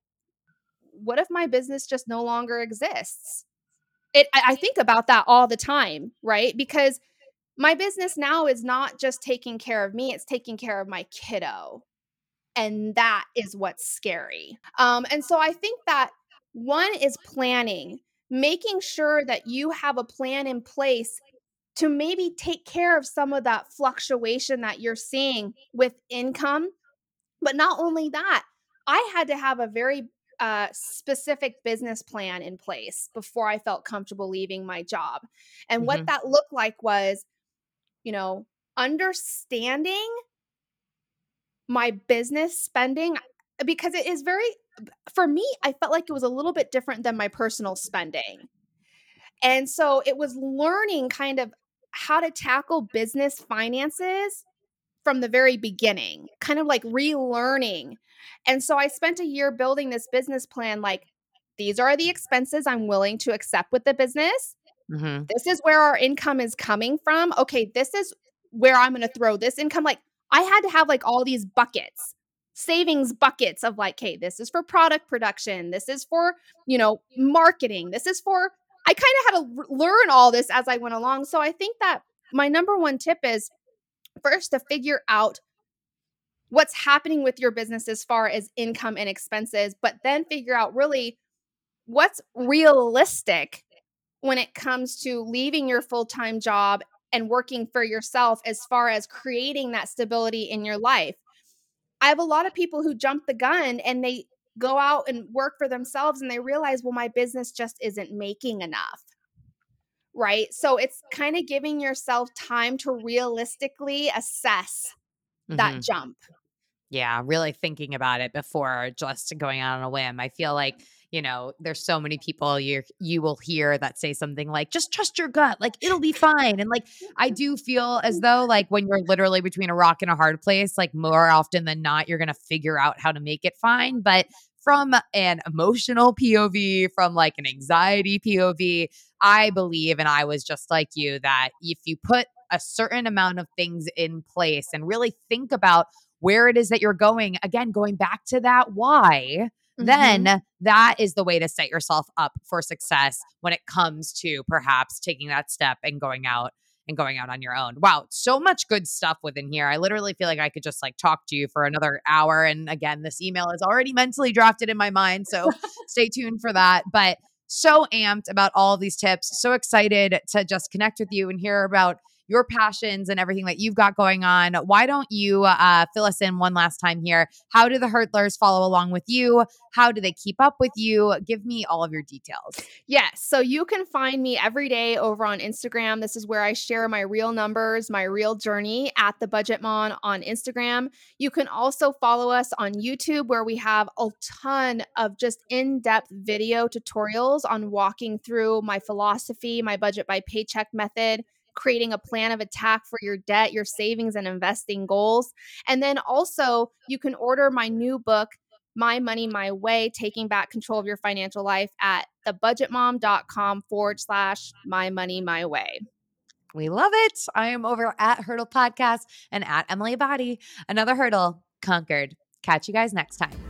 what 0.93 1.19
if 1.19 1.29
my 1.31 1.47
business 1.47 1.87
just 1.87 2.09
no 2.09 2.23
longer 2.23 2.61
exists? 2.61 3.45
It 4.15 4.29
I 4.35 4.57
think 4.57 4.79
about 4.79 5.09
that 5.09 5.25
all 5.27 5.49
the 5.49 5.57
time, 5.59 6.13
right? 6.23 6.57
Because 6.57 7.01
my 7.59 7.75
business 7.75 8.17
now 8.19 8.47
is 8.47 8.65
not 8.65 9.01
just 9.01 9.23
taking 9.23 9.59
care 9.59 9.85
of 9.85 9.95
me, 9.95 10.15
it's 10.15 10.25
taking 10.27 10.57
care 10.59 10.81
of 10.81 10.89
my 10.89 11.05
kiddo. 11.13 11.85
And 12.57 12.95
that 12.97 13.25
is 13.37 13.57
what's 13.57 13.87
scary. 13.87 14.59
Um, 14.79 15.07
and 15.11 15.25
so 15.25 15.39
I 15.39 15.53
think 15.53 15.81
that 15.87 16.11
one 16.53 16.95
is 16.95 17.17
planning, 17.25 18.01
making 18.29 18.81
sure 18.81 19.25
that 19.25 19.47
you 19.47 19.71
have 19.71 19.99
a 19.99 20.05
plan 20.05 20.47
in 20.47 20.61
place 20.61 21.21
to 21.77 21.89
maybe 21.89 22.33
take 22.37 22.65
care 22.65 22.99
of 22.99 23.07
some 23.07 23.33
of 23.33 23.45
that 23.45 23.73
fluctuation 23.73 24.63
that 24.63 24.81
you're 24.81 24.97
seeing 24.97 25.55
with 25.73 25.95
income. 26.11 26.71
But 27.41 27.57
not 27.57 27.79
only 27.79 28.09
that, 28.11 28.43
I 28.87 29.11
had 29.15 29.29
to 29.29 29.37
have 29.37 29.61
a 29.61 29.67
very 29.67 30.09
uh, 30.41 30.69
specific 30.73 31.57
business 31.65 32.03
plan 32.03 32.43
in 32.43 32.59
place 32.59 33.11
before 33.15 33.49
I 33.49 33.59
felt 33.59 33.85
comfortable 33.85 34.29
leaving 34.29 34.67
my 34.67 34.83
job. 34.83 35.23
And 35.69 35.81
mm-hmm. 35.81 35.87
what 35.87 36.07
that 36.07 36.27
looked 36.27 36.53
like 36.53 36.83
was, 36.83 37.25
you 38.05 38.13
know, 38.13 38.47
understanding 38.77 40.09
my 41.71 41.93
business 41.93 42.61
spending 42.61 43.17
because 43.65 43.95
it 43.95 44.05
is 44.05 44.23
very 44.23 44.57
for 45.15 45.29
me 45.29 45.47
i 45.63 45.73
felt 45.73 45.93
like 45.93 46.05
it 46.09 46.13
was 46.13 46.25
a 46.25 46.29
little 46.29 46.53
bit 46.53 46.73
different 46.73 47.05
than 47.05 47.17
my 47.17 47.29
personal 47.29 47.77
spending. 47.77 48.49
And 49.43 49.71
so 49.71 50.03
it 50.05 50.19
was 50.19 50.37
learning 50.37 51.09
kind 51.09 51.39
of 51.39 51.55
how 51.93 52.21
to 52.21 52.31
tackle 52.31 52.83
business 52.83 53.39
finances 53.39 54.45
from 55.05 55.21
the 55.21 55.29
very 55.29 55.57
beginning 55.57 56.27
kind 56.41 56.59
of 56.59 56.67
like 56.67 56.83
relearning. 56.83 57.95
And 58.47 58.63
so 58.65 58.77
i 58.77 58.89
spent 58.89 59.21
a 59.21 59.25
year 59.25 59.53
building 59.53 59.91
this 59.91 60.09
business 60.11 60.47
plan 60.47 60.81
like 60.81 61.05
these 61.57 61.79
are 61.79 61.97
the 61.97 62.09
expenses 62.09 62.67
i'm 62.67 62.89
willing 62.89 63.17
to 63.19 63.33
accept 63.33 63.71
with 63.71 63.85
the 63.85 63.95
business. 63.95 64.57
Mm-hmm. 64.91 65.27
this 65.29 65.47
is 65.47 65.61
where 65.63 65.81
our 65.81 65.97
income 65.97 66.41
is 66.41 66.57
coming 66.57 66.99
from. 67.05 67.33
Okay 67.39 67.71
this 67.73 67.95
is 67.95 68.13
where 68.51 68.75
i'm 68.75 68.93
going 68.93 69.03
to 69.03 69.15
throw 69.17 69.37
this 69.37 69.57
income 69.57 69.85
like 69.85 70.01
I 70.33 70.43
had 70.43 70.61
to 70.63 70.71
have 70.71 70.89
like 70.89 71.07
all 71.07 71.25
these 71.25 71.45
buckets, 71.45 72.15
savings 72.55 73.13
buckets 73.13 73.65
of 73.65 73.79
like, 73.79 73.99
hey, 73.99 74.17
this 74.17 74.41
is 74.41 74.51
for 74.51 74.63
product 74.63 75.09
production. 75.09 75.71
This 75.71 75.89
is 75.89 76.05
for, 76.05 76.37
you 76.67 76.79
know, 76.79 77.01
marketing. 77.17 77.91
This 77.91 78.07
is 78.07 78.21
for, 78.21 78.53
I 78.87 78.95
kind 78.95 78.99
of 78.99 79.35
had 79.35 79.41
to 79.41 79.75
learn 79.75 80.11
all 80.11 80.31
this 80.31 80.49
as 80.51 80.69
I 80.69 80.77
went 80.77 80.95
along. 80.95 81.25
So 81.25 81.41
I 81.41 81.53
think 81.53 81.77
that 81.81 82.03
my 82.33 82.49
number 82.49 82.79
one 82.79 82.99
tip 82.99 83.19
is 83.23 83.51
first 84.23 84.53
to 84.53 84.61
figure 84.61 85.03
out 85.09 85.41
what's 86.51 86.75
happening 86.75 87.23
with 87.23 87.39
your 87.39 87.51
business 87.51 87.89
as 87.89 88.05
far 88.05 88.29
as 88.29 88.51
income 88.57 88.97
and 88.97 89.09
expenses, 89.09 89.75
but 89.81 89.97
then 90.03 90.25
figure 90.25 90.55
out 90.55 90.75
really 90.75 91.17
what's 91.87 92.21
realistic 92.35 93.65
when 94.21 94.39
it 94.39 94.55
comes 94.55 95.01
to 95.01 95.23
leaving 95.23 95.69
your 95.69 95.83
full 95.83 96.05
time 96.05 96.41
job 96.41 96.83
and 97.13 97.29
working 97.29 97.67
for 97.67 97.83
yourself 97.83 98.41
as 98.45 98.65
far 98.67 98.89
as 98.89 99.07
creating 99.07 99.73
that 99.73 99.89
stability 99.89 100.45
in 100.45 100.65
your 100.65 100.79
life. 100.79 101.17
I 102.01 102.09
have 102.09 102.19
a 102.19 102.25
lot 102.25 102.47
of 102.47 102.55
people 102.55 102.83
who 102.83 102.95
jump 102.95 103.27
the 103.27 103.35
gun 103.35 103.81
and 103.81 104.03
they 104.03 104.27
go 104.59 104.79
out 104.79 105.05
and 105.09 105.27
work 105.33 105.55
for 105.59 105.69
themselves 105.69 106.21
and 106.21 106.31
they 106.31 106.39
realize, 106.39 106.83
well, 106.83 106.93
my 106.93 107.09
business 107.09 107.53
just 107.53 107.77
isn't 107.81 108.13
making 108.13 108.63
enough. 108.63 109.03
Right. 110.15 110.53
So 110.53 110.77
it's 110.77 111.03
kind 111.13 111.37
of 111.37 111.47
giving 111.47 111.81
yourself 111.81 112.29
time 112.35 112.77
to 112.79 112.93
realistically 112.93 114.09
assess 114.09 114.93
mm-hmm. 115.49 115.57
that 115.57 115.83
jump. 115.83 116.17
Yeah. 116.91 117.23
Really 117.25 117.53
thinking 117.53 117.95
about 117.95 118.21
it 118.21 118.33
before 118.33 118.91
just 118.97 119.33
going 119.39 119.61
out 119.61 119.79
on 119.79 119.85
a 119.85 119.91
whim. 119.91 120.19
I 120.19 120.29
feel 120.31 120.55
like 120.55 120.81
you 121.11 121.21
know, 121.23 121.53
there's 121.59 121.85
so 121.85 122.01
many 122.01 122.19
people 122.19 122.59
you 122.61 122.83
you 123.01 123.21
will 123.23 123.39
hear 123.43 123.77
that 123.79 123.99
say 123.99 124.13
something 124.13 124.49
like, 124.49 124.71
just 124.71 124.93
trust 124.93 125.19
your 125.19 125.29
gut, 125.29 125.61
like 125.61 125.77
it'll 125.81 126.01
be 126.01 126.13
fine. 126.13 126.61
And 126.61 126.69
like 126.71 126.87
I 127.17 127.31
do 127.31 127.57
feel 127.57 128.01
as 128.05 128.17
mm-hmm. 128.17 128.23
though 128.23 128.45
like 128.45 128.71
when 128.71 128.87
you're 128.87 129.03
literally 129.03 129.41
between 129.41 129.71
a 129.71 129.75
rock 129.75 130.03
and 130.03 130.11
a 130.11 130.17
hard 130.17 130.41
place, 130.41 130.79
like 130.79 130.95
more 130.95 131.29
often 131.29 131.65
than 131.65 131.83
not, 131.83 132.09
you're 132.09 132.19
gonna 132.19 132.35
figure 132.35 132.79
out 132.79 133.01
how 133.01 133.13
to 133.13 133.21
make 133.21 133.45
it 133.45 133.57
fine. 133.61 134.01
But 134.01 134.27
from 134.63 134.95
an 135.15 135.41
emotional 135.47 136.15
POV, 136.15 136.89
from 136.95 137.15
like 137.15 137.35
an 137.39 137.47
anxiety 137.47 138.19
POV, 138.19 138.89
I 139.21 139.51
believe, 139.51 139.99
and 139.99 140.09
I 140.09 140.25
was 140.25 140.45
just 140.45 140.71
like 140.71 140.91
you, 140.95 141.19
that 141.21 141.51
if 141.63 141.79
you 141.85 141.97
put 142.03 142.27
a 142.51 142.61
certain 142.61 143.07
amount 143.07 143.39
of 143.39 143.47
things 143.57 143.87
in 143.97 144.23
place 144.23 144.69
and 144.73 144.87
really 144.87 145.15
think 145.29 145.53
about 145.53 145.87
where 146.19 146.49
it 146.49 146.57
is 146.57 146.69
that 146.69 146.83
you're 146.83 146.93
going, 146.93 147.39
again, 147.43 147.71
going 147.71 147.97
back 147.97 148.21
to 148.27 148.41
that 148.41 148.73
why, 148.75 149.51
mm-hmm. 149.81 150.25
then 150.25 150.43
that 150.61 150.97
is 150.99 151.15
the 151.15 151.25
way 151.25 151.39
to 151.39 151.49
set 151.49 151.69
yourself 151.69 152.07
up 152.17 152.33
for 152.49 152.63
success 152.63 153.19
when 153.41 153.53
it 153.53 153.61
comes 153.67 154.13
to 154.21 154.43
perhaps 154.49 155.01
taking 155.01 155.29
that 155.29 155.51
step 155.51 155.79
and 155.83 156.01
going 156.01 156.27
out 156.27 156.53
and 156.89 156.97
going 156.97 157.19
out 157.19 157.29
on 157.29 157.41
your 157.41 157.57
own. 157.57 157.75
Wow, 157.79 158.07
so 158.11 158.41
much 158.41 158.69
good 158.69 158.87
stuff 158.87 159.19
within 159.23 159.51
here. 159.51 159.67
I 159.67 159.77
literally 159.77 160.15
feel 160.15 160.27
like 160.27 160.39
I 160.39 160.49
could 160.49 160.63
just 160.63 160.83
like 160.83 160.97
talk 160.97 161.21
to 161.29 161.37
you 161.37 161.47
for 161.49 161.65
another 161.65 162.01
hour. 162.07 162.45
And 162.45 162.69
again, 162.69 163.03
this 163.03 163.21
email 163.21 163.51
is 163.55 163.63
already 163.63 163.93
mentally 163.93 164.33
drafted 164.33 164.69
in 164.69 164.77
my 164.77 164.91
mind. 164.91 165.27
So 165.29 165.51
stay 165.87 166.09
tuned 166.09 166.41
for 166.41 166.53
that. 166.53 166.85
But 166.93 167.19
so 167.47 167.87
amped 167.93 168.31
about 168.31 168.53
all 168.55 168.77
these 168.77 168.97
tips. 168.97 169.41
So 169.41 169.53
excited 169.53 170.21
to 170.31 170.45
just 170.45 170.71
connect 170.71 171.01
with 171.01 171.09
you 171.11 171.31
and 171.31 171.41
hear 171.41 171.65
about 171.65 171.99
your 172.31 172.45
passions 172.45 173.09
and 173.09 173.19
everything 173.19 173.45
that 173.47 173.59
you've 173.59 173.75
got 173.75 173.97
going 173.97 174.23
on. 174.25 174.55
Why 174.55 174.87
don't 174.87 175.09
you 175.11 175.45
uh, 175.45 175.87
fill 175.93 176.05
us 176.05 176.23
in 176.23 176.39
one 176.39 176.55
last 176.55 176.79
time 176.79 177.03
here? 177.05 177.29
How 177.49 177.69
do 177.69 177.79
the 177.79 177.89
Hurdlers 177.89 178.39
follow 178.39 178.67
along 178.67 178.93
with 178.93 179.03
you? 179.07 179.45
How 179.73 179.91
do 179.91 180.01
they 180.01 180.13
keep 180.13 180.37
up 180.39 180.57
with 180.61 180.71
you? 180.77 181.15
Give 181.27 181.45
me 181.45 181.65
all 181.65 181.83
of 181.83 181.93
your 181.93 182.03
details. 182.03 182.55
Yes. 182.87 183.21
So 183.23 183.41
you 183.41 183.65
can 183.65 183.85
find 183.85 184.23
me 184.23 184.39
every 184.39 184.69
day 184.69 184.97
over 184.97 185.27
on 185.27 185.41
Instagram. 185.41 186.01
This 186.01 186.15
is 186.15 186.27
where 186.27 186.43
I 186.43 186.53
share 186.53 186.89
my 186.89 187.01
real 187.01 187.33
numbers, 187.33 187.91
my 187.91 188.05
real 188.05 188.37
journey 188.37 188.93
at 188.97 189.19
the 189.19 189.27
Budget 189.27 189.61
Mom 189.61 189.97
on 190.03 190.23
Instagram. 190.23 190.89
You 191.19 191.31
can 191.31 191.49
also 191.49 191.93
follow 191.93 192.31
us 192.31 192.53
on 192.59 192.75
YouTube 192.75 193.27
where 193.27 193.45
we 193.45 193.57
have 193.57 193.89
a 193.99 194.09
ton 194.43 194.83
of 194.97 195.19
just 195.19 195.43
in 195.51 195.81
depth 195.81 196.09
video 196.11 196.69
tutorials 196.69 197.41
on 197.49 197.73
walking 197.73 198.19
through 198.19 198.63
my 198.63 198.79
philosophy, 198.79 199.63
my 199.63 199.77
budget 199.77 200.07
by 200.07 200.21
paycheck 200.27 200.69
method 200.73 201.25
creating 201.55 201.93
a 201.93 201.99
plan 201.99 202.33
of 202.33 202.41
attack 202.41 202.83
for 202.87 202.99
your 203.03 203.17
debt, 203.17 203.53
your 203.53 203.65
savings, 203.65 204.17
and 204.17 204.27
investing 204.27 204.87
goals. 204.87 205.33
And 205.69 205.83
then 205.83 205.99
also, 205.99 206.71
you 206.89 206.99
can 206.99 207.15
order 207.15 207.51
my 207.51 207.69
new 207.69 207.99
book, 207.99 208.29
My 208.75 208.99
Money 208.99 209.27
My 209.27 209.53
Way 209.53 209.91
Taking 209.95 210.29
Back 210.29 210.51
Control 210.51 210.79
of 210.79 210.87
Your 210.87 210.97
Financial 210.97 211.45
Life 211.45 211.71
at 211.81 212.07
thebudgetmom.com 212.27 213.63
forward 213.69 214.01
slash 214.01 214.53
My 214.65 214.91
Money 214.91 215.21
My 215.21 215.47
Way. 215.47 215.81
We 216.55 216.69
love 216.69 216.91
it. 216.93 217.19
I 217.35 217.49
am 217.49 217.65
over 217.65 217.95
at 217.99 218.21
Hurdle 218.21 218.47
Podcast 218.47 219.03
and 219.31 219.45
at 219.45 219.67
Emily 219.69 219.97
Abbate. 219.97 220.39
Another 220.69 220.97
hurdle 220.97 221.43
conquered. 221.63 222.17
Catch 222.43 222.69
you 222.69 222.75
guys 222.75 222.93
next 222.93 223.19
time. 223.19 223.50